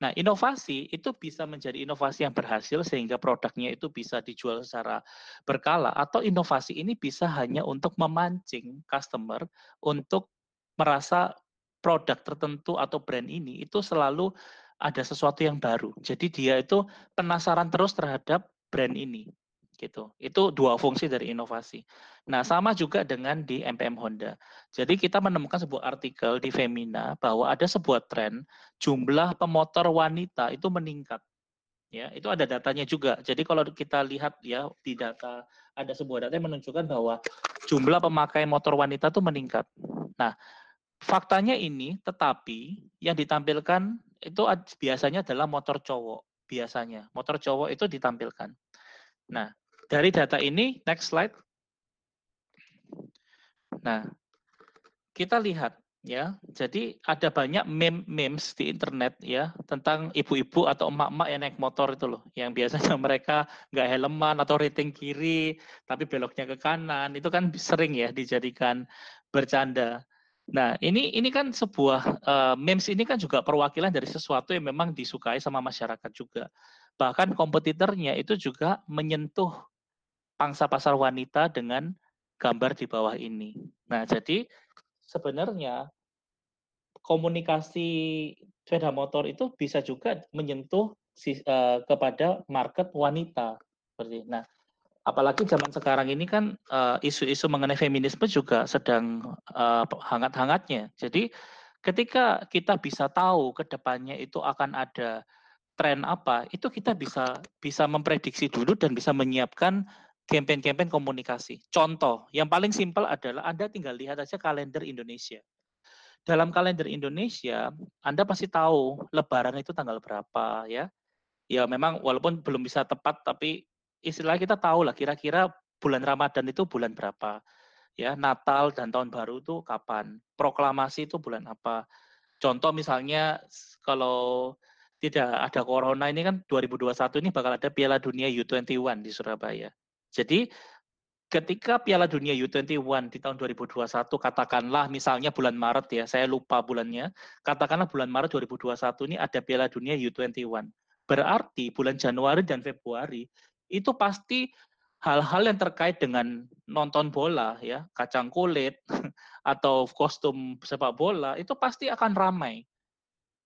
Nah, 0.03 0.11
inovasi 0.11 0.91
itu 0.91 1.15
bisa 1.15 1.47
menjadi 1.47 1.87
inovasi 1.87 2.27
yang 2.27 2.35
berhasil 2.35 2.83
sehingga 2.83 3.15
produknya 3.15 3.71
itu 3.71 3.87
bisa 3.87 4.19
dijual 4.19 4.59
secara 4.59 4.99
berkala 5.47 5.95
atau 5.95 6.19
inovasi 6.19 6.83
ini 6.83 6.99
bisa 6.99 7.31
hanya 7.31 7.63
untuk 7.63 7.95
memancing 7.95 8.83
customer 8.83 9.47
untuk 9.79 10.27
merasa 10.75 11.31
produk 11.79 12.19
tertentu 12.19 12.75
atau 12.75 12.99
brand 12.99 13.31
ini 13.31 13.63
itu 13.63 13.79
selalu 13.79 14.35
ada 14.83 14.99
sesuatu 14.99 15.47
yang 15.47 15.63
baru. 15.63 15.95
Jadi 16.03 16.27
dia 16.27 16.59
itu 16.59 16.83
penasaran 17.15 17.71
terus 17.71 17.95
terhadap 17.95 18.51
brand 18.67 18.99
ini 18.99 19.31
gitu. 19.77 20.09
Itu 20.17 20.49
dua 20.49 20.75
fungsi 20.75 21.05
dari 21.05 21.31
inovasi. 21.31 21.85
Nah, 22.27 22.41
sama 22.41 22.73
juga 22.73 23.05
dengan 23.05 23.45
di 23.45 23.61
MPM 23.61 23.95
Honda. 23.95 24.35
Jadi 24.73 24.97
kita 24.97 25.21
menemukan 25.21 25.61
sebuah 25.61 25.85
artikel 25.85 26.41
di 26.41 26.49
Femina 26.49 27.15
bahwa 27.21 27.47
ada 27.47 27.63
sebuah 27.63 28.09
tren 28.09 28.43
jumlah 28.81 29.37
pemotor 29.37 29.87
wanita 29.93 30.51
itu 30.51 30.67
meningkat. 30.67 31.21
Ya, 31.87 32.11
itu 32.11 32.27
ada 32.27 32.43
datanya 32.43 32.83
juga. 32.83 33.15
Jadi 33.23 33.47
kalau 33.47 33.63
kita 33.63 34.03
lihat 34.03 34.43
ya 34.43 34.67
di 34.83 34.91
data 34.91 35.47
ada 35.71 35.93
sebuah 35.95 36.27
data 36.27 36.35
yang 36.35 36.51
menunjukkan 36.51 36.83
bahwa 36.83 37.23
jumlah 37.69 38.03
pemakai 38.03 38.43
motor 38.43 38.75
wanita 38.75 39.07
itu 39.07 39.23
meningkat. 39.23 39.63
Nah, 40.19 40.35
faktanya 40.99 41.55
ini 41.55 41.95
tetapi 42.03 42.91
yang 42.99 43.15
ditampilkan 43.15 43.95
itu 44.19 44.41
biasanya 44.81 45.23
adalah 45.23 45.47
motor 45.47 45.79
cowok 45.79 46.27
biasanya. 46.49 47.07
Motor 47.15 47.39
cowok 47.39 47.71
itu 47.71 47.87
ditampilkan. 47.87 48.51
Nah, 49.31 49.51
dari 49.87 50.11
data 50.11 50.37
ini, 50.39 50.79
next 50.83 51.11
slide. 51.11 51.33
Nah, 53.83 54.03
kita 55.15 55.39
lihat 55.39 55.79
ya. 56.07 56.35
Jadi 56.55 56.95
ada 57.03 57.27
banyak 57.27 57.67
meme 57.67 58.07
memes 58.07 58.55
di 58.55 58.71
internet 58.71 59.19
ya 59.19 59.51
tentang 59.67 60.11
ibu-ibu 60.15 60.67
atau 60.67 60.87
emak-emak 60.87 61.27
yang 61.27 61.41
naik 61.43 61.57
motor 61.59 61.95
itu 61.95 62.05
loh, 62.07 62.21
yang 62.35 62.55
biasanya 62.55 62.95
mereka 63.05 63.47
nggak 63.75 63.87
helman 63.91 64.37
atau 64.43 64.55
rating 64.59 64.95
kiri, 64.95 65.59
tapi 65.83 66.07
beloknya 66.07 66.47
ke 66.47 66.55
kanan. 66.59 67.15
Itu 67.15 67.27
kan 67.27 67.51
sering 67.55 67.95
ya 67.95 68.11
dijadikan 68.15 68.87
bercanda. 69.31 70.03
Nah, 70.47 70.79
ini 70.79 71.11
ini 71.11 71.27
kan 71.27 71.51
sebuah 71.51 72.23
uh, 72.23 72.55
memes 72.55 72.87
ini 72.87 73.03
kan 73.03 73.19
juga 73.19 73.43
perwakilan 73.43 73.91
dari 73.91 74.07
sesuatu 74.07 74.55
yang 74.55 74.71
memang 74.71 74.95
disukai 74.95 75.43
sama 75.43 75.59
masyarakat 75.59 76.11
juga. 76.15 76.47
Bahkan 76.95 77.35
kompetitornya 77.35 78.15
itu 78.15 78.39
juga 78.39 78.79
menyentuh 78.87 79.51
pangsa 80.37 80.69
pasar 80.69 80.93
wanita 80.93 81.49
dengan 81.49 81.91
gambar 82.37 82.77
di 82.77 82.85
bawah 82.85 83.17
ini. 83.17 83.57
Nah, 83.89 84.05
jadi 84.05 84.45
sebenarnya 85.03 85.89
komunikasi 87.01 87.89
sepeda 88.67 88.91
motor 88.91 89.25
itu 89.25 89.49
bisa 89.55 89.79
juga 89.79 90.21
menyentuh 90.35 90.93
si, 91.15 91.39
uh, 91.47 91.81
kepada 91.87 92.45
market 92.51 92.93
wanita 92.93 93.57
seperti. 93.95 94.27
Nah, 94.29 94.45
apalagi 95.07 95.47
zaman 95.47 95.71
sekarang 95.71 96.11
ini 96.11 96.27
kan 96.27 96.59
eh, 96.67 96.97
isu-isu 97.07 97.47
uh, 97.47 97.51
mengenai 97.55 97.79
feminisme 97.79 98.27
juga 98.27 98.67
sedang 98.67 99.23
uh, 99.55 99.87
hangat-hangatnya. 99.87 100.91
Jadi 100.99 101.31
ketika 101.79 102.43
kita 102.51 102.75
bisa 102.75 103.07
tahu 103.07 103.55
ke 103.55 103.63
depannya 103.63 104.19
itu 104.19 104.43
akan 104.43 104.75
ada 104.75 105.23
tren 105.79 106.03
apa, 106.03 106.43
itu 106.51 106.67
kita 106.67 106.91
bisa 106.91 107.39
bisa 107.63 107.87
memprediksi 107.87 108.51
dulu 108.51 108.75
dan 108.75 108.91
bisa 108.91 109.15
menyiapkan 109.15 109.87
campaign-campaign 110.27 110.91
komunikasi. 110.91 111.63
Contoh, 111.71 112.27
yang 112.35 112.51
paling 112.51 112.75
simpel 112.75 113.07
adalah 113.07 113.47
Anda 113.47 113.71
tinggal 113.71 113.95
lihat 113.95 114.19
aja 114.19 114.35
kalender 114.35 114.83
Indonesia. 114.83 115.39
Dalam 116.27 116.51
kalender 116.51 116.91
Indonesia, 116.91 117.71
Anda 118.03 118.27
pasti 118.27 118.51
tahu 118.51 119.07
lebaran 119.15 119.55
itu 119.55 119.71
tanggal 119.71 120.03
berapa 120.03 120.67
ya. 120.67 120.91
Ya 121.47 121.63
memang 121.63 122.03
walaupun 122.03 122.43
belum 122.43 122.67
bisa 122.67 122.83
tepat 122.83 123.23
tapi 123.23 123.63
istilah 124.03 124.35
kita 124.35 124.59
tahu 124.59 124.83
lah 124.83 124.91
kira-kira 124.91 125.47
bulan 125.79 126.03
Ramadan 126.03 126.51
itu 126.51 126.67
bulan 126.67 126.91
berapa. 126.91 127.39
Ya, 127.97 128.13
Natal 128.13 128.69
dan 128.77 128.93
Tahun 128.93 129.09
Baru 129.09 129.41
itu 129.41 129.65
kapan? 129.65 130.21
Proklamasi 130.37 131.09
itu 131.09 131.17
bulan 131.17 131.49
apa? 131.49 131.89
Contoh 132.37 132.69
misalnya 132.69 133.41
kalau 133.81 134.53
tidak 135.01 135.25
ada 135.25 135.61
corona 135.65 136.05
ini 136.11 136.21
kan 136.21 136.45
2021 136.45 136.93
ini 137.25 137.29
bakal 137.33 137.57
ada 137.57 137.69
Piala 137.73 137.97
Dunia 137.97 138.29
U21 138.29 139.01
di 139.01 139.09
Surabaya. 139.09 139.73
Jadi 140.17 140.49
ketika 141.29 141.77
Piala 141.77 142.09
Dunia 142.09 142.33
U21 142.33 143.13
di 143.13 143.19
tahun 143.21 143.37
2021 143.37 143.85
katakanlah 144.09 144.89
misalnya 144.89 145.29
bulan 145.29 145.53
Maret 145.53 145.87
ya, 145.93 146.03
saya 146.09 146.25
lupa 146.25 146.65
bulannya, 146.65 147.13
katakanlah 147.45 147.85
bulan 147.85 148.09
Maret 148.09 148.33
2021 148.33 149.13
ini 149.13 149.15
ada 149.21 149.39
Piala 149.45 149.69
Dunia 149.69 149.93
U21. 149.93 150.65
Berarti 151.07 151.69
bulan 151.69 151.95
Januari 151.95 152.41
dan 152.41 152.65
Februari 152.65 153.29
itu 153.69 153.93
pasti 153.93 154.49
hal-hal 155.03 155.45
yang 155.45 155.59
terkait 155.61 156.01
dengan 156.01 156.47
nonton 156.65 157.13
bola 157.13 157.59
ya, 157.61 157.85
kacang 157.93 158.33
kulit 158.33 158.81
atau 159.53 159.85
kostum 159.93 160.57
sepak 160.65 160.97
bola 160.97 161.37
itu 161.37 161.53
pasti 161.53 161.91
akan 161.91 162.17
ramai. 162.17 162.65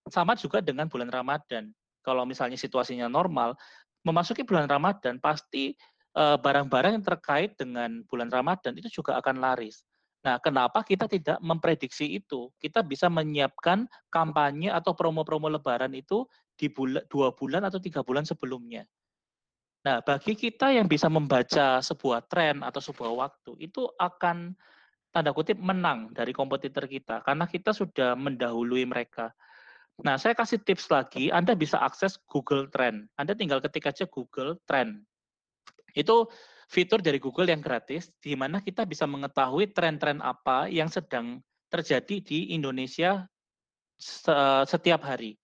Sama 0.08 0.34
juga 0.34 0.58
dengan 0.58 0.90
bulan 0.90 1.12
Ramadan. 1.12 1.70
Kalau 2.02 2.26
misalnya 2.26 2.58
situasinya 2.58 3.06
normal, 3.06 3.54
memasuki 4.02 4.42
bulan 4.42 4.66
Ramadan 4.66 5.22
pasti 5.22 5.78
barang-barang 6.16 7.00
yang 7.00 7.04
terkait 7.04 7.56
dengan 7.56 8.04
bulan 8.04 8.28
Ramadan 8.28 8.76
itu 8.76 8.88
juga 9.00 9.16
akan 9.20 9.40
laris. 9.40 9.84
Nah, 10.22 10.38
kenapa 10.38 10.86
kita 10.86 11.10
tidak 11.10 11.42
memprediksi 11.42 12.22
itu? 12.22 12.46
Kita 12.62 12.86
bisa 12.86 13.10
menyiapkan 13.10 13.90
kampanye 14.06 14.70
atau 14.70 14.94
promo-promo 14.94 15.50
Lebaran 15.50 15.90
itu 15.98 16.22
di 16.54 16.70
bulan, 16.70 17.02
dua 17.10 17.34
bulan 17.34 17.66
atau 17.66 17.82
tiga 17.82 18.06
bulan 18.06 18.22
sebelumnya. 18.22 18.86
Nah, 19.82 19.98
bagi 19.98 20.38
kita 20.38 20.70
yang 20.70 20.86
bisa 20.86 21.10
membaca 21.10 21.82
sebuah 21.82 22.30
tren 22.30 22.62
atau 22.62 22.78
sebuah 22.78 23.12
waktu, 23.18 23.58
itu 23.66 23.82
akan 23.98 24.54
tanda 25.10 25.34
kutip 25.34 25.58
menang 25.58 26.14
dari 26.14 26.30
kompetitor 26.30 26.86
kita 26.86 27.26
karena 27.26 27.50
kita 27.50 27.74
sudah 27.74 28.14
mendahului 28.14 28.86
mereka. 28.86 29.34
Nah, 30.06 30.16
saya 30.22 30.38
kasih 30.38 30.62
tips 30.62 30.86
lagi, 30.86 31.34
Anda 31.34 31.58
bisa 31.58 31.82
akses 31.82 32.14
Google 32.30 32.70
Trend. 32.70 33.10
Anda 33.18 33.34
tinggal 33.34 33.58
ketik 33.58 33.90
aja 33.90 34.06
Google 34.06 34.54
Trend. 34.70 35.02
Itu 35.92 36.28
fitur 36.72 37.04
dari 37.04 37.20
Google 37.20 37.52
yang 37.52 37.60
gratis, 37.60 38.08
di 38.20 38.32
mana 38.32 38.64
kita 38.64 38.88
bisa 38.88 39.04
mengetahui 39.04 39.76
tren-tren 39.76 40.24
apa 40.24 40.68
yang 40.72 40.88
sedang 40.88 41.44
terjadi 41.68 42.20
di 42.20 42.38
Indonesia 42.56 43.24
setiap 44.66 45.04
hari. 45.04 45.36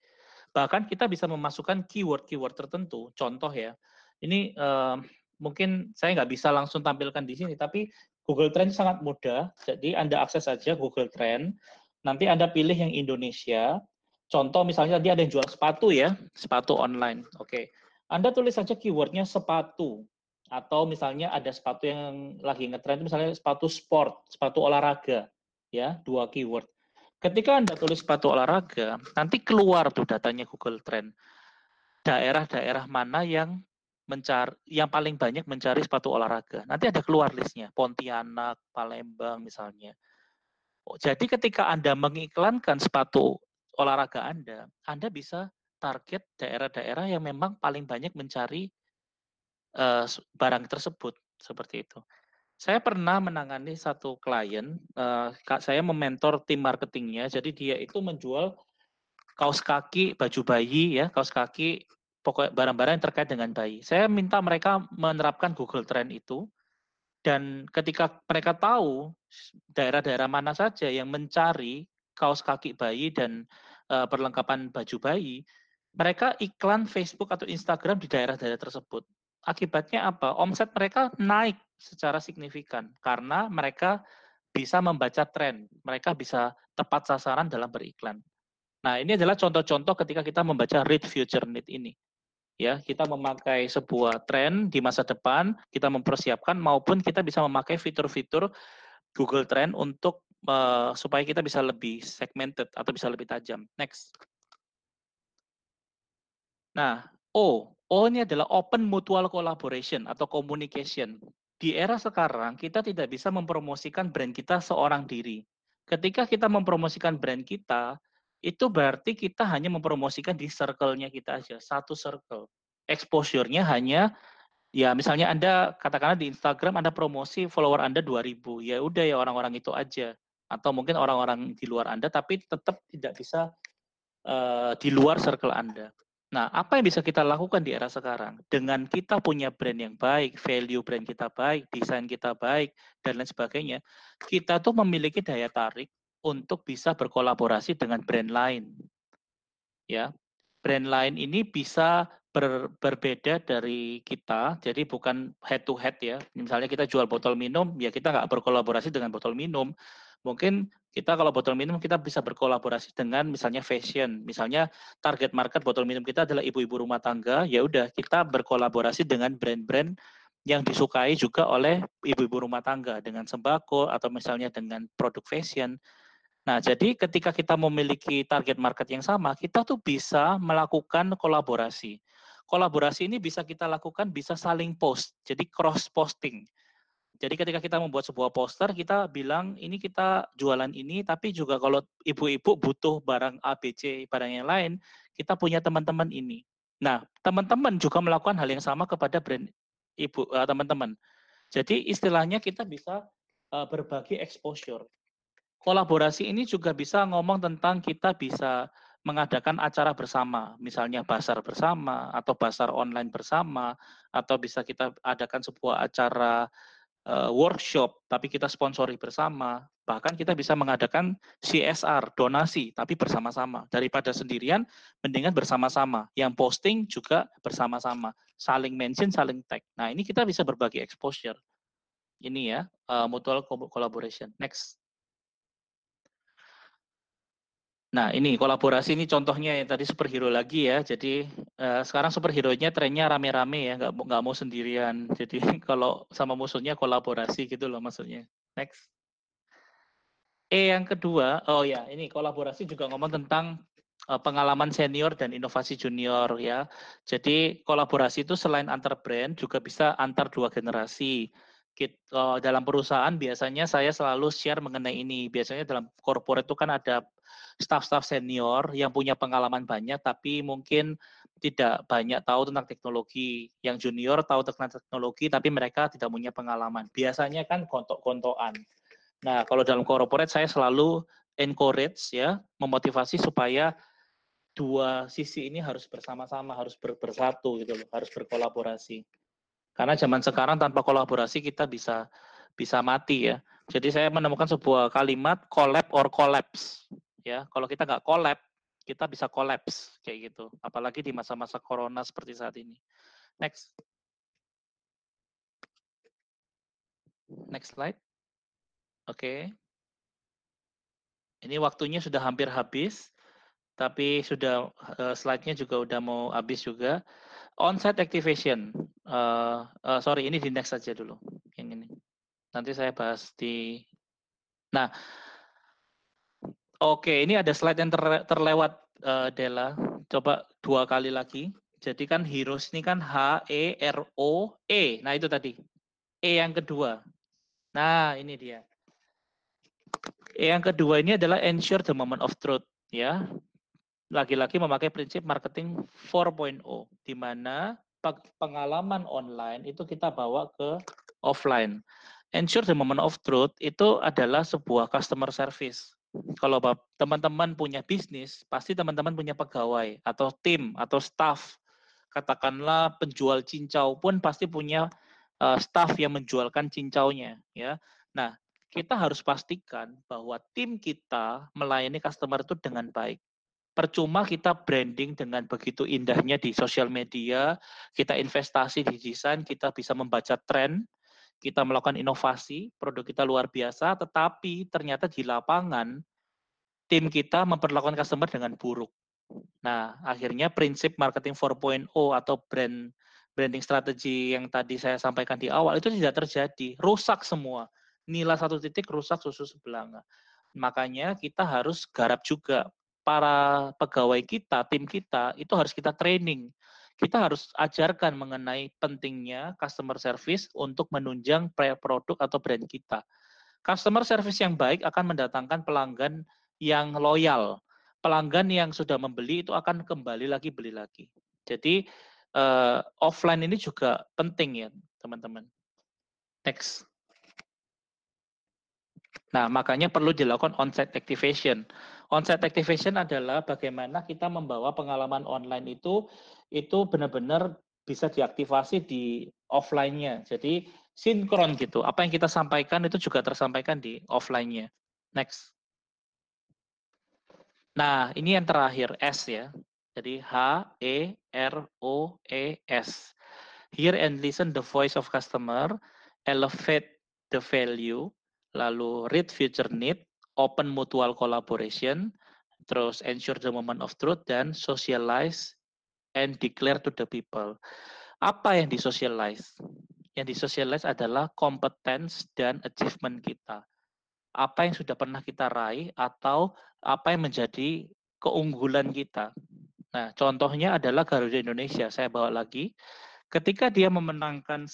Bahkan 0.52 0.88
kita 0.88 1.06
bisa 1.06 1.28
memasukkan 1.28 1.84
keyword-keyword 1.86 2.56
tertentu. 2.56 3.12
Contoh 3.14 3.52
ya, 3.52 3.76
ini 4.24 4.56
uh, 4.56 4.98
mungkin 5.38 5.92
saya 5.94 6.18
nggak 6.18 6.30
bisa 6.32 6.48
langsung 6.50 6.82
tampilkan 6.82 7.22
di 7.22 7.36
sini, 7.38 7.54
tapi 7.54 7.86
Google 8.26 8.52
Trend 8.52 8.74
sangat 8.74 9.00
mudah. 9.00 9.52
Jadi 9.64 9.96
Anda 9.96 10.20
akses 10.20 10.48
saja 10.48 10.76
Google 10.76 11.08
Trend. 11.08 11.56
Nanti 12.04 12.28
Anda 12.28 12.48
pilih 12.52 12.76
yang 12.76 12.92
Indonesia. 12.92 13.80
Contoh 14.28 14.64
misalnya 14.64 15.00
tadi 15.00 15.08
ada 15.08 15.20
yang 15.24 15.32
jual 15.32 15.48
sepatu 15.48 15.88
ya, 15.88 16.12
sepatu 16.36 16.76
online. 16.76 17.24
Oke. 17.40 17.72
Anda 18.08 18.32
tulis 18.32 18.56
saja 18.56 18.76
keywordnya 18.76 19.24
sepatu. 19.24 20.04
Atau 20.48 20.88
misalnya 20.88 21.28
ada 21.32 21.52
sepatu 21.52 21.88
yang 21.88 22.40
lagi 22.40 22.68
ngetrend, 22.68 23.04
misalnya 23.04 23.32
sepatu 23.32 23.68
sport, 23.68 24.24
sepatu 24.28 24.64
olahraga. 24.64 25.28
Ya, 25.68 26.00
dua 26.00 26.32
keyword. 26.32 26.64
Ketika 27.20 27.60
Anda 27.60 27.76
tulis 27.76 28.00
sepatu 28.00 28.32
olahraga, 28.32 28.96
nanti 29.12 29.42
keluar 29.44 29.92
tuh 29.92 30.08
datanya 30.08 30.48
Google 30.48 30.80
Trend. 30.80 31.12
Daerah-daerah 32.06 32.88
mana 32.88 33.26
yang 33.26 33.60
mencari 34.08 34.56
yang 34.64 34.88
paling 34.88 35.20
banyak 35.20 35.44
mencari 35.44 35.84
sepatu 35.84 36.16
olahraga. 36.16 36.64
Nanti 36.64 36.88
ada 36.88 37.04
keluar 37.04 37.28
listnya, 37.36 37.68
Pontianak, 37.76 38.56
Palembang 38.72 39.44
misalnya. 39.44 39.92
Oh, 40.88 40.96
jadi 40.96 41.20
ketika 41.20 41.68
Anda 41.68 41.92
mengiklankan 41.92 42.80
sepatu 42.80 43.36
olahraga 43.76 44.24
Anda, 44.24 44.64
Anda 44.88 45.12
bisa 45.12 45.52
target 45.78 46.24
daerah-daerah 46.40 47.12
yang 47.12 47.22
memang 47.22 47.60
paling 47.60 47.84
banyak 47.84 48.16
mencari 48.16 48.66
uh, 49.78 50.04
barang 50.34 50.66
tersebut 50.66 51.14
seperti 51.38 51.86
itu. 51.86 52.02
Saya 52.58 52.82
pernah 52.82 53.22
menangani 53.22 53.78
satu 53.78 54.18
klien, 54.18 54.74
uh, 54.98 55.30
saya 55.62 55.78
mementor 55.78 56.42
tim 56.42 56.58
marketingnya, 56.58 57.30
jadi 57.30 57.50
dia 57.54 57.76
itu 57.78 58.02
menjual 58.02 58.58
kaos 59.38 59.62
kaki, 59.62 60.18
baju 60.18 60.40
bayi 60.42 60.98
ya, 60.98 61.06
kaos 61.14 61.30
kaki 61.30 61.86
pokok 62.26 62.50
barang-barang 62.50 62.98
yang 62.98 63.04
terkait 63.06 63.30
dengan 63.30 63.54
bayi. 63.54 63.78
Saya 63.86 64.10
minta 64.10 64.42
mereka 64.42 64.82
menerapkan 64.90 65.54
Google 65.54 65.86
Trend 65.86 66.10
itu 66.10 66.50
dan 67.22 67.62
ketika 67.70 68.18
mereka 68.26 68.58
tahu 68.58 69.14
daerah-daerah 69.70 70.26
mana 70.26 70.50
saja 70.50 70.90
yang 70.90 71.06
mencari 71.06 71.86
kaos 72.18 72.42
kaki 72.42 72.74
bayi 72.74 73.14
dan 73.14 73.46
uh, 73.86 74.10
perlengkapan 74.10 74.74
baju 74.74 74.96
bayi, 74.98 75.46
mereka 75.94 76.34
iklan 76.42 76.90
Facebook 76.90 77.30
atau 77.30 77.46
Instagram 77.46 78.02
di 78.02 78.10
daerah-daerah 78.10 78.58
tersebut. 78.58 79.06
Akibatnya 79.46 80.10
apa? 80.10 80.34
Omset 80.38 80.74
mereka 80.74 81.12
naik 81.16 81.56
secara 81.78 82.18
signifikan 82.18 82.90
karena 82.98 83.46
mereka 83.46 84.02
bisa 84.50 84.82
membaca 84.82 85.22
tren, 85.28 85.70
mereka 85.86 86.16
bisa 86.16 86.50
tepat 86.74 87.06
sasaran 87.06 87.46
dalam 87.46 87.70
beriklan. 87.70 88.18
Nah, 88.82 88.98
ini 88.98 89.14
adalah 89.14 89.38
contoh-contoh 89.38 89.94
ketika 90.04 90.22
kita 90.26 90.42
membaca 90.42 90.82
read 90.86 91.04
future 91.06 91.46
need 91.46 91.66
ini 91.70 91.94
ya 92.58 92.82
kita 92.82 93.06
memakai 93.06 93.70
sebuah 93.70 94.26
tren 94.26 94.66
di 94.66 94.82
masa 94.82 95.06
depan 95.06 95.54
kita 95.70 95.86
mempersiapkan 95.86 96.58
maupun 96.58 96.98
kita 96.98 97.22
bisa 97.22 97.38
memakai 97.46 97.78
fitur-fitur 97.78 98.50
Google 99.14 99.46
Trend 99.46 99.78
untuk 99.78 100.26
uh, 100.50 100.90
supaya 100.98 101.22
kita 101.22 101.40
bisa 101.40 101.62
lebih 101.62 102.02
segmented 102.02 102.68
atau 102.74 102.90
bisa 102.92 103.08
lebih 103.08 103.26
tajam. 103.30 103.64
Next. 103.78 104.14
Nah, 106.76 107.02
O, 107.36 107.78
O 107.88 108.04
ini 108.04 108.28
adalah 108.28 108.44
open 108.52 108.84
mutual 108.84 109.32
collaboration 109.32 110.04
atau 110.04 110.28
communication. 110.28 111.16
Di 111.56 111.72
era 111.72 111.96
sekarang 111.96 112.60
kita 112.60 112.84
tidak 112.84 113.08
bisa 113.08 113.32
mempromosikan 113.32 114.12
brand 114.12 114.36
kita 114.36 114.60
seorang 114.60 115.08
diri. 115.08 115.40
Ketika 115.88 116.28
kita 116.28 116.52
mempromosikan 116.52 117.16
brand 117.16 117.48
kita, 117.48 117.96
itu 118.44 118.68
berarti 118.68 119.16
kita 119.16 119.48
hanya 119.48 119.72
mempromosikan 119.72 120.36
di 120.36 120.52
circle-nya 120.52 121.08
kita 121.08 121.40
aja, 121.40 121.56
satu 121.56 121.96
circle. 121.96 122.46
Exposure-nya 122.84 123.64
hanya 123.64 124.12
ya 124.68 124.92
misalnya 124.92 125.32
Anda 125.32 125.72
katakanlah 125.80 126.20
di 126.20 126.28
Instagram 126.28 126.84
Anda 126.84 126.92
promosi 126.92 127.48
follower 127.48 127.80
Anda 127.80 128.04
2000, 128.04 128.68
ya 128.68 128.84
udah 128.84 129.04
ya 129.08 129.16
orang-orang 129.16 129.56
itu 129.56 129.72
aja. 129.72 130.12
Atau 130.52 130.76
mungkin 130.76 131.00
orang-orang 131.00 131.56
di 131.56 131.64
luar 131.64 131.88
Anda 131.88 132.12
tapi 132.12 132.44
tetap 132.44 132.84
tidak 132.92 133.16
bisa 133.16 133.48
uh, 134.28 134.76
di 134.76 134.92
luar 134.92 135.16
circle 135.16 135.56
Anda. 135.56 135.88
Nah, 136.28 136.52
apa 136.52 136.76
yang 136.76 136.84
bisa 136.84 137.00
kita 137.00 137.24
lakukan 137.24 137.64
di 137.64 137.72
era 137.72 137.88
sekarang? 137.88 138.36
Dengan 138.52 138.84
kita 138.84 139.16
punya 139.24 139.48
brand 139.48 139.80
yang 139.80 139.96
baik, 139.96 140.36
value 140.36 140.84
brand 140.84 141.08
kita 141.08 141.32
baik, 141.32 141.72
desain 141.72 142.04
kita 142.04 142.36
baik, 142.36 142.76
dan 143.00 143.16
lain 143.16 143.28
sebagainya, 143.28 143.78
kita 144.28 144.60
tuh 144.60 144.76
memiliki 144.76 145.24
daya 145.24 145.48
tarik 145.48 145.88
untuk 146.20 146.68
bisa 146.68 146.92
berkolaborasi 146.92 147.80
dengan 147.80 148.04
brand 148.04 148.28
lain. 148.28 148.68
Ya, 149.88 150.12
brand 150.60 150.84
lain 150.84 151.16
ini 151.16 151.48
bisa 151.48 152.12
ber, 152.28 152.76
berbeda 152.76 153.40
dari 153.40 154.04
kita, 154.04 154.60
jadi 154.60 154.84
bukan 154.84 155.32
head 155.48 155.64
to 155.64 155.80
head 155.80 155.96
ya. 156.04 156.20
Misalnya 156.36 156.68
kita 156.68 156.84
jual 156.84 157.08
botol 157.08 157.40
minum, 157.40 157.72
ya 157.80 157.88
kita 157.88 158.12
nggak 158.12 158.28
berkolaborasi 158.28 158.92
dengan 158.92 159.08
botol 159.08 159.32
minum. 159.32 159.72
Mungkin 160.28 160.68
kita 160.92 161.14
kalau 161.14 161.30
botol 161.30 161.54
minum 161.54 161.76
kita 161.76 162.00
bisa 162.00 162.24
berkolaborasi 162.24 162.96
dengan 162.96 163.28
misalnya 163.28 163.60
fashion. 163.60 164.24
Misalnya 164.24 164.72
target 165.04 165.36
market 165.36 165.62
botol 165.62 165.84
minum 165.84 166.02
kita 166.02 166.24
adalah 166.24 166.42
ibu-ibu 166.42 166.82
rumah 166.82 166.98
tangga, 166.98 167.44
ya 167.44 167.62
udah 167.62 167.92
kita 167.92 168.24
berkolaborasi 168.26 169.04
dengan 169.04 169.36
brand-brand 169.36 169.94
yang 170.48 170.64
disukai 170.64 171.12
juga 171.12 171.44
oleh 171.44 171.84
ibu-ibu 172.02 172.48
rumah 172.48 172.64
tangga 172.64 173.04
dengan 173.04 173.28
sembako 173.28 173.92
atau 173.92 174.08
misalnya 174.08 174.48
dengan 174.48 174.88
produk 174.96 175.22
fashion 175.28 175.76
Nah, 176.48 176.64
jadi 176.64 176.96
ketika 176.96 177.28
kita 177.28 177.60
memiliki 177.60 178.24
target 178.24 178.56
market 178.56 178.88
yang 178.88 179.04
sama, 179.04 179.36
kita 179.36 179.68
tuh 179.68 179.76
bisa 179.76 180.40
melakukan 180.40 181.12
kolaborasi. 181.20 182.00
Kolaborasi 182.48 183.04
ini 183.04 183.20
bisa 183.20 183.44
kita 183.44 183.68
lakukan 183.68 184.08
bisa 184.08 184.32
saling 184.32 184.72
post, 184.72 185.12
jadi 185.28 185.44
cross 185.44 185.92
posting. 185.92 186.48
Jadi 187.18 187.34
ketika 187.34 187.58
kita 187.58 187.82
membuat 187.82 188.06
sebuah 188.06 188.30
poster, 188.30 188.70
kita 188.70 189.10
bilang 189.10 189.58
ini 189.58 189.78
kita 189.82 190.30
jualan 190.38 190.70
ini, 190.70 191.02
tapi 191.02 191.34
juga 191.34 191.58
kalau 191.58 191.82
ibu-ibu 192.06 192.54
butuh 192.54 193.02
barang 193.02 193.42
ABC, 193.42 194.06
barang 194.06 194.30
yang 194.38 194.46
lain, 194.46 194.78
kita 195.18 195.34
punya 195.34 195.58
teman-teman 195.58 196.08
ini. 196.14 196.46
Nah, 196.78 197.02
teman-teman 197.26 197.74
juga 197.82 197.98
melakukan 197.98 198.38
hal 198.38 198.46
yang 198.46 198.62
sama 198.62 198.86
kepada 198.86 199.18
brand 199.18 199.50
ibu 199.98 200.30
uh, 200.30 200.46
teman-teman. 200.46 200.94
Jadi 201.50 201.90
istilahnya 201.90 202.38
kita 202.38 202.62
bisa 202.62 203.02
uh, 203.50 203.66
berbagi 203.66 204.14
exposure 204.14 204.86
kolaborasi 205.62 206.30
ini 206.30 206.46
juga 206.46 206.72
bisa 206.72 207.02
ngomong 207.04 207.42
tentang 207.42 207.82
kita 207.82 208.14
bisa 208.14 208.70
mengadakan 209.06 209.62
acara 209.62 209.94
bersama, 209.94 210.58
misalnya 210.60 211.06
basar 211.06 211.40
bersama 211.40 212.12
atau 212.12 212.34
basar 212.34 212.68
online 212.68 213.08
bersama, 213.08 213.72
atau 214.10 214.36
bisa 214.36 214.64
kita 214.66 214.92
adakan 215.00 215.40
sebuah 215.40 215.86
acara 215.86 216.50
uh, 217.08 217.32
workshop, 217.32 218.04
tapi 218.06 218.28
kita 218.30 218.46
sponsori 218.46 218.94
bersama. 219.00 219.64
Bahkan 219.88 220.20
kita 220.20 220.36
bisa 220.36 220.52
mengadakan 220.52 221.16
CSR, 221.40 222.12
donasi, 222.12 222.70
tapi 222.76 222.92
bersama-sama. 222.94 223.64
Daripada 223.72 224.12
sendirian, 224.12 224.62
mendingan 225.00 225.32
bersama-sama. 225.32 226.06
Yang 226.14 226.32
posting 226.36 226.76
juga 226.86 227.24
bersama-sama. 227.40 228.12
Saling 228.36 228.76
mention, 228.76 229.08
saling 229.08 229.40
tag. 229.48 229.64
Nah, 229.74 229.88
ini 229.88 230.04
kita 230.04 230.22
bisa 230.28 230.44
berbagi 230.44 230.78
exposure. 230.78 231.40
Ini 232.22 232.42
ya, 232.54 232.60
uh, 232.92 233.08
mutual 233.10 233.42
collaboration. 233.72 234.30
Next. 234.38 234.77
Nah, 237.88 238.12
ini 238.12 238.36
kolaborasi 238.36 238.92
ini 238.92 239.08
contohnya 239.08 239.56
yang 239.56 239.64
tadi 239.64 239.88
superhero 239.88 240.28
lagi 240.28 240.68
ya. 240.68 240.84
Jadi 240.84 241.24
uh, 241.56 241.80
sekarang 241.80 242.12
superhero-nya 242.12 242.68
trennya 242.68 243.08
rame-rame 243.08 243.72
ya, 243.72 243.74
nggak 243.80 243.92
nggak 243.96 244.22
mau 244.24 244.36
sendirian. 244.36 245.08
Jadi 245.16 245.40
kalau 245.68 246.04
sama 246.12 246.36
musuhnya 246.36 246.76
kolaborasi 246.76 247.48
gitu 247.48 247.64
loh 247.64 247.80
maksudnya. 247.80 248.28
Next. 248.52 248.92
E 250.52 250.72
yang 250.72 250.84
kedua, 250.84 251.44
oh 251.48 251.64
ya, 251.64 251.88
ini 251.88 252.12
kolaborasi 252.12 252.68
juga 252.68 252.88
ngomong 252.88 253.20
tentang 253.20 253.56
uh, 254.08 254.20
pengalaman 254.20 254.68
senior 254.68 255.16
dan 255.16 255.32
inovasi 255.32 255.80
junior 255.80 256.28
ya. 256.36 256.68
Jadi 257.08 257.64
kolaborasi 257.64 258.28
itu 258.28 258.36
selain 258.36 258.68
antar 258.68 259.00
brand 259.00 259.32
juga 259.32 259.64
bisa 259.64 259.96
antar 259.96 260.28
dua 260.28 260.52
generasi. 260.52 261.32
Kita, 261.78 261.94
uh, 262.10 262.38
dalam 262.42 262.66
perusahaan 262.66 263.14
biasanya 263.14 263.70
saya 263.70 263.94
selalu 263.94 264.34
share 264.34 264.58
mengenai 264.58 264.98
ini. 264.98 265.30
Biasanya 265.30 265.62
dalam 265.62 265.86
corporate 266.02 266.50
itu 266.50 266.58
kan 266.58 266.74
ada 266.74 267.06
staff-staff 267.62 268.02
senior 268.02 268.74
yang 268.74 268.90
punya 268.90 269.14
pengalaman 269.14 269.62
banyak 269.62 270.02
tapi 270.02 270.42
mungkin 270.42 270.98
tidak 271.38 271.86
banyak 271.86 272.18
tahu 272.26 272.50
tentang 272.50 272.66
teknologi. 272.66 273.54
Yang 273.62 273.86
junior 273.86 274.26
tahu 274.26 274.42
tentang 274.42 274.74
teknologi 274.74 275.30
tapi 275.30 275.54
mereka 275.54 275.86
tidak 275.86 276.10
punya 276.10 276.34
pengalaman. 276.34 276.90
Biasanya 276.90 277.46
kan 277.46 277.70
kontok-kontokan. 277.70 278.58
Nah, 279.22 279.46
kalau 279.46 279.62
dalam 279.62 279.86
corporate 279.86 280.34
saya 280.34 280.50
selalu 280.50 281.06
encourage 281.38 282.10
ya, 282.10 282.42
memotivasi 282.58 283.22
supaya 283.22 283.70
dua 284.58 285.06
sisi 285.06 285.46
ini 285.46 285.62
harus 285.62 285.86
bersama-sama, 285.86 286.58
harus 286.58 286.74
ber 286.74 286.98
bersatu 286.98 287.62
gitu 287.62 287.78
loh, 287.78 287.86
harus 287.94 288.10
berkolaborasi. 288.10 289.06
Karena 289.78 289.94
zaman 289.94 290.18
sekarang 290.18 290.58
tanpa 290.58 290.82
kolaborasi 290.82 291.38
kita 291.38 291.70
bisa 291.70 292.10
bisa 292.58 292.82
mati 292.82 293.30
ya. 293.30 293.38
Jadi 293.70 293.94
saya 293.94 294.10
menemukan 294.10 294.50
sebuah 294.50 294.90
kalimat 294.90 295.46
collab 295.46 295.86
or 295.94 296.10
collapse 296.10 296.90
ya. 297.22 297.46
Kalau 297.54 297.70
kita 297.70 297.86
nggak 297.86 298.02
collab 298.02 298.42
kita 298.82 299.06
bisa 299.06 299.30
collapse 299.30 300.02
kayak 300.02 300.34
gitu. 300.34 300.50
Apalagi 300.58 301.06
di 301.06 301.14
masa-masa 301.14 301.62
corona 301.62 302.02
seperti 302.02 302.34
saat 302.34 302.58
ini. 302.58 302.74
Next. 303.38 303.70
Next 307.46 307.78
slide. 307.78 307.94
Oke. 309.06 309.14
Okay. 309.14 309.40
ini 311.38 311.54
waktunya 311.62 312.02
sudah 312.02 312.18
hampir 312.18 312.50
habis 312.50 313.14
tapi 313.78 314.26
sudah 314.26 314.74
uh, 314.98 315.14
slide-nya 315.14 315.54
juga 315.54 315.78
udah 315.78 316.00
mau 316.02 316.22
habis 316.34 316.66
juga 316.66 317.06
on-site 317.58 318.00
activation 318.00 318.72
uh, 319.06 319.66
uh, 319.84 320.00
sorry 320.00 320.26
ini 320.26 320.38
di 320.38 320.48
next 320.48 320.72
saja 320.72 320.94
dulu 320.94 321.18
yang 321.58 321.74
ini 321.74 321.86
nanti 322.54 322.72
saya 322.72 322.94
bahas 322.94 323.34
di 323.36 323.82
nah 324.72 324.88
Oke, 326.78 327.26
ini 327.26 327.34
ada 327.34 327.50
slide 327.50 327.82
yang 327.82 327.90
ter, 327.90 328.22
terlewat 328.30 328.78
uh, 329.02 329.34
Dela. 329.34 329.74
Coba 330.06 330.46
dua 330.62 330.86
kali 330.86 331.10
lagi. 331.10 331.50
Jadi 331.82 332.06
kan 332.06 332.22
heroes 332.22 332.70
ini 332.70 332.86
kan 332.86 333.02
H 333.02 333.42
E 333.50 333.74
R 333.82 334.06
O 334.14 334.54
E. 334.70 335.02
Nah, 335.02 335.18
itu 335.18 335.26
tadi. 335.26 335.58
E 336.22 336.38
yang 336.38 336.54
kedua. 336.54 337.02
Nah, 337.74 338.14
ini 338.14 338.38
dia. 338.38 338.62
E 340.38 340.54
yang 340.54 340.62
kedua 340.62 341.02
ini 341.02 341.18
adalah 341.18 341.42
ensure 341.42 341.82
the 341.82 341.90
moment 341.90 342.22
of 342.22 342.30
truth, 342.38 342.62
ya. 342.94 343.26
Lagi-lagi 344.08 344.56
memakai 344.56 344.88
prinsip 344.88 345.24
marketing 345.24 345.84
4.0 346.08 346.64
di 347.04 347.14
mana 347.14 347.76
pengalaman 348.40 349.04
online 349.04 349.68
itu 349.68 349.84
kita 349.84 350.08
bawa 350.08 350.48
ke 350.56 350.80
offline. 351.20 351.84
Ensure 352.32 352.64
the 352.64 352.76
moment 352.76 353.00
of 353.00 353.20
truth 353.24 353.52
itu 353.60 354.00
adalah 354.00 354.44
sebuah 354.44 354.88
customer 354.88 355.28
service 355.32 355.98
kalau 356.40 356.58
teman-teman 356.96 357.52
punya 357.52 357.84
bisnis, 357.84 358.42
pasti 358.48 358.72
teman-teman 358.72 359.12
punya 359.12 359.36
pegawai 359.36 360.00
atau 360.02 360.32
tim 360.40 360.72
atau 360.80 360.98
staff. 361.02 361.60
Katakanlah 362.08 362.96
penjual 362.96 363.44
cincau 363.44 364.00
pun 364.00 364.18
pasti 364.18 364.48
punya 364.48 364.88
uh, 365.38 365.58
staff 365.60 365.94
yang 366.00 366.16
menjualkan 366.16 366.72
cincaunya, 366.72 367.36
ya. 367.52 367.76
Nah, 368.16 368.34
kita 368.72 368.96
harus 368.96 369.20
pastikan 369.20 369.96
bahwa 370.08 370.40
tim 370.56 370.80
kita 370.80 371.52
melayani 371.52 372.00
customer 372.00 372.40
itu 372.40 372.56
dengan 372.56 372.88
baik. 372.88 373.20
Percuma 373.78 374.26
kita 374.26 374.58
branding 374.58 375.14
dengan 375.14 375.46
begitu 375.46 375.86
indahnya 375.86 376.34
di 376.34 376.50
sosial 376.50 376.90
media, 376.90 377.54
kita 377.94 378.18
investasi 378.18 378.82
di 378.82 378.98
desain, 378.98 379.46
kita 379.46 379.70
bisa 379.70 379.94
membaca 379.94 380.34
tren, 380.34 380.82
kita 381.38 381.62
melakukan 381.62 381.94
inovasi, 381.94 382.74
produk 382.74 383.06
kita 383.06 383.22
luar 383.22 383.46
biasa, 383.46 383.94
tetapi 383.94 384.66
ternyata 384.66 385.06
di 385.06 385.22
lapangan 385.22 386.02
tim 386.90 387.06
kita 387.06 387.46
memperlakukan 387.46 387.94
customer 387.94 388.26
dengan 388.26 388.58
buruk. 388.58 388.90
Nah, 389.62 389.94
akhirnya 390.02 390.50
prinsip 390.50 390.98
marketing 390.98 391.38
4.0 391.38 391.86
atau 392.18 392.34
brand 392.50 392.90
branding 393.38 393.62
strategi 393.62 394.34
yang 394.34 394.50
tadi 394.50 394.74
saya 394.74 394.98
sampaikan 394.98 395.38
di 395.38 395.46
awal 395.46 395.78
itu 395.78 395.86
tidak 395.94 396.18
terjadi, 396.26 396.74
rusak 396.82 397.22
semua. 397.22 397.70
Nilai 398.10 398.34
satu 398.34 398.58
titik 398.58 398.90
rusak 398.90 399.22
susu 399.22 399.46
sebelanga. 399.46 400.02
Makanya 400.58 401.14
kita 401.14 401.46
harus 401.46 401.86
garap 401.86 402.26
juga 402.26 402.66
para 403.08 403.72
pegawai 403.80 404.20
kita, 404.20 404.68
tim 404.68 404.84
kita 404.84 405.32
itu 405.40 405.56
harus 405.56 405.72
kita 405.72 405.96
training 405.96 406.52
kita 406.98 407.30
harus 407.30 407.54
ajarkan 407.54 408.18
mengenai 408.18 408.74
pentingnya 408.82 409.54
customer 409.62 409.94
service 410.02 410.50
untuk 410.50 410.90
menunjang 410.90 411.46
produk 411.54 412.18
atau 412.18 412.42
brand 412.42 412.66
kita. 412.66 413.06
Customer 413.62 414.02
service 414.02 414.42
yang 414.42 414.58
baik 414.58 414.82
akan 414.82 415.14
mendatangkan 415.14 415.62
pelanggan 415.62 416.26
yang 416.58 416.98
loyal. 416.98 417.62
Pelanggan 418.02 418.50
yang 418.50 418.70
sudah 418.74 418.98
membeli 418.98 419.46
itu 419.46 419.54
akan 419.54 419.86
kembali 419.86 420.26
lagi 420.26 420.50
beli 420.50 420.74
lagi. 420.74 421.06
Jadi 421.46 421.86
uh, 422.34 422.82
offline 422.98 423.46
ini 423.46 423.54
juga 423.54 424.02
penting 424.18 424.66
ya, 424.66 424.68
teman-teman. 424.98 425.46
Next. 426.42 426.82
Nah, 429.30 429.46
makanya 429.46 429.86
perlu 429.86 430.10
dilakukan 430.10 430.58
on-site 430.58 430.98
activation. 430.98 431.62
On-site 432.08 432.40
activation 432.40 432.96
adalah 432.96 433.44
bagaimana 433.44 434.00
kita 434.08 434.32
membawa 434.32 434.72
pengalaman 434.72 435.28
online 435.28 435.76
itu 435.76 436.08
itu 436.48 436.88
benar-benar 436.88 437.52
bisa 437.84 438.08
diaktifasi 438.08 438.84
di 438.88 439.28
offline-nya. 439.52 440.24
Jadi 440.24 440.64
sinkron 440.96 441.52
gitu. 441.60 441.84
Apa 441.84 442.04
yang 442.04 442.12
kita 442.12 442.24
sampaikan 442.24 442.84
itu 442.88 442.96
juga 442.96 443.20
tersampaikan 443.20 443.76
di 443.76 444.00
offline-nya. 444.08 444.72
Next. 445.12 445.52
Nah, 447.76 448.10
ini 448.16 448.40
yang 448.40 448.48
terakhir 448.48 448.96
S 448.98 449.28
ya. 449.28 449.52
Jadi 449.92 450.24
H 450.24 450.64
E 450.80 451.12
R 451.32 451.54
O 451.84 452.16
E 452.24 452.56
S. 452.64 453.12
Hear 453.76 453.92
and 453.92 454.24
listen 454.24 454.56
the 454.56 454.64
voice 454.64 454.96
of 454.96 455.12
customer, 455.12 455.76
elevate 456.24 456.88
the 457.28 457.36
value, 457.36 458.08
lalu 458.56 459.04
read 459.12 459.28
future 459.28 459.68
need, 459.68 460.07
open 460.38 460.70
mutual 460.70 461.12
collaboration, 461.18 462.14
terus 462.70 463.02
ensure 463.02 463.36
the 463.36 463.50
moment 463.50 463.82
of 463.82 463.92
truth, 463.98 464.22
dan 464.24 464.54
socialize 464.54 465.58
and 466.14 466.38
declare 466.38 466.78
to 466.78 466.94
the 466.94 467.04
people. 467.04 467.58
Apa 468.22 468.62
yang 468.62 468.70
disocialize? 468.70 469.58
Yang 470.14 470.38
disocialize 470.38 470.86
adalah 470.86 471.30
competence 471.34 472.26
dan 472.38 472.62
achievement 472.62 473.22
kita. 473.22 473.66
Apa 474.34 474.70
yang 474.70 474.74
sudah 474.74 474.94
pernah 474.94 475.22
kita 475.22 475.50
raih 475.50 475.90
atau 475.98 476.54
apa 476.82 477.14
yang 477.14 477.26
menjadi 477.26 477.86
keunggulan 478.22 478.90
kita. 478.94 479.34
Nah, 479.94 480.12
contohnya 480.14 480.76
adalah 480.78 481.06
Garuda 481.06 481.38
Indonesia. 481.38 481.88
Saya 481.88 482.10
bawa 482.10 482.30
lagi. 482.30 482.74
Ketika 483.28 483.68
dia 483.68 483.92
memenangkan 483.92 484.64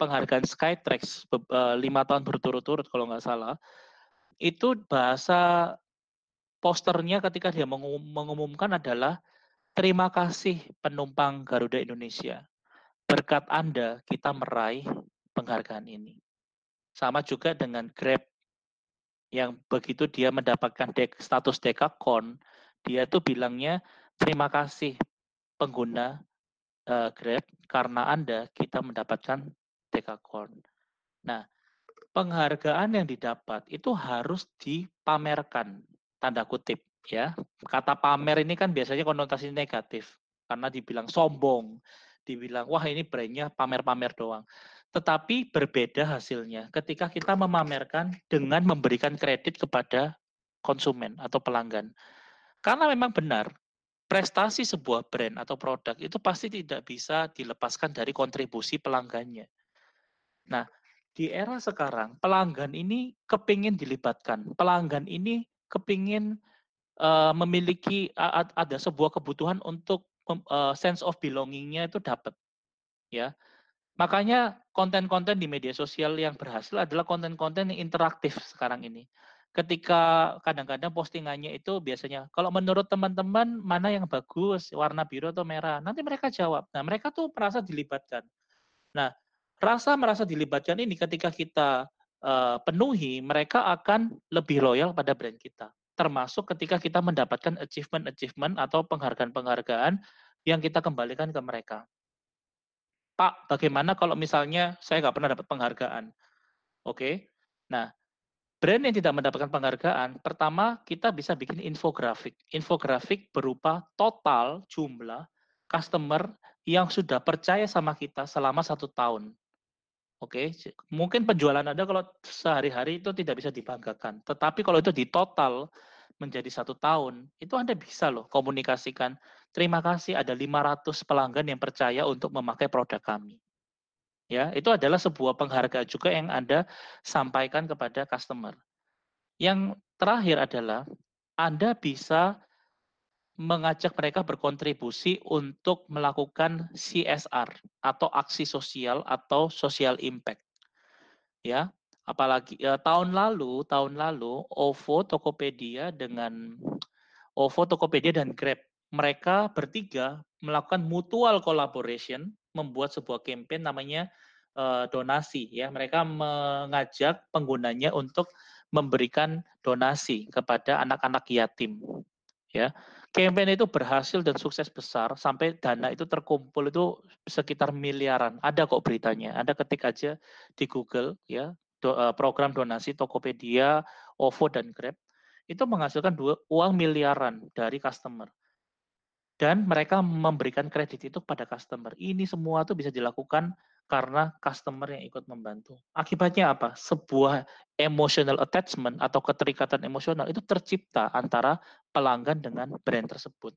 penghargaan 0.00 0.44
Skytrax 0.48 1.28
eh, 1.28 1.74
lima 1.76 2.08
tahun 2.08 2.24
berturut-turut 2.24 2.88
kalau 2.88 3.04
nggak 3.08 3.24
salah, 3.24 3.54
itu 4.38 4.78
bahasa 4.86 5.74
posternya 6.62 7.18
ketika 7.22 7.50
dia 7.50 7.66
mengumumkan 7.66 8.78
adalah 8.78 9.22
terima 9.74 10.10
kasih 10.10 10.62
penumpang 10.82 11.46
Garuda 11.46 11.78
Indonesia. 11.78 12.46
Berkat 13.06 13.46
Anda 13.50 14.02
kita 14.06 14.34
meraih 14.34 14.86
penghargaan 15.34 15.86
ini. 15.86 16.18
Sama 16.94 17.22
juga 17.22 17.54
dengan 17.54 17.86
Grab 17.94 18.22
yang 19.30 19.60
begitu 19.68 20.08
dia 20.08 20.32
mendapatkan 20.32 20.90
dek, 20.90 21.20
status 21.20 21.60
dekakon, 21.60 22.40
dia 22.82 23.04
tuh 23.04 23.20
bilangnya 23.20 23.84
terima 24.18 24.48
kasih 24.48 24.98
pengguna 25.60 26.18
uh, 26.88 27.10
Grab 27.12 27.44
karena 27.68 28.08
Anda 28.08 28.48
kita 28.56 28.82
mendapatkan 28.82 29.46
dekakon. 29.92 30.58
Nah, 31.22 31.44
penghargaan 32.18 32.98
yang 32.98 33.06
didapat 33.06 33.62
itu 33.70 33.94
harus 33.94 34.50
dipamerkan, 34.58 35.78
tanda 36.18 36.42
kutip 36.42 36.82
ya. 37.06 37.38
Kata 37.62 37.94
pamer 37.94 38.42
ini 38.42 38.58
kan 38.58 38.74
biasanya 38.74 39.06
konotasi 39.06 39.54
negatif 39.54 40.18
karena 40.50 40.66
dibilang 40.66 41.06
sombong, 41.06 41.78
dibilang 42.26 42.66
wah 42.66 42.82
ini 42.90 43.06
brandnya 43.06 43.54
pamer-pamer 43.54 44.18
doang. 44.18 44.42
Tetapi 44.90 45.54
berbeda 45.54 46.18
hasilnya 46.18 46.74
ketika 46.74 47.06
kita 47.06 47.38
memamerkan 47.38 48.10
dengan 48.26 48.66
memberikan 48.66 49.14
kredit 49.14 49.54
kepada 49.54 50.18
konsumen 50.58 51.14
atau 51.22 51.38
pelanggan. 51.38 51.94
Karena 52.58 52.90
memang 52.90 53.14
benar, 53.14 53.46
prestasi 54.10 54.66
sebuah 54.66 55.06
brand 55.06 55.38
atau 55.38 55.54
produk 55.54 55.94
itu 56.02 56.18
pasti 56.18 56.50
tidak 56.50 56.82
bisa 56.82 57.30
dilepaskan 57.30 57.94
dari 57.94 58.10
kontribusi 58.10 58.82
pelanggannya. 58.82 59.46
Nah, 60.50 60.64
di 61.18 61.34
era 61.34 61.58
sekarang 61.58 62.14
pelanggan 62.22 62.70
ini 62.78 63.10
kepingin 63.26 63.74
dilibatkan, 63.74 64.54
pelanggan 64.54 65.10
ini 65.10 65.42
kepingin 65.66 66.38
uh, 67.02 67.34
memiliki 67.34 68.14
uh, 68.14 68.46
ada 68.54 68.78
sebuah 68.78 69.18
kebutuhan 69.18 69.58
untuk 69.66 70.06
uh, 70.46 70.78
sense 70.78 71.02
of 71.02 71.18
belongingnya 71.18 71.90
itu 71.90 71.98
dapat, 71.98 72.30
ya. 73.10 73.34
Makanya 73.98 74.62
konten-konten 74.70 75.42
di 75.42 75.50
media 75.50 75.74
sosial 75.74 76.14
yang 76.22 76.38
berhasil 76.38 76.78
adalah 76.78 77.02
konten-konten 77.02 77.74
yang 77.74 77.82
interaktif 77.90 78.38
sekarang 78.46 78.86
ini. 78.86 79.10
Ketika 79.50 80.38
kadang-kadang 80.46 80.94
postingannya 80.94 81.50
itu 81.50 81.82
biasanya 81.82 82.30
kalau 82.30 82.54
menurut 82.54 82.86
teman-teman 82.86 83.58
mana 83.58 83.90
yang 83.90 84.06
bagus? 84.06 84.70
Warna 84.70 85.02
biru 85.02 85.34
atau 85.34 85.42
merah? 85.42 85.82
Nanti 85.82 86.06
mereka 86.06 86.30
jawab. 86.30 86.70
Nah 86.70 86.86
mereka 86.86 87.10
tuh 87.10 87.26
merasa 87.34 87.58
dilibatkan. 87.58 88.22
Nah 88.94 89.10
rasa 89.58 89.94
merasa 89.98 90.22
dilibatkan 90.22 90.78
ini 90.78 90.94
ketika 90.94 91.28
kita 91.30 91.90
uh, 92.22 92.56
penuhi 92.62 93.20
mereka 93.20 93.66
akan 93.74 94.14
lebih 94.30 94.62
loyal 94.62 94.94
pada 94.94 95.14
brand 95.14 95.38
kita 95.38 95.70
termasuk 95.98 96.46
ketika 96.54 96.78
kita 96.78 97.02
mendapatkan 97.02 97.58
achievement-achievement 97.58 98.54
atau 98.56 98.86
penghargaan-penghargaan 98.86 99.98
yang 100.46 100.62
kita 100.62 100.78
kembalikan 100.78 101.34
ke 101.34 101.40
mereka 101.42 101.82
Pak 103.18 103.50
bagaimana 103.50 103.98
kalau 103.98 104.14
misalnya 104.14 104.78
saya 104.78 105.02
nggak 105.02 105.14
pernah 105.14 105.30
dapat 105.34 105.46
penghargaan 105.50 106.04
oke 106.86 106.96
okay? 106.96 107.14
nah 107.66 107.90
Brand 108.58 108.90
yang 108.90 108.90
tidak 108.90 109.14
mendapatkan 109.14 109.50
penghargaan, 109.54 110.18
pertama 110.18 110.82
kita 110.82 111.14
bisa 111.14 111.38
bikin 111.38 111.62
infografik. 111.62 112.34
Infografik 112.50 113.30
berupa 113.30 113.86
total 113.94 114.66
jumlah 114.66 115.30
customer 115.70 116.34
yang 116.66 116.90
sudah 116.90 117.22
percaya 117.22 117.70
sama 117.70 117.94
kita 117.94 118.26
selama 118.26 118.66
satu 118.66 118.90
tahun. 118.90 119.30
Oke, 120.18 120.50
mungkin 120.90 121.22
penjualan 121.22 121.62
Anda 121.62 121.86
kalau 121.86 122.02
sehari-hari 122.26 122.98
itu 122.98 123.14
tidak 123.14 123.38
bisa 123.38 123.54
dibanggakan. 123.54 124.18
Tetapi 124.26 124.66
kalau 124.66 124.82
itu 124.82 124.90
di 124.90 125.06
total 125.06 125.70
menjadi 126.18 126.50
satu 126.50 126.74
tahun, 126.74 127.30
itu 127.38 127.54
Anda 127.54 127.78
bisa 127.78 128.10
loh 128.10 128.26
komunikasikan. 128.26 129.14
Terima 129.54 129.78
kasih 129.78 130.18
ada 130.18 130.34
500 130.34 131.06
pelanggan 131.06 131.46
yang 131.46 131.60
percaya 131.62 132.02
untuk 132.02 132.34
memakai 132.34 132.66
produk 132.66 132.98
kami 132.98 133.38
ya 134.28 134.52
itu 134.52 134.68
adalah 134.68 135.00
sebuah 135.00 135.34
penghargaan 135.40 135.88
juga 135.88 136.12
yang 136.12 136.28
Anda 136.28 136.68
sampaikan 137.00 137.64
kepada 137.64 138.04
customer. 138.04 138.54
Yang 139.40 139.80
terakhir 139.96 140.36
adalah 140.38 140.80
Anda 141.34 141.72
bisa 141.72 142.36
mengajak 143.38 143.94
mereka 143.94 144.26
berkontribusi 144.26 145.22
untuk 145.22 145.86
melakukan 145.86 146.66
CSR 146.74 147.48
atau 147.80 148.10
aksi 148.10 148.42
sosial 148.42 149.06
atau 149.06 149.46
social 149.46 149.94
impact. 150.02 150.42
Ya, 151.46 151.70
apalagi 152.02 152.58
ya, 152.58 152.82
tahun 152.82 153.14
lalu, 153.14 153.62
tahun 153.70 153.94
lalu 153.94 154.42
OVO, 154.50 155.06
Tokopedia 155.06 155.94
dengan 155.94 156.58
OVO, 157.38 157.62
Tokopedia 157.70 158.10
dan 158.10 158.34
Grab 158.34 158.58
mereka 158.88 159.52
bertiga 159.52 160.24
melakukan 160.40 160.80
mutual 160.80 161.44
collaboration 161.44 162.32
membuat 162.56 162.90
sebuah 162.90 163.20
campaign 163.20 163.68
namanya 163.68 164.08
uh, 164.56 164.88
donasi 164.88 165.46
ya. 165.52 165.68
Mereka 165.68 166.02
mengajak 166.08 167.22
penggunanya 167.30 167.92
untuk 167.92 168.32
memberikan 168.72 169.44
donasi 169.62 170.28
kepada 170.32 170.80
anak-anak 170.82 171.24
yatim. 171.28 171.80
Ya. 172.58 172.68
Campaign 173.14 173.56
itu 173.56 173.64
berhasil 173.64 174.20
dan 174.20 174.36
sukses 174.36 174.68
besar 174.68 175.16
sampai 175.16 175.56
dana 175.56 175.88
itu 175.88 176.04
terkumpul 176.04 176.68
itu 176.68 176.98
sekitar 177.24 177.72
miliaran. 177.72 178.36
Ada 178.44 178.68
kok 178.68 178.84
beritanya. 178.84 179.32
Anda 179.38 179.56
ketik 179.56 179.86
aja 179.86 180.20
di 180.52 180.64
Google 180.68 181.16
ya, 181.24 181.56
do, 181.80 181.94
uh, 181.94 182.12
program 182.12 182.52
donasi 182.52 182.92
Tokopedia, 182.92 183.80
OVO 184.20 184.52
dan 184.52 184.74
Grab 184.76 184.98
itu 185.48 185.64
menghasilkan 185.64 186.12
dua, 186.12 186.36
uang 186.52 186.76
miliaran 186.76 187.48
dari 187.56 187.80
customer 187.80 188.28
dan 189.40 189.64
mereka 189.64 190.04
memberikan 190.04 190.68
kredit 190.68 191.08
itu 191.08 191.22
kepada 191.24 191.48
customer. 191.48 191.94
Ini 191.96 192.26
semua 192.28 192.66
tuh 192.68 192.76
bisa 192.76 192.92
dilakukan 192.92 193.54
karena 193.88 194.36
customer 194.44 194.86
yang 194.92 195.02
ikut 195.08 195.24
membantu. 195.24 195.74
Akibatnya 195.96 196.52
apa? 196.52 196.76
Sebuah 196.76 197.48
emotional 197.80 198.36
attachment 198.38 199.00
atau 199.00 199.24
keterikatan 199.24 199.80
emosional 199.88 200.28
itu 200.28 200.44
tercipta 200.44 201.08
antara 201.10 201.56
pelanggan 201.90 202.38
dengan 202.38 202.76
brand 202.84 203.08
tersebut. 203.08 203.56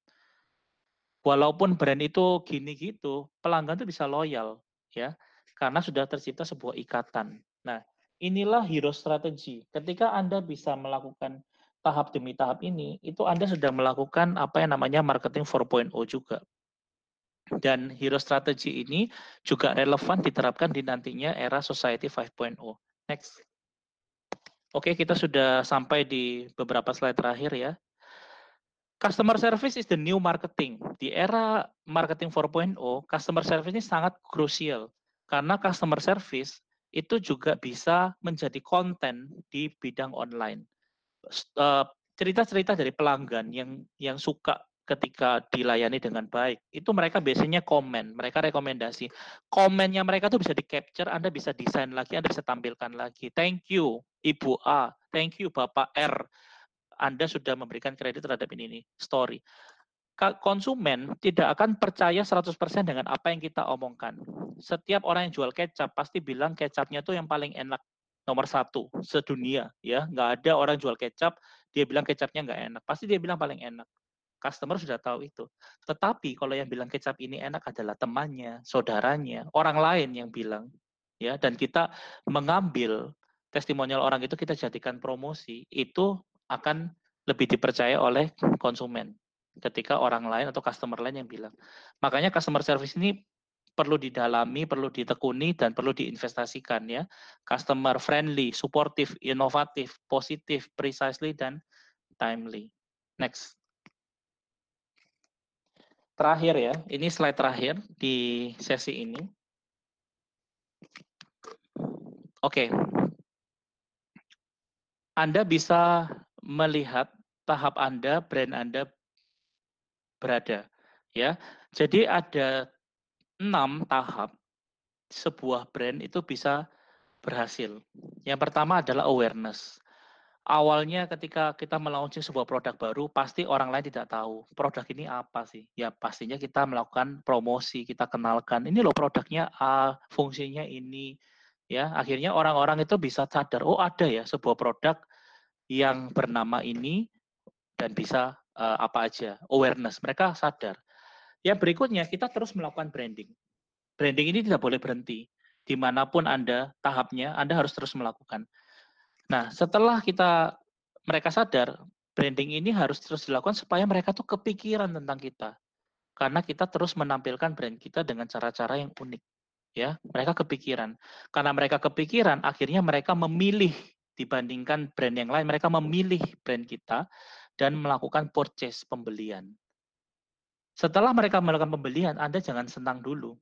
Walaupun 1.21 1.77
brand 1.77 2.01
itu 2.01 2.41
gini 2.47 2.73
gitu, 2.73 3.29
pelanggan 3.43 3.77
itu 3.77 3.86
bisa 3.86 4.09
loyal 4.09 4.57
ya, 4.95 5.13
karena 5.59 5.84
sudah 5.84 6.07
tercipta 6.09 6.47
sebuah 6.47 6.73
ikatan. 6.79 7.38
Nah, 7.61 7.84
inilah 8.17 8.65
hero 8.65 8.89
strategy. 8.89 9.67
Ketika 9.69 10.15
Anda 10.15 10.41
bisa 10.41 10.73
melakukan 10.73 11.45
tahap 11.86 12.09
demi 12.15 12.34
tahap 12.34 12.65
ini, 12.65 12.97
itu 13.05 13.27
Anda 13.27 13.45
sudah 13.45 13.69
melakukan 13.69 14.39
apa 14.39 14.63
yang 14.63 14.73
namanya 14.73 15.05
marketing 15.05 15.45
4.0 15.45 15.93
juga. 16.09 16.41
Dan 17.59 17.91
hero 17.91 18.15
strategy 18.15 18.85
ini 18.85 19.11
juga 19.43 19.75
relevan 19.75 20.23
diterapkan 20.23 20.71
di 20.71 20.85
nantinya 20.85 21.35
era 21.35 21.59
society 21.59 22.07
5.0. 22.07 22.55
Next. 23.11 23.43
Oke, 24.71 24.95
kita 24.95 25.17
sudah 25.17 25.67
sampai 25.67 26.07
di 26.07 26.47
beberapa 26.55 26.95
slide 26.95 27.19
terakhir 27.19 27.51
ya. 27.51 27.71
Customer 29.01 29.35
service 29.35 29.75
is 29.75 29.89
the 29.89 29.97
new 29.99 30.21
marketing. 30.21 30.79
Di 31.01 31.11
era 31.11 31.67
marketing 31.83 32.31
4.0, 32.31 32.77
customer 33.09 33.43
service 33.43 33.73
ini 33.73 33.83
sangat 33.83 34.15
krusial. 34.23 34.87
Karena 35.27 35.59
customer 35.59 35.99
service 35.99 36.63
itu 36.93 37.19
juga 37.19 37.59
bisa 37.59 38.15
menjadi 38.23 38.61
konten 38.63 39.31
di 39.51 39.67
bidang 39.67 40.15
online 40.15 40.71
Eh, 41.29 41.85
cerita-cerita 42.17 42.73
dari 42.73 42.91
pelanggan 42.93 43.49
yang 43.53 43.81
yang 43.97 44.17
suka 44.17 44.57
ketika 44.91 45.39
dilayani 45.47 46.03
dengan 46.03 46.27
baik 46.27 46.59
itu 46.75 46.91
mereka 46.91 47.23
biasanya 47.23 47.63
komen 47.63 48.11
mereka 48.11 48.43
rekomendasi. 48.43 49.07
Komennya 49.47 50.03
mereka 50.03 50.27
tuh 50.27 50.43
bisa 50.43 50.51
di 50.51 50.67
capture 50.67 51.07
anda 51.07 51.31
bisa 51.31 51.55
desain 51.55 51.95
lagi 51.95 52.19
anda 52.19 52.27
bisa 52.27 52.43
tampilkan 52.43 52.91
lagi. 52.91 53.31
Thank 53.31 53.71
you 53.71 54.03
ibu 54.21 54.59
A. 54.67 54.91
Thank 55.11 55.39
you 55.39 55.47
bapak 55.47 55.95
R. 55.95 56.15
Anda 57.01 57.25
sudah 57.25 57.57
memberikan 57.57 57.97
kredit 57.97 58.21
terhadap 58.21 58.45
ini, 58.53 58.63
ini 58.69 58.79
story. 58.99 59.41
Konsumen 60.37 61.17
tidak 61.17 61.57
akan 61.57 61.81
percaya 61.81 62.21
100% 62.21 62.53
dengan 62.85 63.09
apa 63.09 63.33
yang 63.33 63.41
kita 63.41 63.65
omongkan. 63.65 64.21
Setiap 64.61 65.01
orang 65.01 65.25
yang 65.25 65.33
jual 65.33 65.49
kecap 65.49 65.97
pasti 65.97 66.21
bilang 66.21 66.53
kecapnya 66.53 67.01
tuh 67.01 67.17
yang 67.17 67.25
paling 67.25 67.57
enak 67.57 67.81
nomor 68.29 68.45
satu 68.45 68.85
sedunia 69.01 69.73
ya. 69.81 70.05
Nggak 70.05 70.29
ada 70.37 70.51
orang 70.53 70.77
jual 70.77 70.93
kecap 70.93 71.41
dia 71.73 71.89
bilang 71.89 72.05
kecapnya 72.05 72.45
nggak 72.45 72.61
enak. 72.69 72.81
Pasti 72.85 73.09
dia 73.09 73.17
bilang 73.17 73.41
paling 73.41 73.65
enak 73.65 73.89
customer 74.41 74.81
sudah 74.81 74.97
tahu 74.97 75.29
itu 75.29 75.45
tetapi 75.85 76.33
kalau 76.33 76.57
yang 76.57 76.65
bilang 76.65 76.89
kecap 76.89 77.15
ini 77.21 77.37
enak 77.37 77.61
adalah 77.69 77.93
temannya 77.93 78.59
saudaranya 78.65 79.45
orang 79.53 79.77
lain 79.77 80.09
yang 80.17 80.29
bilang 80.33 80.73
ya 81.21 81.37
dan 81.37 81.53
kita 81.53 81.93
mengambil 82.25 83.13
testimonial 83.53 84.01
orang 84.01 84.25
itu 84.25 84.33
kita 84.33 84.57
jadikan 84.57 84.97
promosi 84.97 85.63
itu 85.69 86.17
akan 86.49 86.89
lebih 87.29 87.45
dipercaya 87.45 88.01
oleh 88.01 88.33
konsumen 88.57 89.13
ketika 89.61 90.01
orang 90.01 90.25
lain 90.25 90.49
atau 90.49 90.63
customer 90.63 90.97
lain 90.97 91.21
yang 91.21 91.29
bilang 91.29 91.53
makanya 92.01 92.33
customer 92.33 92.65
service 92.65 92.97
ini 92.97 93.21
perlu 93.71 93.95
didalami, 93.95 94.67
perlu 94.67 94.91
ditekuni, 94.91 95.55
dan 95.55 95.71
perlu 95.71 95.95
diinvestasikan 95.95 96.83
ya. 96.91 97.03
Customer 97.47 97.97
friendly, 97.97 98.51
supportive, 98.51 99.15
inovatif, 99.23 99.95
positif, 100.11 100.67
precisely, 100.75 101.31
dan 101.31 101.63
timely. 102.19 102.67
Next. 103.17 103.61
Terakhir 106.22 106.53
ya, 106.53 106.74
ini 106.86 107.09
slide 107.09 107.34
terakhir 107.34 107.82
di 107.97 108.53
sesi 108.61 109.01
ini. 109.01 109.17
Oke. 112.45 112.69
Okay. 112.69 112.69
Anda 115.17 115.41
bisa 115.41 116.05
melihat 116.45 117.09
tahap 117.49 117.74
Anda, 117.82 118.22
brand 118.22 118.53
Anda 118.53 118.86
berada. 120.22 120.69
Ya, 121.17 121.41
jadi 121.74 122.05
ada 122.05 122.69
enam 123.41 123.82
tahap 123.89 124.38
sebuah 125.09 125.74
brand 125.74 126.05
itu 126.05 126.22
bisa 126.22 126.69
berhasil. 127.26 127.82
Yang 128.30 128.39
pertama 128.45 128.86
adalah 128.86 129.09
awareness. 129.09 129.80
Awalnya 130.41 131.05
ketika 131.05 131.53
kita 131.53 131.77
melaunching 131.77 132.25
sebuah 132.25 132.49
produk 132.49 132.73
baru, 132.73 133.05
pasti 133.13 133.45
orang 133.45 133.69
lain 133.69 133.93
tidak 133.93 134.09
tahu 134.09 134.41
produk 134.57 134.81
ini 134.89 135.05
apa 135.05 135.45
sih. 135.45 135.69
Ya 135.77 135.93
pastinya 135.93 136.33
kita 136.33 136.65
melakukan 136.65 137.21
promosi, 137.21 137.85
kita 137.85 138.09
kenalkan. 138.09 138.65
Ini 138.65 138.81
loh 138.81 138.93
produknya 138.93 139.53
A, 139.61 140.01
fungsinya 140.09 140.65
ini. 140.65 141.13
Ya, 141.71 141.93
akhirnya 141.95 142.35
orang-orang 142.35 142.83
itu 142.83 142.99
bisa 142.99 143.23
sadar, 143.31 143.63
oh 143.63 143.79
ada 143.79 144.03
ya 144.03 144.27
sebuah 144.27 144.59
produk 144.59 144.99
yang 145.71 146.11
bernama 146.11 146.59
ini 146.59 147.07
dan 147.79 147.95
bisa 147.95 148.35
uh, 148.59 148.77
apa 148.81 149.07
aja, 149.07 149.39
awareness. 149.47 150.03
Mereka 150.03 150.35
sadar. 150.35 150.75
Ya 151.45 151.55
berikutnya 151.55 152.03
kita 152.09 152.27
terus 152.27 152.51
melakukan 152.57 152.91
branding. 152.91 153.31
Branding 153.95 154.27
ini 154.35 154.39
tidak 154.43 154.59
boleh 154.59 154.81
berhenti. 154.81 155.31
Di 155.61 155.77
mana 155.77 156.09
pun 156.09 156.25
Anda 156.25 156.73
tahapnya, 156.81 157.37
Anda 157.37 157.55
harus 157.55 157.71
terus 157.71 157.93
melakukan. 157.93 158.49
Nah, 159.32 159.47
setelah 159.47 160.03
kita 160.03 160.59
mereka 161.07 161.32
sadar, 161.32 161.79
branding 162.11 162.59
ini 162.59 162.75
harus 162.75 162.99
terus 162.99 163.23
dilakukan 163.23 163.55
supaya 163.55 163.88
mereka 163.88 164.11
tuh 164.11 164.27
kepikiran 164.27 164.91
tentang 164.91 165.15
kita. 165.15 165.55
Karena 166.11 166.43
kita 166.43 166.67
terus 166.67 166.99
menampilkan 166.99 167.55
brand 167.55 167.79
kita 167.79 168.03
dengan 168.03 168.27
cara-cara 168.27 168.75
yang 168.75 168.91
unik. 168.91 169.23
Ya, 169.71 169.95
mereka 170.03 170.36
kepikiran. 170.43 170.99
Karena 171.32 171.55
mereka 171.55 171.79
kepikiran, 171.79 172.43
akhirnya 172.43 172.84
mereka 172.84 173.15
memilih 173.15 173.71
dibandingkan 174.19 174.91
brand 174.91 175.15
yang 175.15 175.32
lain, 175.32 175.47
mereka 175.47 175.71
memilih 175.71 176.19
brand 176.43 176.67
kita 176.67 177.07
dan 177.55 177.79
melakukan 177.79 178.27
purchase 178.36 178.84
pembelian. 178.84 179.47
Setelah 180.75 181.15
mereka 181.15 181.39
melakukan 181.39 181.71
pembelian, 181.71 182.19
Anda 182.19 182.43
jangan 182.43 182.67
senang 182.67 182.99
dulu. 182.99 183.39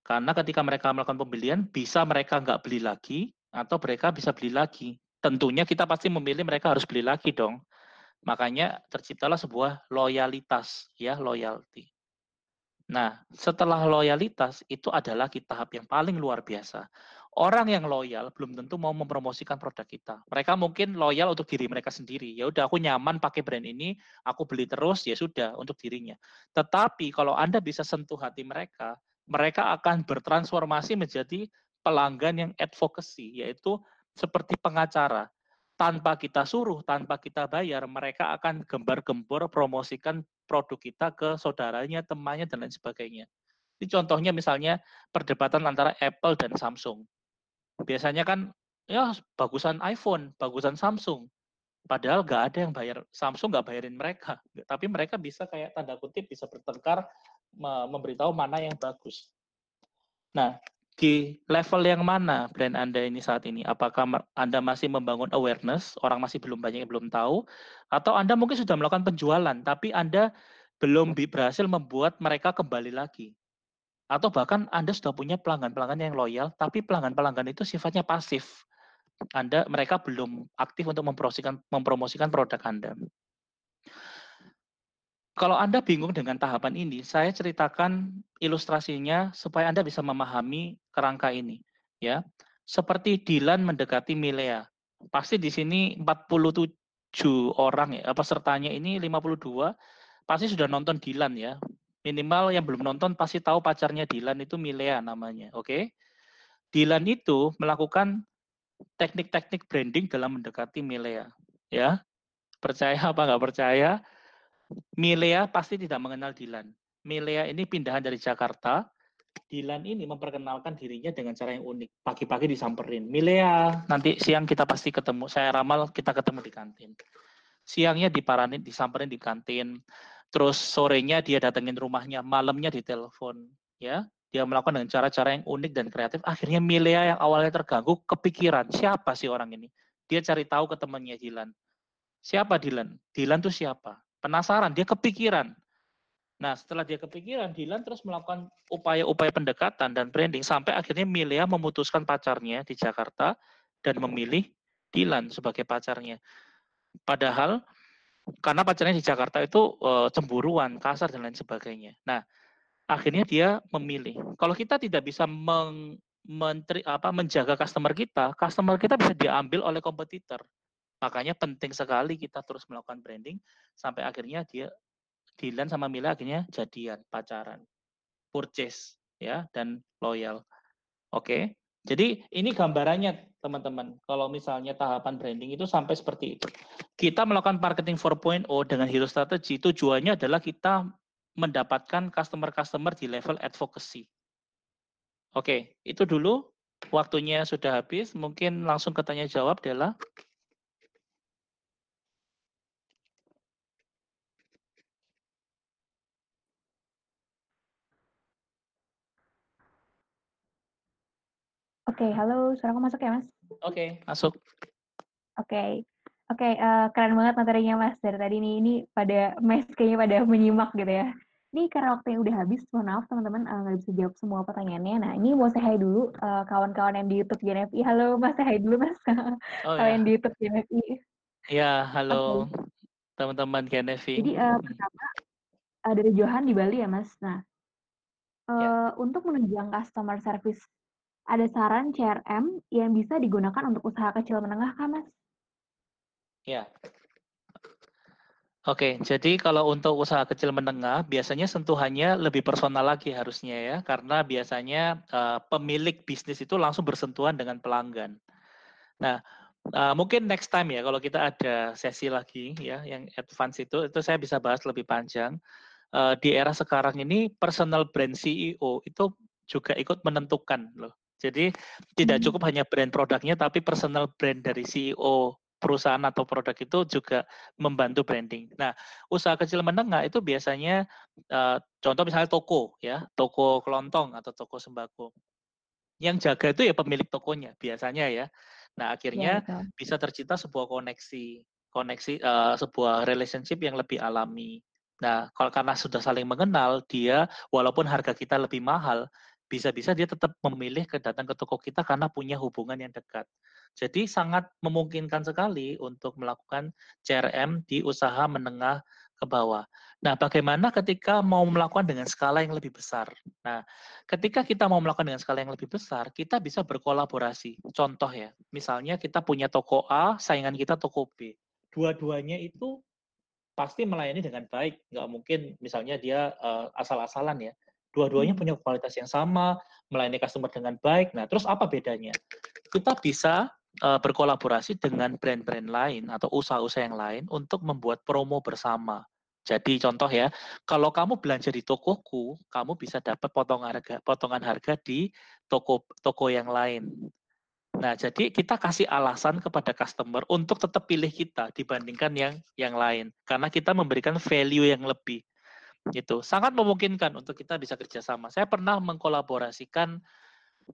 Karena 0.00 0.32
ketika 0.32 0.64
mereka 0.64 0.96
melakukan 0.96 1.20
pembelian, 1.20 1.68
bisa 1.68 2.08
mereka 2.08 2.40
nggak 2.40 2.64
beli 2.64 2.80
lagi, 2.80 3.20
atau 3.52 3.76
mereka 3.76 4.16
bisa 4.16 4.32
beli 4.32 4.56
lagi 4.56 4.96
tentunya 5.20 5.66
kita 5.66 5.88
pasti 5.88 6.12
memilih 6.12 6.46
mereka 6.46 6.72
harus 6.72 6.84
beli 6.84 7.02
lagi 7.02 7.32
dong. 7.32 7.60
Makanya 8.26 8.82
terciptalah 8.90 9.38
sebuah 9.38 9.86
loyalitas, 9.92 10.90
ya, 10.98 11.14
loyalty. 11.16 11.86
Nah, 12.86 13.18
setelah 13.34 13.82
loyalitas 13.86 14.62
itu 14.70 14.90
adalah 14.94 15.26
tahap 15.26 15.74
yang 15.74 15.86
paling 15.86 16.14
luar 16.14 16.42
biasa. 16.46 16.86
Orang 17.36 17.68
yang 17.68 17.84
loyal 17.84 18.32
belum 18.32 18.56
tentu 18.56 18.80
mau 18.80 18.96
mempromosikan 18.96 19.60
produk 19.60 19.84
kita. 19.84 20.24
Mereka 20.32 20.56
mungkin 20.56 20.96
loyal 20.96 21.36
untuk 21.36 21.44
diri 21.44 21.68
mereka 21.68 21.92
sendiri. 21.92 22.32
Ya 22.32 22.48
udah 22.48 22.64
aku 22.64 22.80
nyaman 22.80 23.20
pakai 23.20 23.44
brand 23.44 23.66
ini, 23.66 23.92
aku 24.24 24.48
beli 24.48 24.64
terus 24.64 25.04
ya 25.04 25.12
sudah 25.12 25.52
untuk 25.60 25.76
dirinya. 25.76 26.16
Tetapi 26.56 27.12
kalau 27.12 27.36
Anda 27.36 27.60
bisa 27.60 27.84
sentuh 27.84 28.16
hati 28.16 28.40
mereka, 28.40 28.96
mereka 29.28 29.74
akan 29.76 30.06
bertransformasi 30.06 30.96
menjadi 30.96 31.44
pelanggan 31.84 32.34
yang 32.40 32.52
advocacy, 32.56 33.44
yaitu 33.44 33.76
seperti 34.16 34.56
pengacara. 34.56 35.28
Tanpa 35.76 36.16
kita 36.16 36.48
suruh, 36.48 36.80
tanpa 36.80 37.20
kita 37.20 37.44
bayar, 37.44 37.84
mereka 37.84 38.32
akan 38.32 38.64
gembar-gembor 38.64 39.44
promosikan 39.52 40.24
produk 40.48 40.80
kita 40.80 41.12
ke 41.12 41.36
saudaranya, 41.36 42.00
temannya, 42.00 42.48
dan 42.48 42.64
lain 42.64 42.72
sebagainya. 42.72 43.28
Ini 43.76 43.86
contohnya 43.92 44.32
misalnya 44.32 44.80
perdebatan 45.12 45.68
antara 45.68 45.92
Apple 46.00 46.32
dan 46.40 46.56
Samsung. 46.56 47.04
Biasanya 47.84 48.24
kan 48.24 48.56
ya 48.88 49.12
bagusan 49.36 49.84
iPhone, 49.84 50.32
bagusan 50.40 50.80
Samsung. 50.80 51.28
Padahal 51.84 52.24
nggak 52.24 52.42
ada 52.50 52.58
yang 52.64 52.72
bayar, 52.72 53.04
Samsung 53.12 53.52
nggak 53.52 53.66
bayarin 53.68 54.00
mereka. 54.00 54.40
Tapi 54.64 54.88
mereka 54.88 55.20
bisa 55.20 55.44
kayak 55.44 55.76
tanda 55.76 56.00
kutip 56.00 56.24
bisa 56.24 56.48
bertengkar 56.48 57.04
memberitahu 57.92 58.32
mana 58.32 58.64
yang 58.64 58.74
bagus. 58.80 59.28
Nah, 60.32 60.56
di 60.96 61.36
level 61.52 61.84
yang 61.84 62.02
mana 62.02 62.48
brand 62.48 62.72
Anda 62.72 63.04
ini 63.04 63.20
saat 63.20 63.44
ini? 63.44 63.60
Apakah 63.68 64.08
Anda 64.32 64.64
masih 64.64 64.88
membangun 64.88 65.28
awareness, 65.36 65.92
orang 66.00 66.24
masih 66.24 66.40
belum 66.40 66.64
banyak 66.64 66.84
yang 66.84 66.90
belum 66.90 67.12
tahu, 67.12 67.44
atau 67.92 68.12
Anda 68.16 68.32
mungkin 68.32 68.56
sudah 68.56 68.74
melakukan 68.80 69.04
penjualan, 69.04 69.56
tapi 69.60 69.92
Anda 69.92 70.32
belum 70.80 71.12
berhasil 71.12 71.68
membuat 71.68 72.16
mereka 72.24 72.56
kembali 72.56 72.96
lagi? 72.96 73.36
Atau 74.08 74.32
bahkan 74.32 74.72
Anda 74.72 74.96
sudah 74.96 75.12
punya 75.12 75.36
pelanggan-pelanggan 75.36 76.00
yang 76.00 76.16
loyal, 76.16 76.48
tapi 76.56 76.80
pelanggan-pelanggan 76.80 77.52
itu 77.52 77.68
sifatnya 77.68 78.00
pasif. 78.00 78.64
Anda 79.36 79.68
mereka 79.68 80.00
belum 80.00 80.48
aktif 80.56 80.88
untuk 80.88 81.04
mempromosikan 81.04 81.60
mempromosikan 81.72 82.28
produk 82.32 82.60
Anda. 82.64 82.96
Kalau 85.36 85.60
Anda 85.60 85.84
bingung 85.84 86.16
dengan 86.16 86.40
tahapan 86.40 86.72
ini, 86.80 87.04
saya 87.04 87.28
ceritakan 87.28 88.08
ilustrasinya 88.40 89.36
supaya 89.36 89.68
Anda 89.68 89.84
bisa 89.84 90.00
memahami 90.00 90.80
kerangka 90.88 91.28
ini. 91.28 91.60
Ya, 92.00 92.24
seperti 92.64 93.20
Dilan 93.20 93.60
mendekati 93.60 94.16
Milea. 94.16 94.64
Pasti 95.12 95.36
di 95.36 95.52
sini 95.52 95.92
47 96.00 97.52
orang 97.52 98.00
ya, 98.00 98.16
pesertanya 98.16 98.72
ini 98.72 98.96
52 98.96 99.76
pasti 100.24 100.48
sudah 100.48 100.72
nonton 100.72 100.96
Dilan 100.96 101.36
ya. 101.36 101.60
Minimal 102.00 102.56
yang 102.56 102.64
belum 102.64 102.80
nonton 102.80 103.12
pasti 103.12 103.44
tahu 103.44 103.60
pacarnya 103.60 104.08
Dilan 104.08 104.40
itu 104.40 104.56
Milea 104.56 105.04
namanya, 105.04 105.52
oke? 105.52 105.68
Okay? 105.68 105.82
Dilan 106.72 107.04
itu 107.04 107.52
melakukan 107.60 108.24
teknik-teknik 108.96 109.68
branding 109.68 110.08
dalam 110.08 110.40
mendekati 110.40 110.80
Milea, 110.80 111.28
ya. 111.68 112.00
Percaya 112.56 112.96
apa 112.96 113.20
nggak 113.20 113.42
percaya? 113.42 114.00
Milea 114.96 115.46
pasti 115.52 115.78
tidak 115.78 116.00
mengenal 116.02 116.34
Dilan. 116.34 116.66
Milea 117.06 117.46
ini 117.46 117.62
pindahan 117.68 118.02
dari 118.02 118.18
Jakarta. 118.18 118.82
Dilan 119.46 119.84
ini 119.84 120.08
memperkenalkan 120.08 120.74
dirinya 120.74 121.12
dengan 121.12 121.36
cara 121.36 121.54
yang 121.54 121.62
unik. 121.62 122.02
Pagi-pagi 122.02 122.50
disamperin. 122.50 123.06
Milea, 123.06 123.84
nanti 123.86 124.16
siang 124.16 124.48
kita 124.48 124.64
pasti 124.64 124.90
ketemu. 124.90 125.28
Saya 125.28 125.52
ramal 125.54 125.92
kita 125.92 126.16
ketemu 126.16 126.40
di 126.42 126.52
kantin. 126.52 126.90
Siangnya 127.62 128.08
diparanin, 128.08 128.64
disamperin 128.64 129.12
di 129.12 129.20
kantin. 129.20 129.78
Terus 130.32 130.58
sorenya 130.58 131.22
dia 131.22 131.38
datengin 131.38 131.76
rumahnya, 131.76 132.24
malamnya 132.24 132.72
ditelepon. 132.72 133.46
Ya, 133.76 134.08
dia 134.32 134.42
melakukan 134.48 134.80
dengan 134.80 134.90
cara-cara 134.90 135.36
yang 135.36 135.44
unik 135.44 135.72
dan 135.76 135.86
kreatif. 135.92 136.20
Akhirnya 136.24 136.58
Milea 136.58 137.14
yang 137.14 137.18
awalnya 137.20 137.52
terganggu 137.52 138.00
kepikiran 138.08 138.72
siapa 138.72 139.12
sih 139.14 139.28
orang 139.28 139.52
ini. 139.54 139.68
Dia 140.08 140.24
cari 140.24 140.48
tahu 140.48 140.70
ke 140.70 140.76
temannya 140.80 141.18
Dilan. 141.20 141.50
Siapa 142.24 142.58
Dilan? 142.58 142.96
Dilan 143.12 143.38
tuh 143.42 143.54
siapa? 143.54 144.05
Penasaran, 144.20 144.72
dia 144.72 144.84
kepikiran. 144.88 145.52
Nah, 146.36 146.52
setelah 146.52 146.84
dia 146.84 147.00
kepikiran, 147.00 147.56
Dilan 147.56 147.80
terus 147.80 148.04
melakukan 148.04 148.52
upaya-upaya 148.68 149.32
pendekatan 149.32 149.96
dan 149.96 150.12
branding 150.12 150.44
sampai 150.44 150.76
akhirnya 150.76 151.08
Milea 151.08 151.48
memutuskan 151.48 152.04
pacarnya 152.04 152.60
di 152.60 152.76
Jakarta 152.76 153.32
dan 153.80 153.96
memilih 154.04 154.44
Dilan 154.92 155.32
sebagai 155.32 155.64
pacarnya. 155.64 156.20
Padahal 157.08 157.64
karena 158.44 158.62
pacarnya 158.68 158.96
di 158.96 159.04
Jakarta 159.04 159.40
itu 159.40 159.80
e, 159.80 160.12
cemburuan, 160.12 160.76
kasar 160.76 161.08
dan 161.08 161.24
lain 161.24 161.36
sebagainya. 161.36 161.96
Nah, 162.04 162.20
akhirnya 162.84 163.24
dia 163.24 163.48
memilih. 163.72 164.36
Kalau 164.36 164.52
kita 164.52 164.76
tidak 164.76 165.08
bisa 165.08 165.24
meng, 165.24 165.96
menteri, 166.26 166.82
apa, 166.82 167.14
menjaga 167.14 167.54
customer 167.54 167.94
kita, 167.94 168.34
customer 168.34 168.76
kita 168.76 168.98
bisa 168.98 169.14
diambil 169.14 169.62
oleh 169.62 169.78
kompetitor. 169.78 170.42
Makanya 171.00 171.36
penting 171.36 171.76
sekali 171.76 172.16
kita 172.16 172.40
terus 172.40 172.64
melakukan 172.66 173.04
branding 173.04 173.36
sampai 173.76 174.04
akhirnya 174.04 174.42
dia 174.48 174.72
Dylan 175.36 175.68
sama 175.68 175.92
Mila 175.92 176.16
akhirnya 176.16 176.48
jadian, 176.48 177.04
pacaran, 177.12 177.60
purchase 178.32 178.96
ya 179.20 179.44
dan 179.52 179.84
loyal. 180.00 180.40
Oke. 181.12 181.56
Jadi 181.86 182.26
ini 182.34 182.50
gambarannya 182.50 183.38
teman-teman. 183.38 183.94
Kalau 184.02 184.26
misalnya 184.26 184.74
tahapan 184.74 185.22
branding 185.22 185.54
itu 185.54 185.70
sampai 185.70 185.94
seperti 185.94 186.34
itu. 186.34 186.50
Kita 186.98 187.22
melakukan 187.22 187.62
marketing 187.62 187.94
4.0 187.94 188.50
dengan 188.66 188.88
hero 188.90 189.06
strategy 189.06 189.62
tujuannya 189.62 190.18
adalah 190.18 190.42
kita 190.42 190.82
mendapatkan 191.38 192.10
customer-customer 192.10 192.96
di 192.98 193.06
level 193.06 193.38
advocacy. 193.38 194.08
Oke, 195.36 195.78
itu 195.84 196.02
dulu 196.02 196.48
waktunya 196.90 197.44
sudah 197.46 197.78
habis. 197.78 198.16
Mungkin 198.16 198.66
langsung 198.66 198.90
ke 198.96 199.04
tanya 199.06 199.28
jawab 199.28 199.62
adalah 199.62 199.94
Oke, 211.86 212.06
halo, 212.10 212.50
suaraku 212.58 212.82
masuk 212.82 212.98
ya, 212.98 213.14
Mas? 213.14 213.26
Oke, 213.62 214.02
masuk. 214.10 214.34
Oke. 215.38 215.86
Oke, 216.26 216.48
uh, 216.58 216.90
keren 216.90 217.14
banget 217.14 217.38
materinya, 217.38 217.74
Mas. 217.78 217.94
Dari 218.02 218.18
tadi 218.18 218.42
nih, 218.42 218.54
ini 218.58 218.72
pada 218.90 219.38
mes 219.38 219.62
kayaknya 219.78 219.98
pada 220.02 220.16
menyimak 220.26 220.74
gitu 220.74 220.90
ya. 220.90 221.14
Ini 221.54 221.70
karena 221.70 221.94
waktu 221.94 222.18
yang 222.18 222.26
udah 222.26 222.34
habis, 222.42 222.66
mohon 222.74 222.90
maaf 222.90 223.06
teman-teman 223.06 223.46
uh, 223.46 223.58
nggak 223.62 223.78
bisa 223.86 223.92
jawab 223.94 224.14
semua 224.18 224.42
pertanyaannya. 224.42 224.96
Nah, 224.98 225.12
ini 225.14 225.38
mau 225.38 225.46
saya 225.46 225.70
hai 225.70 225.78
dulu 225.78 226.10
uh, 226.18 226.42
kawan-kawan 226.50 226.98
yang 226.98 227.06
di 227.06 227.22
YouTube 227.22 227.42
GNFI. 227.46 227.80
Halo, 227.86 228.18
Mas, 228.18 228.34
saya 228.34 228.46
hai 228.50 228.58
dulu, 228.58 228.76
Mas. 228.82 228.98
Oh, 229.62 229.74
ya. 229.78 229.94
yang 229.94 230.02
di 230.02 230.10
YouTube 230.18 230.36
GNFI. 230.42 230.82
Ya, 231.46 231.86
halo 231.94 232.50
teman-teman 233.16 233.64
GNFI. 233.64 234.14
Jadi 234.20 234.32
uh, 234.36 234.58
pertama 234.60 235.04
uh, 235.86 235.94
dari 235.96 236.10
Johan 236.12 236.44
di 236.44 236.52
Bali 236.52 236.82
ya, 236.82 236.88
Mas. 236.90 237.08
Nah, 237.22 237.40
uh, 238.50 238.58
ya. 238.60 238.70
untuk 239.00 239.24
menunjang 239.24 239.72
customer 239.72 240.18
service 240.20 240.60
ada 241.26 241.46
saran 241.50 241.90
CRM 241.90 242.62
yang 242.70 242.94
bisa 242.94 243.18
digunakan 243.18 243.66
untuk 243.66 243.82
usaha 243.90 244.14
kecil 244.14 244.38
menengah 244.38 244.72
kan, 244.78 244.94
Mas? 244.94 245.06
Ya. 246.46 246.70
Oke, 248.66 248.98
jadi 248.98 249.38
kalau 249.38 249.70
untuk 249.70 249.94
usaha 249.94 250.26
kecil 250.26 250.50
menengah, 250.50 251.06
biasanya 251.06 251.46
sentuhannya 251.46 252.18
lebih 252.18 252.42
personal 252.42 252.82
lagi 252.82 253.14
harusnya 253.14 253.54
ya, 253.54 253.76
karena 253.82 254.26
biasanya 254.26 255.06
uh, 255.14 255.38
pemilik 255.46 256.02
bisnis 256.02 256.42
itu 256.42 256.58
langsung 256.58 256.82
bersentuhan 256.82 257.38
dengan 257.38 257.62
pelanggan. 257.62 258.18
Nah, 258.98 259.22
uh, 259.70 259.94
mungkin 259.94 260.26
next 260.26 260.50
time 260.50 260.74
ya, 260.74 260.82
kalau 260.82 260.98
kita 260.98 261.30
ada 261.30 261.78
sesi 261.78 262.10
lagi 262.10 262.58
ya, 262.58 262.82
yang 262.82 263.06
advance 263.14 263.62
itu, 263.62 263.86
itu 263.86 263.98
saya 264.02 264.18
bisa 264.18 264.42
bahas 264.42 264.66
lebih 264.66 264.82
panjang. 264.82 265.38
Uh, 265.94 266.18
di 266.18 266.34
era 266.34 266.50
sekarang 266.50 266.98
ini, 266.98 267.30
personal 267.38 267.86
brand 267.86 268.18
CEO 268.18 268.82
itu 268.82 269.14
juga 269.46 269.78
ikut 269.78 270.02
menentukan 270.02 270.74
loh. 270.74 271.05
Jadi 271.16 271.52
tidak 271.96 272.20
hmm. 272.20 272.24
cukup 272.28 272.40
hanya 272.48 272.62
brand 272.68 272.92
produknya, 272.92 273.34
tapi 273.34 273.64
personal 273.64 274.12
brand 274.12 274.44
dari 274.44 274.64
CEO 274.68 275.36
perusahaan 275.56 276.00
atau 276.04 276.28
produk 276.28 276.52
itu 276.52 277.00
juga 277.00 277.24
membantu 277.56 278.04
branding. 278.04 278.52
Nah, 278.60 278.76
usaha 279.08 279.34
kecil 279.40 279.64
menengah 279.64 280.04
itu 280.04 280.20
biasanya 280.20 280.84
uh, 281.32 281.56
contoh 281.80 282.04
misalnya 282.04 282.28
toko 282.28 282.76
ya, 282.84 283.08
toko 283.16 283.64
kelontong 283.64 284.12
atau 284.12 284.32
toko 284.36 284.60
sembako. 284.60 285.16
Yang 285.96 286.28
jaga 286.28 286.52
itu 286.52 286.62
ya 286.68 286.74
pemilik 286.76 287.08
tokonya 287.08 287.56
biasanya 287.56 288.12
ya. 288.12 288.26
Nah, 288.76 288.92
akhirnya 288.92 289.40
ya, 289.40 289.64
bisa 289.72 289.96
tercipta 289.96 290.36
sebuah 290.36 290.68
koneksi, 290.68 291.40
koneksi 291.72 292.20
uh, 292.20 292.54
sebuah 292.60 293.08
relationship 293.08 293.56
yang 293.64 293.80
lebih 293.80 293.96
alami. 293.96 294.60
Nah, 295.00 295.28
kalau 295.32 295.48
karena 295.52 295.72
sudah 295.72 296.00
saling 296.00 296.28
mengenal, 296.28 296.84
dia 296.88 297.28
walaupun 297.48 297.88
harga 297.88 298.12
kita 298.12 298.36
lebih 298.36 298.60
mahal, 298.60 299.08
bisa-bisa 299.46 299.94
dia 299.94 300.10
tetap 300.10 300.34
memilih 300.42 300.86
ke 300.86 300.98
datang 300.98 301.26
ke 301.26 301.34
toko 301.38 301.58
kita 301.58 301.86
karena 301.86 302.10
punya 302.10 302.34
hubungan 302.38 302.78
yang 302.78 302.90
dekat. 302.90 303.26
Jadi 303.78 304.10
sangat 304.10 304.50
memungkinkan 304.62 305.22
sekali 305.22 305.78
untuk 305.78 306.18
melakukan 306.18 306.74
CRM 307.06 307.62
di 307.66 307.82
usaha 307.86 308.26
menengah 308.26 308.82
ke 309.16 309.24
bawah. 309.24 309.64
Nah, 310.04 310.12
bagaimana 310.14 310.68
ketika 310.68 311.24
mau 311.24 311.42
melakukan 311.48 311.88
dengan 311.88 312.04
skala 312.04 312.44
yang 312.44 312.52
lebih 312.52 312.76
besar? 312.76 313.08
Nah, 313.40 313.64
ketika 314.04 314.44
kita 314.44 314.68
mau 314.68 314.76
melakukan 314.78 315.08
dengan 315.08 315.22
skala 315.22 315.40
yang 315.40 315.56
lebih 315.56 315.72
besar, 315.72 316.12
kita 316.12 316.36
bisa 316.36 316.60
berkolaborasi. 316.60 317.56
Contoh 317.72 318.12
ya, 318.12 318.28
misalnya 318.52 319.00
kita 319.00 319.24
punya 319.24 319.48
toko 319.48 319.88
A, 319.88 320.20
saingan 320.20 320.52
kita 320.52 320.76
toko 320.76 321.08
B. 321.16 321.32
Dua-duanya 321.72 322.36
itu 322.36 322.84
pasti 323.56 323.88
melayani 323.88 324.20
dengan 324.20 324.44
baik. 324.44 324.92
Nggak 324.92 325.08
mungkin 325.08 325.40
misalnya 325.64 325.96
dia 325.96 326.36
uh, 326.36 326.68
asal-asalan 326.76 327.50
ya. 327.50 327.52
Dua-duanya 327.96 328.36
hmm. 328.36 328.40
punya 328.44 328.54
kualitas 328.60 328.92
yang 329.00 329.08
sama, 329.08 329.56
melayani 329.88 330.20
customer 330.20 330.52
dengan 330.52 330.76
baik. 330.76 331.16
Nah, 331.16 331.24
terus 331.24 331.48
apa 331.48 331.64
bedanya? 331.64 332.12
Kita 332.68 332.92
bisa 333.00 333.48
uh, 333.80 333.96
berkolaborasi 333.96 334.76
dengan 334.76 335.16
brand-brand 335.16 335.64
lain 335.72 336.12
atau 336.12 336.28
usaha-usaha 336.28 336.84
yang 336.84 337.00
lain 337.00 337.24
untuk 337.32 337.64
membuat 337.64 338.04
promo 338.04 338.44
bersama. 338.44 339.00
Jadi 339.46 339.78
contoh 339.78 340.10
ya, 340.10 340.28
kalau 340.66 340.90
kamu 340.90 341.22
belanja 341.22 341.54
di 341.54 341.62
tokoku, 341.62 342.36
kamu 342.50 342.76
bisa 342.76 342.98
dapat 342.98 343.30
potongan 343.30 343.78
harga, 343.78 344.02
potongan 344.02 344.42
harga 344.42 344.74
di 344.76 345.08
toko 345.46 345.86
toko 346.02 346.26
yang 346.28 346.50
lain. 346.50 346.90
Nah, 347.78 347.94
jadi 347.94 348.34
kita 348.34 348.58
kasih 348.58 348.90
alasan 348.90 349.38
kepada 349.38 349.70
customer 349.70 350.26
untuk 350.26 350.58
tetap 350.58 350.90
pilih 350.90 351.12
kita 351.12 351.54
dibandingkan 351.54 352.12
yang 352.18 352.34
yang 352.58 352.74
lain, 352.74 353.14
karena 353.22 353.46
kita 353.46 353.70
memberikan 353.70 354.18
value 354.18 354.66
yang 354.66 354.82
lebih 354.82 355.22
gitu. 355.94 356.22
Sangat 356.22 356.54
memungkinkan 356.56 357.14
untuk 357.14 357.38
kita 357.38 357.58
bisa 357.60 357.78
kerjasama. 357.78 358.32
Saya 358.32 358.46
pernah 358.48 358.78
mengkolaborasikan 358.82 360.00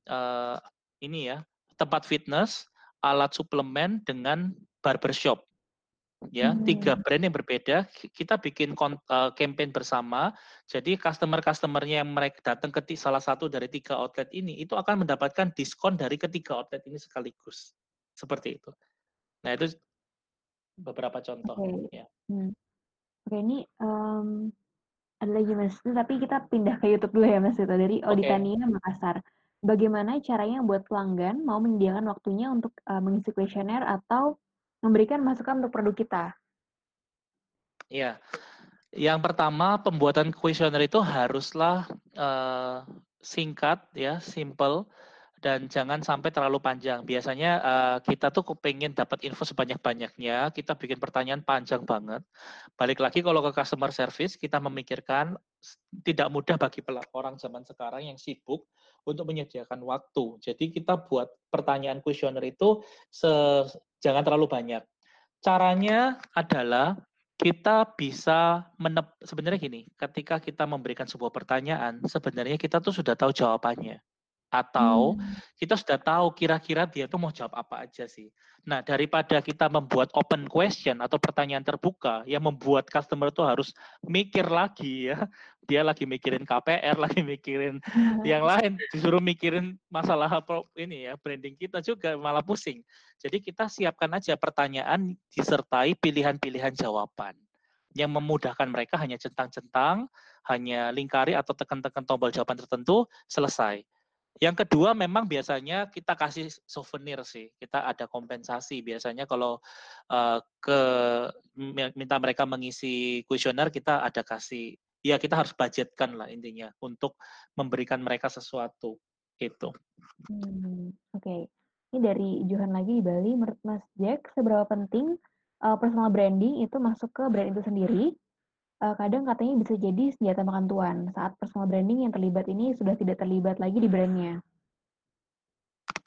uh, 0.08 0.56
ini 1.02 1.32
ya 1.32 1.44
tempat 1.76 2.06
fitness 2.06 2.68
alat 3.02 3.34
suplemen 3.34 4.00
dengan 4.06 4.54
barbershop. 4.80 5.42
Ya 6.30 6.54
hmm. 6.54 6.62
tiga 6.62 6.94
brand 6.94 7.26
yang 7.26 7.34
berbeda. 7.34 7.90
Kita 7.90 8.38
bikin 8.38 8.78
uh, 8.78 9.34
campaign 9.34 9.74
bersama. 9.74 10.30
Jadi 10.70 10.94
customer 10.94 11.42
customernya 11.42 12.06
yang 12.06 12.14
mereka 12.14 12.54
datang 12.54 12.70
ke 12.70 12.94
salah 12.94 13.18
satu 13.18 13.50
dari 13.50 13.66
tiga 13.66 13.98
outlet 13.98 14.30
ini 14.30 14.62
itu 14.62 14.78
akan 14.78 15.02
mendapatkan 15.02 15.50
diskon 15.50 15.98
dari 15.98 16.14
ketiga 16.14 16.62
outlet 16.62 16.86
ini 16.86 16.94
sekaligus. 16.94 17.74
Seperti 18.14 18.54
itu. 18.54 18.70
Nah 19.42 19.50
itu 19.58 19.74
beberapa 20.78 21.18
contoh 21.20 21.58
okay. 21.58 22.00
ya. 22.02 22.06
Hmm. 22.30 22.50
oke 23.28 23.36
ini 23.36 23.58
um, 23.82 24.48
ada 25.22 25.38
lagi 25.38 25.54
Mas, 25.54 25.78
tapi 25.78 26.18
kita 26.18 26.50
pindah 26.50 26.82
ke 26.82 26.90
YouTube 26.90 27.14
dulu 27.14 27.26
ya 27.30 27.38
Mas 27.38 27.54
itu 27.54 27.70
dari 27.70 28.02
Auditania 28.02 28.58
okay. 28.58 28.74
Makassar. 28.74 29.16
Bagaimana 29.62 30.18
caranya 30.18 30.58
buat 30.66 30.82
pelanggan 30.90 31.46
mau 31.46 31.62
menyediakan 31.62 32.10
waktunya 32.10 32.50
untuk 32.50 32.74
uh, 32.90 32.98
mengisi 32.98 33.30
kuesioner 33.30 33.86
atau 33.86 34.34
memberikan 34.82 35.22
masukan 35.22 35.62
untuk 35.62 35.70
produk 35.70 35.94
kita? 35.94 36.24
Iya. 37.86 38.18
Yang 38.90 39.18
pertama, 39.22 39.78
pembuatan 39.78 40.34
kuesioner 40.34 40.82
itu 40.90 40.98
haruslah 40.98 41.86
uh, 42.18 42.82
singkat 43.22 43.86
ya, 43.94 44.18
simple 44.18 44.90
dan 45.42 45.66
jangan 45.66 45.98
sampai 46.06 46.30
terlalu 46.30 46.62
panjang. 46.62 47.02
Biasanya 47.02 47.50
uh, 47.58 47.98
kita 47.98 48.30
tuh 48.30 48.46
pengen 48.62 48.94
dapat 48.94 49.26
info 49.26 49.42
sebanyak-banyaknya, 49.42 50.54
kita 50.54 50.78
bikin 50.78 51.02
pertanyaan 51.02 51.42
panjang 51.42 51.82
banget. 51.82 52.22
Balik 52.78 53.02
lagi 53.02 53.26
kalau 53.26 53.42
ke 53.42 53.50
customer 53.50 53.90
service, 53.90 54.38
kita 54.38 54.62
memikirkan 54.62 55.34
tidak 56.06 56.30
mudah 56.30 56.54
bagi 56.54 56.80
orang 57.12 57.42
zaman 57.42 57.66
sekarang 57.66 58.06
yang 58.06 58.18
sibuk 58.22 58.70
untuk 59.02 59.26
menyediakan 59.26 59.82
waktu. 59.82 60.38
Jadi 60.38 60.70
kita 60.70 61.02
buat 61.10 61.26
pertanyaan 61.50 61.98
kuesioner 61.98 62.46
itu 62.46 62.78
se 63.10 63.66
jangan 63.98 64.22
terlalu 64.22 64.46
banyak. 64.46 64.86
Caranya 65.42 66.22
adalah 66.38 66.94
kita 67.34 67.98
bisa 67.98 68.70
menep, 68.78 69.18
sebenarnya 69.26 69.58
gini, 69.58 69.90
ketika 69.98 70.38
kita 70.38 70.62
memberikan 70.62 71.10
sebuah 71.10 71.34
pertanyaan, 71.34 71.98
sebenarnya 72.06 72.54
kita 72.54 72.78
tuh 72.78 72.94
sudah 72.94 73.18
tahu 73.18 73.34
jawabannya 73.34 73.98
atau 74.52 75.16
hmm. 75.16 75.56
kita 75.56 75.80
sudah 75.80 75.96
tahu 75.96 76.36
kira-kira 76.36 76.84
dia 76.84 77.08
tuh 77.08 77.16
mau 77.16 77.32
jawab 77.32 77.56
apa 77.56 77.88
aja 77.88 78.04
sih. 78.04 78.28
Nah, 78.62 78.84
daripada 78.84 79.42
kita 79.42 79.66
membuat 79.66 80.12
open 80.14 80.46
question 80.46 81.00
atau 81.00 81.16
pertanyaan 81.18 81.64
terbuka 81.64 82.22
yang 82.28 82.44
membuat 82.44 82.86
customer 82.86 83.32
tuh 83.32 83.48
harus 83.48 83.72
mikir 84.04 84.46
lagi 84.46 85.10
ya. 85.10 85.18
Dia 85.62 85.86
lagi 85.86 86.04
mikirin 86.10 86.42
KPR, 86.42 86.98
lagi 87.06 87.22
mikirin 87.22 87.78
hmm. 87.80 88.26
yang 88.26 88.42
lain, 88.44 88.76
disuruh 88.92 89.22
mikirin 89.22 89.78
masalah 89.88 90.42
ini 90.74 91.06
ya, 91.06 91.14
branding 91.16 91.54
kita 91.54 91.78
juga 91.78 92.18
malah 92.18 92.42
pusing. 92.42 92.82
Jadi 93.22 93.38
kita 93.38 93.70
siapkan 93.70 94.10
aja 94.10 94.34
pertanyaan 94.34 95.14
disertai 95.30 95.94
pilihan-pilihan 95.96 96.74
jawaban 96.74 97.38
yang 97.94 98.10
memudahkan 98.10 98.66
mereka 98.66 98.98
hanya 98.98 99.14
centang-centang, 99.22 100.10
hanya 100.50 100.90
lingkari 100.90 101.38
atau 101.38 101.54
tekan-tekan 101.54 102.02
tombol 102.02 102.34
jawaban 102.34 102.58
tertentu, 102.58 103.06
selesai 103.30 103.86
yang 104.40 104.56
kedua 104.56 104.96
memang 104.96 105.28
biasanya 105.28 105.92
kita 105.92 106.16
kasih 106.16 106.48
souvenir 106.64 107.20
sih. 107.26 107.52
Kita 107.60 107.84
ada 107.84 108.08
kompensasi 108.08 108.80
biasanya 108.80 109.28
kalau 109.28 109.60
uh, 110.08 110.38
ke 110.62 110.80
minta 111.96 112.16
mereka 112.16 112.48
mengisi 112.48 113.22
kuesioner 113.28 113.68
kita 113.68 114.00
ada 114.00 114.24
kasih 114.24 114.72
ya 115.02 115.18
kita 115.18 115.34
harus 115.34 115.52
budgetkan 115.52 116.14
lah 116.14 116.30
intinya 116.30 116.70
untuk 116.80 117.18
memberikan 117.58 118.00
mereka 118.00 118.30
sesuatu 118.30 118.96
gitu. 119.36 119.74
Hmm, 120.30 120.94
Oke, 121.12 121.18
okay. 121.18 121.40
ini 121.92 121.98
dari 121.98 122.30
Johan 122.46 122.70
lagi 122.70 122.98
di 122.98 123.02
Bali. 123.02 123.34
Menurut 123.34 123.58
Mas 123.66 123.82
Jack, 123.98 124.30
seberapa 124.38 124.62
penting 124.70 125.18
uh, 125.66 125.76
personal 125.76 126.14
branding 126.14 126.62
itu 126.62 126.78
masuk 126.78 127.10
ke 127.10 127.26
brand 127.26 127.50
itu 127.50 127.62
sendiri? 127.66 128.14
Uh, 128.82 128.94
kadang 128.98 129.22
katanya 129.22 129.54
bisa 129.62 129.74
jadi 129.78 130.10
senjata 130.18 130.42
makan 130.42 130.66
tuan 130.66 130.96
saat 131.14 131.38
personal 131.38 131.70
branding 131.70 132.04
yang 132.04 132.12
terlibat 132.12 132.50
ini 132.50 132.74
sudah 132.74 132.98
tidak 132.98 133.22
terlibat 133.22 133.62
lagi 133.62 133.78
di 133.78 133.86
brandnya. 133.86 134.42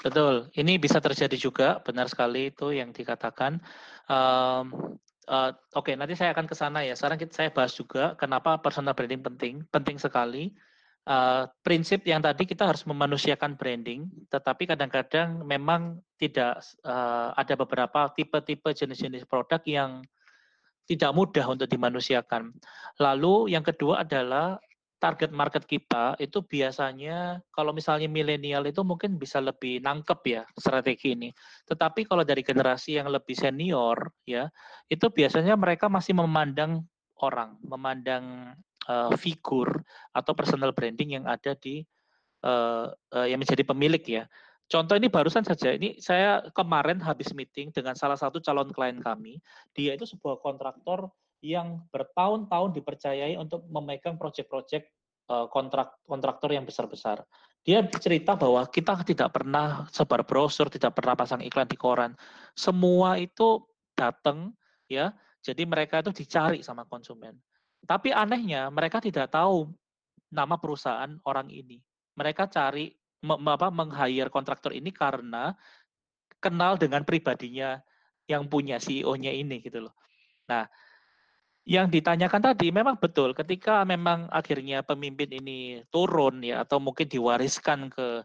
Betul, 0.04 0.54
ini 0.54 0.78
bisa 0.78 1.02
terjadi 1.02 1.34
juga, 1.34 1.82
benar 1.82 2.06
sekali 2.06 2.54
itu 2.54 2.70
yang 2.70 2.94
dikatakan. 2.94 3.58
Um, 4.06 4.94
uh, 5.26 5.50
Oke, 5.74 5.92
okay, 5.92 5.94
nanti 5.98 6.14
saya 6.14 6.36
akan 6.38 6.46
ke 6.46 6.54
sana 6.54 6.86
ya. 6.86 6.94
Sekarang 6.94 7.18
kita, 7.18 7.34
saya 7.34 7.50
bahas 7.50 7.74
juga 7.74 8.14
kenapa 8.14 8.62
personal 8.62 8.94
branding 8.94 9.26
penting, 9.26 9.56
penting 9.74 9.98
sekali. 9.98 10.54
Uh, 11.06 11.46
prinsip 11.62 12.02
yang 12.06 12.22
tadi 12.22 12.50
kita 12.50 12.66
harus 12.66 12.82
memanusiakan 12.86 13.58
branding, 13.58 14.10
tetapi 14.30 14.66
kadang-kadang 14.66 15.42
memang 15.46 16.02
tidak 16.18 16.66
uh, 16.82 17.30
ada 17.38 17.54
beberapa 17.54 18.10
tipe-tipe 18.14 18.74
jenis-jenis 18.74 19.26
produk 19.30 19.62
yang 19.70 20.02
tidak 20.86 21.12
mudah 21.18 21.46
untuk 21.50 21.68
dimanusiakan. 21.70 22.54
Lalu 23.02 23.54
yang 23.54 23.66
kedua 23.66 24.06
adalah 24.06 24.58
target 25.06 25.30
market 25.30 25.68
kita 25.68 26.16
itu 26.18 26.42
biasanya 26.42 27.44
kalau 27.54 27.76
misalnya 27.76 28.10
milenial 28.10 28.66
itu 28.66 28.82
mungkin 28.82 29.20
bisa 29.20 29.38
lebih 29.44 29.84
nangkep 29.84 30.20
ya 30.26 30.42
strategi 30.58 31.14
ini. 31.14 31.30
Tetapi 31.68 32.08
kalau 32.10 32.24
dari 32.26 32.42
generasi 32.42 32.98
yang 32.98 33.12
lebih 33.12 33.36
senior 33.36 34.10
ya, 34.26 34.50
itu 34.90 35.06
biasanya 35.12 35.54
mereka 35.60 35.92
masih 35.92 36.16
memandang 36.18 36.88
orang, 37.22 37.60
memandang 37.62 38.56
uh, 38.90 39.14
figur 39.20 39.84
atau 40.16 40.32
personal 40.34 40.74
branding 40.74 41.22
yang 41.22 41.26
ada 41.30 41.54
di 41.54 41.86
uh, 42.42 42.90
uh, 42.90 43.28
yang 43.28 43.38
menjadi 43.38 43.62
pemilik 43.62 44.04
ya. 44.04 44.24
Contoh 44.66 44.98
ini 44.98 45.14
barusan 45.14 45.46
saja, 45.46 45.78
ini 45.78 46.02
saya 46.02 46.42
kemarin 46.50 46.98
habis 46.98 47.30
meeting 47.38 47.70
dengan 47.70 47.94
salah 47.94 48.18
satu 48.18 48.42
calon 48.42 48.74
klien 48.74 48.98
kami. 48.98 49.38
Dia 49.78 49.94
itu 49.94 50.10
sebuah 50.10 50.42
kontraktor 50.42 51.14
yang 51.46 51.86
bertahun-tahun 51.94 52.74
dipercayai 52.74 53.38
untuk 53.38 53.70
memegang 53.70 54.18
proyek-proyek 54.18 54.90
uh, 55.30 55.46
kontrak 55.54 56.02
kontraktor 56.10 56.50
yang 56.50 56.66
besar-besar. 56.66 57.22
Dia 57.62 57.86
cerita 57.98 58.34
bahwa 58.34 58.66
kita 58.66 59.06
tidak 59.06 59.38
pernah 59.38 59.86
sebar 59.94 60.26
brosur, 60.26 60.70
tidak 60.70 60.98
pernah 60.98 61.14
pasang 61.14 61.46
iklan 61.46 61.70
di 61.70 61.78
koran. 61.78 62.18
Semua 62.58 63.22
itu 63.22 63.62
datang 63.94 64.54
ya. 64.90 65.14
Jadi 65.46 65.62
mereka 65.66 66.02
itu 66.02 66.10
dicari 66.10 66.66
sama 66.66 66.90
konsumen. 66.90 67.38
Tapi 67.86 68.10
anehnya 68.10 68.70
mereka 68.74 68.98
tidak 68.98 69.30
tahu 69.30 69.70
nama 70.34 70.58
perusahaan 70.58 71.22
orang 71.26 71.54
ini. 71.54 71.78
Mereka 72.18 72.50
cari 72.50 72.90
apa 73.34 73.68
meng-hire 73.74 74.30
kontraktor 74.30 74.72
ini 74.72 74.94
karena 74.94 75.58
kenal 76.38 76.78
dengan 76.78 77.02
pribadinya 77.02 77.82
yang 78.30 78.46
punya 78.46 78.78
CEO-nya 78.78 79.34
ini 79.34 79.62
gitu 79.62 79.90
loh. 79.90 79.94
Nah, 80.50 80.70
yang 81.66 81.90
ditanyakan 81.90 82.54
tadi 82.54 82.70
memang 82.70 83.02
betul 83.02 83.34
ketika 83.34 83.82
memang 83.82 84.30
akhirnya 84.30 84.86
pemimpin 84.86 85.34
ini 85.34 85.82
turun 85.90 86.46
ya 86.46 86.62
atau 86.62 86.78
mungkin 86.78 87.10
diwariskan 87.10 87.90
ke 87.90 88.22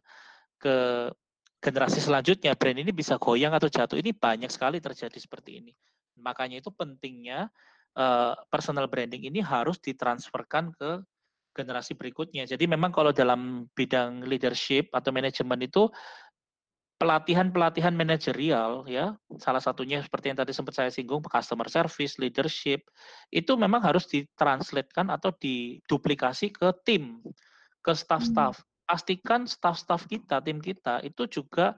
ke 0.60 1.08
generasi 1.60 2.04
selanjutnya 2.04 2.52
brand 2.52 2.84
ini 2.84 2.92
bisa 2.92 3.16
goyang 3.16 3.56
atau 3.56 3.72
jatuh 3.72 3.96
ini 3.96 4.12
banyak 4.12 4.52
sekali 4.52 4.80
terjadi 4.80 5.16
seperti 5.16 5.64
ini. 5.64 5.72
Makanya 6.20 6.60
itu 6.60 6.68
pentingnya 6.68 7.48
uh, 7.96 8.36
personal 8.52 8.88
branding 8.92 9.28
ini 9.28 9.40
harus 9.40 9.80
ditransferkan 9.80 10.72
ke 10.76 11.00
generasi 11.50 11.98
berikutnya. 11.98 12.46
Jadi 12.46 12.64
memang 12.70 12.94
kalau 12.94 13.10
dalam 13.10 13.66
bidang 13.74 14.22
leadership 14.26 14.90
atau 14.94 15.10
manajemen 15.10 15.58
itu 15.66 15.90
pelatihan-pelatihan 17.00 17.96
manajerial 17.96 18.84
ya, 18.84 19.16
salah 19.40 19.64
satunya 19.64 20.04
seperti 20.04 20.30
yang 20.30 20.38
tadi 20.44 20.52
sempat 20.52 20.76
saya 20.76 20.92
singgung 20.92 21.24
customer 21.24 21.64
service, 21.72 22.20
leadership, 22.20 22.84
itu 23.32 23.56
memang 23.56 23.80
harus 23.80 24.04
ditranslatekan 24.04 25.08
atau 25.08 25.32
diduplikasi 25.32 26.52
ke 26.52 26.68
tim, 26.84 27.24
ke 27.80 27.92
staff-staff. 27.96 28.60
Hmm. 28.60 28.68
Pastikan 28.84 29.48
staff-staff 29.48 30.04
kita, 30.12 30.44
tim 30.44 30.60
kita 30.60 31.00
itu 31.00 31.24
juga 31.24 31.72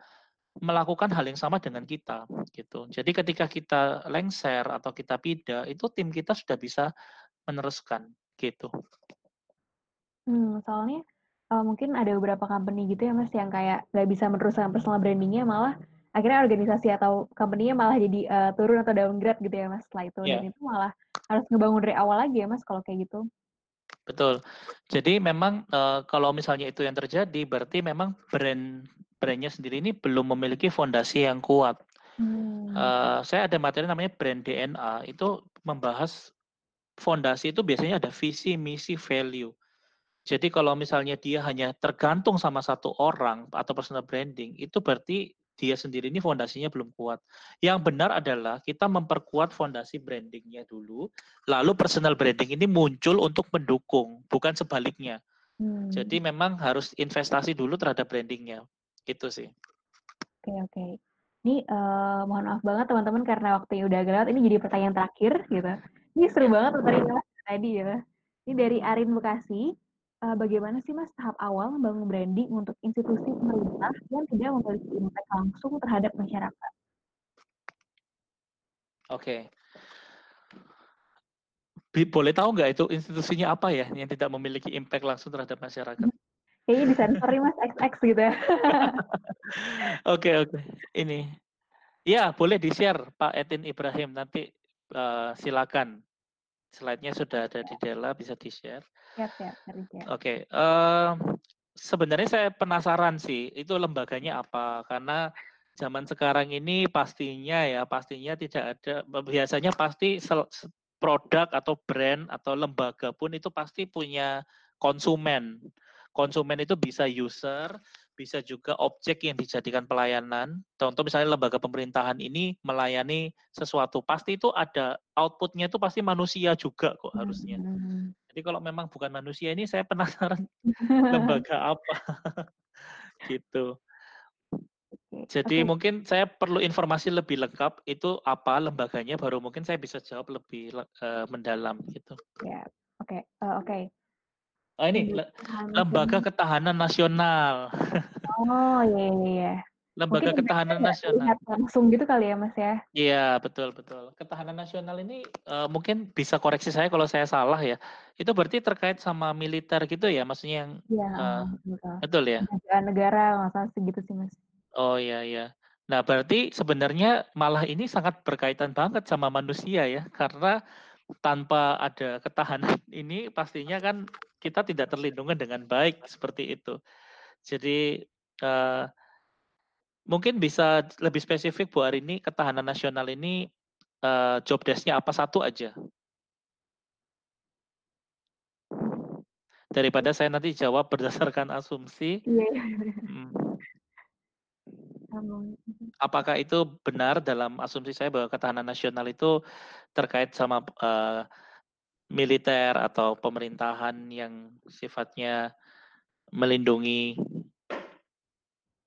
melakukan 0.59 1.09
hal 1.15 1.24
yang 1.24 1.39
sama 1.39 1.62
dengan 1.62 1.86
kita 1.86 2.28
gitu. 2.53 2.90
Jadi 2.90 3.11
ketika 3.15 3.47
kita 3.49 4.05
lengser 4.11 4.66
atau 4.69 4.90
kita 4.90 5.16
pindah, 5.16 5.65
itu 5.70 5.86
tim 5.94 6.12
kita 6.12 6.36
sudah 6.36 6.59
bisa 6.59 6.90
meneruskan 7.49 8.11
gitu. 8.36 8.69
Hmm, 10.28 10.62
soalnya, 10.62 11.03
uh, 11.51 11.62
mungkin 11.66 11.99
ada 11.99 12.15
beberapa 12.15 12.47
company 12.47 12.89
gitu 12.90 13.11
ya, 13.11 13.12
Mas, 13.12 13.32
yang 13.35 13.51
kayak 13.51 13.86
nggak 13.90 14.09
bisa 14.09 14.31
meneruskan 14.31 14.70
personal 14.70 15.03
branding-nya, 15.03 15.43
malah 15.43 15.74
akhirnya 16.12 16.44
organisasi 16.44 16.93
atau 16.93 17.27
company-nya 17.35 17.74
malah 17.74 17.97
jadi, 17.99 18.20
uh, 18.28 18.51
turun 18.55 18.85
atau 18.85 18.94
downgrade 18.94 19.40
gitu 19.43 19.57
ya, 19.57 19.66
Mas, 19.66 19.82
setelah 19.89 20.05
itu. 20.09 20.20
Yeah. 20.23 20.40
Dan 20.40 20.51
itu 20.55 20.61
malah 20.62 20.93
harus 21.27 21.44
ngebangun 21.49 21.81
dari 21.82 21.94
awal 21.97 22.16
lagi 22.23 22.36
ya, 22.40 22.47
Mas, 22.47 22.62
kalau 22.62 22.81
kayak 22.85 23.09
gitu. 23.09 23.27
Betul. 24.03 24.43
Jadi 24.90 25.23
memang, 25.23 25.62
uh, 25.70 26.03
kalau 26.07 26.35
misalnya 26.35 26.66
itu 26.66 26.82
yang 26.82 26.97
terjadi, 26.97 27.43
berarti 27.47 27.85
memang 27.85 28.19
brand 28.31 28.86
brand-nya 29.23 29.55
sendiri 29.55 29.78
ini 29.78 29.94
belum 29.94 30.35
memiliki 30.35 30.66
fondasi 30.66 31.31
yang 31.31 31.39
kuat. 31.39 31.78
Hmm. 32.19 32.74
Uh, 32.74 33.23
saya 33.23 33.47
ada 33.47 33.57
materi 33.62 33.86
namanya 33.86 34.11
brand 34.19 34.43
DNA, 34.43 35.07
itu 35.07 35.39
membahas 35.62 36.35
fondasi 36.99 37.55
itu 37.55 37.62
biasanya 37.62 38.03
ada 38.03 38.11
visi, 38.11 38.59
misi, 38.59 38.99
value. 38.99 39.55
Jadi 40.23 40.55
kalau 40.55 40.78
misalnya 40.78 41.19
dia 41.19 41.43
hanya 41.43 41.74
tergantung 41.74 42.39
sama 42.39 42.62
satu 42.62 42.94
orang 43.03 43.51
atau 43.51 43.74
personal 43.74 44.07
branding, 44.07 44.55
itu 44.55 44.78
berarti 44.78 45.35
dia 45.59 45.74
sendiri 45.74 46.09
ini 46.09 46.23
fondasinya 46.23 46.70
belum 46.70 46.94
kuat. 46.94 47.19
Yang 47.59 47.78
benar 47.90 48.15
adalah 48.15 48.62
kita 48.62 48.86
memperkuat 48.86 49.51
fondasi 49.51 49.99
brandingnya 49.99 50.62
dulu, 50.66 51.11
lalu 51.51 51.73
personal 51.74 52.15
branding 52.15 52.55
ini 52.55 52.66
muncul 52.70 53.19
untuk 53.19 53.51
mendukung, 53.51 54.23
bukan 54.31 54.55
sebaliknya. 54.55 55.19
Hmm. 55.59 55.90
Jadi 55.90 56.23
memang 56.23 56.55
harus 56.59 56.94
investasi 56.94 57.59
dulu 57.59 57.74
terhadap 57.74 58.07
brandingnya, 58.07 58.62
gitu 59.03 59.27
sih. 59.27 59.51
Oke 60.43 60.51
oke. 60.51 60.86
Ini 61.43 61.66
uh, 61.66 62.23
mohon 62.31 62.47
maaf 62.47 62.62
banget 62.62 62.86
teman-teman 62.86 63.27
karena 63.27 63.59
waktunya 63.59 63.90
udah 63.90 63.99
agak 64.07 64.12
lewat. 64.15 64.28
Ini 64.31 64.40
jadi 64.47 64.57
pertanyaan 64.62 64.94
terakhir 64.94 65.32
gitu. 65.51 65.73
Ini 66.15 66.27
seru 66.31 66.47
banget 66.47 66.78
tadi 67.51 67.70
ya. 67.82 67.99
Ini 68.47 68.53
dari 68.55 68.78
Arin 68.78 69.11
Bekasi 69.11 69.74
uh, 70.23 70.36
bagaimana 70.39 70.78
sih 70.86 70.94
Mas 70.94 71.11
tahap 71.19 71.35
awal 71.43 71.74
membangun 71.74 72.07
branding 72.07 72.49
untuk 72.49 72.78
institusi 72.86 73.27
pemerintah 73.27 73.90
yang 74.15 74.24
tidak 74.31 74.51
memiliki 74.62 74.94
impact 74.97 75.28
langsung 75.35 75.73
terhadap 75.82 76.12
masyarakat? 76.15 76.73
Oke. 79.11 79.51
Okay. 81.93 82.07
Boleh 82.09 82.32
tahu 82.32 82.57
nggak 82.57 82.70
itu 82.73 82.85
institusinya 82.89 83.53
apa 83.53 83.69
ya 83.69 83.85
yang 83.93 84.09
tidak 84.09 84.32
memiliki 84.32 84.73
impact 84.73 85.05
langsung 85.05 85.28
terhadap 85.28 85.61
masyarakat? 85.61 86.09
Kayaknya 86.62 86.86
disensor 86.94 87.28
nih 87.28 87.43
Mas 87.43 87.59
XX 87.59 87.93
gitu 88.07 88.23
ya. 88.23 88.35
Oke 90.15 90.31
oke. 90.47 90.62
Ini. 90.94 91.27
Ya, 92.07 92.31
boleh 92.31 92.59
di-share 92.62 93.11
Pak 93.19 93.35
Etin 93.35 93.66
Ibrahim 93.66 94.15
nanti 94.15 94.47
uh, 94.94 95.35
silakan 95.35 96.03
slide-nya 96.70 97.12
sudah 97.19 97.51
ada 97.51 97.66
di 97.66 97.74
Della, 97.82 98.15
bisa 98.15 98.39
di-share. 98.39 98.86
Oke, 100.09 100.09
okay. 100.09 100.39
uh, 100.53 101.17
sebenarnya 101.77 102.29
saya 102.29 102.49
penasaran 102.49 103.21
sih, 103.21 103.53
itu 103.53 103.77
lembaganya 103.77 104.41
apa? 104.41 104.85
Karena 104.89 105.29
zaman 105.77 106.05
sekarang 106.05 106.53
ini 106.53 106.89
pastinya 106.89 107.65
ya, 107.65 107.85
pastinya 107.89 108.37
tidak 108.37 108.79
ada, 108.79 109.05
biasanya 109.25 109.73
pasti 109.73 110.21
produk 111.03 111.49
atau 111.51 111.75
brand 111.83 112.31
atau 112.31 112.55
lembaga 112.55 113.11
pun 113.11 113.35
itu 113.35 113.51
pasti 113.51 113.89
punya 113.89 114.47
konsumen. 114.79 115.59
Konsumen 116.13 116.61
itu 116.61 116.77
bisa 116.77 117.09
user, 117.09 117.73
bisa 118.13 118.45
juga 118.45 118.77
objek 118.79 119.25
yang 119.27 119.37
dijadikan 119.37 119.89
pelayanan. 119.89 120.61
Contoh 120.77 121.03
misalnya 121.03 121.35
lembaga 121.35 121.59
pemerintahan 121.59 122.19
ini 122.21 122.57
melayani 122.63 123.33
sesuatu, 123.51 124.05
pasti 124.05 124.37
itu 124.37 124.53
ada 124.53 125.01
outputnya 125.17 125.67
itu 125.69 125.77
pasti 125.81 126.01
manusia 126.05 126.55
juga 126.55 126.95
kok 126.97 127.13
harusnya. 127.17 127.59
Hmm. 127.59 128.13
Jadi 128.33 128.41
kalau 128.41 128.61
memang 128.65 128.89
bukan 128.89 129.13
manusia 129.13 129.53
ini 129.53 129.69
saya 129.69 129.85
penasaran 129.85 130.45
lembaga 131.13 131.77
apa 131.77 131.95
gitu. 133.33 133.77
Jadi 135.29 135.61
okay. 135.61 135.69
mungkin 135.69 135.95
saya 136.09 136.25
perlu 136.25 136.61
informasi 136.61 137.13
lebih 137.13 137.41
lengkap 137.45 137.85
itu 137.85 138.17
apa 138.25 138.57
lembaganya 138.61 139.21
baru 139.21 139.45
mungkin 139.45 139.61
saya 139.61 139.77
bisa 139.77 140.01
jawab 140.01 140.33
lebih 140.33 140.73
uh, 141.05 141.29
mendalam 141.29 141.81
gitu. 141.93 142.17
Ya, 142.41 142.61
yeah. 142.61 142.65
oke, 143.01 143.09
okay. 143.09 143.21
uh, 143.21 143.45
eh, 143.45 143.55
oke. 143.61 143.67
Okay. 143.69 143.83
Oh 144.83 144.91
ini 144.91 145.15
Lembaga 145.71 146.19
Ketahanan 146.19 146.75
Nasional. 146.75 147.71
Oh 148.43 148.81
iya 148.81 149.13
iya. 149.13 149.29
iya. 149.29 149.53
Lembaga 149.93 150.33
Mungkin 150.33 150.41
Ketahanan 150.43 150.81
Nasional. 150.81 151.37
Langsung 151.45 151.93
gitu 151.93 152.09
kali 152.09 152.33
ya 152.33 152.35
Mas 152.35 152.57
ya? 152.57 152.81
Iya 152.97 153.27
betul 153.45 153.77
betul. 153.77 154.09
Ketahanan 154.17 154.57
Nasional 154.57 154.97
ini 155.05 155.21
uh, 155.47 155.69
mungkin 155.69 156.09
bisa 156.11 156.41
koreksi 156.41 156.73
saya 156.73 156.89
kalau 156.89 157.05
saya 157.05 157.29
salah 157.29 157.61
ya. 157.61 157.77
Itu 158.17 158.33
berarti 158.33 158.65
terkait 158.65 158.99
sama 159.05 159.37
militer 159.37 159.85
gitu 159.85 160.09
ya, 160.09 160.25
maksudnya 160.25 160.65
yang. 160.65 160.73
Iya 160.89 161.09
uh, 161.13 161.43
betul. 161.63 161.95
betul 162.03 162.25
ya. 162.25 162.41
Negara 162.81 163.47
masalah 163.47 163.69
segitu 163.77 164.01
sih 164.01 164.17
Mas. 164.17 164.33
Oh 164.75 164.97
iya 164.97 165.23
iya. 165.23 165.53
Nah 165.87 166.01
berarti 166.01 166.51
sebenarnya 166.57 167.29
malah 167.37 167.69
ini 167.69 167.85
sangat 167.85 168.25
berkaitan 168.25 168.73
banget 168.73 169.05
sama 169.07 169.29
manusia 169.29 169.85
ya, 169.87 170.09
karena 170.11 170.65
tanpa 171.21 171.77
ada 171.77 172.23
ketahanan 172.23 172.79
ini 173.03 173.29
pastinya 173.29 173.77
kan 173.83 174.09
kita 174.41 174.67
tidak 174.67 174.91
terlindungi 174.91 175.35
dengan 175.39 175.67
baik 175.67 176.07
seperti 176.09 176.57
itu. 176.57 176.79
Jadi 177.43 178.03
uh, 178.43 178.87
mungkin 180.07 180.43
bisa 180.43 180.87
lebih 180.99 181.23
spesifik 181.23 181.71
Bu 181.71 181.83
hari 181.83 182.03
ini 182.03 182.19
ketahanan 182.19 182.67
nasional 182.67 183.07
ini 183.07 183.47
uh, 184.03 184.43
job 184.43 184.63
desk-nya 184.63 184.99
apa 184.99 185.15
satu 185.15 185.43
aja. 185.43 185.75
Daripada 189.73 190.13
saya 190.13 190.29
nanti 190.29 190.53
jawab 190.53 190.93
berdasarkan 190.93 191.49
asumsi. 191.57 192.21
Iya. 192.29 192.47
iya, 192.53 192.65
iya. 192.77 192.93
Hmm. 195.13 195.53
Apakah 196.01 196.41
itu 196.41 196.65
benar 196.81 197.21
dalam 197.21 197.61
asumsi 197.61 197.93
saya 197.93 198.09
bahwa 198.09 198.33
ketahanan 198.33 198.65
nasional 198.65 199.05
itu 199.05 199.45
terkait 199.93 200.33
sama 200.33 200.65
uh, 200.81 201.29
militer 202.09 202.73
atau 202.81 203.13
pemerintahan 203.21 204.09
yang 204.09 204.49
sifatnya 204.73 205.53
melindungi 206.33 207.21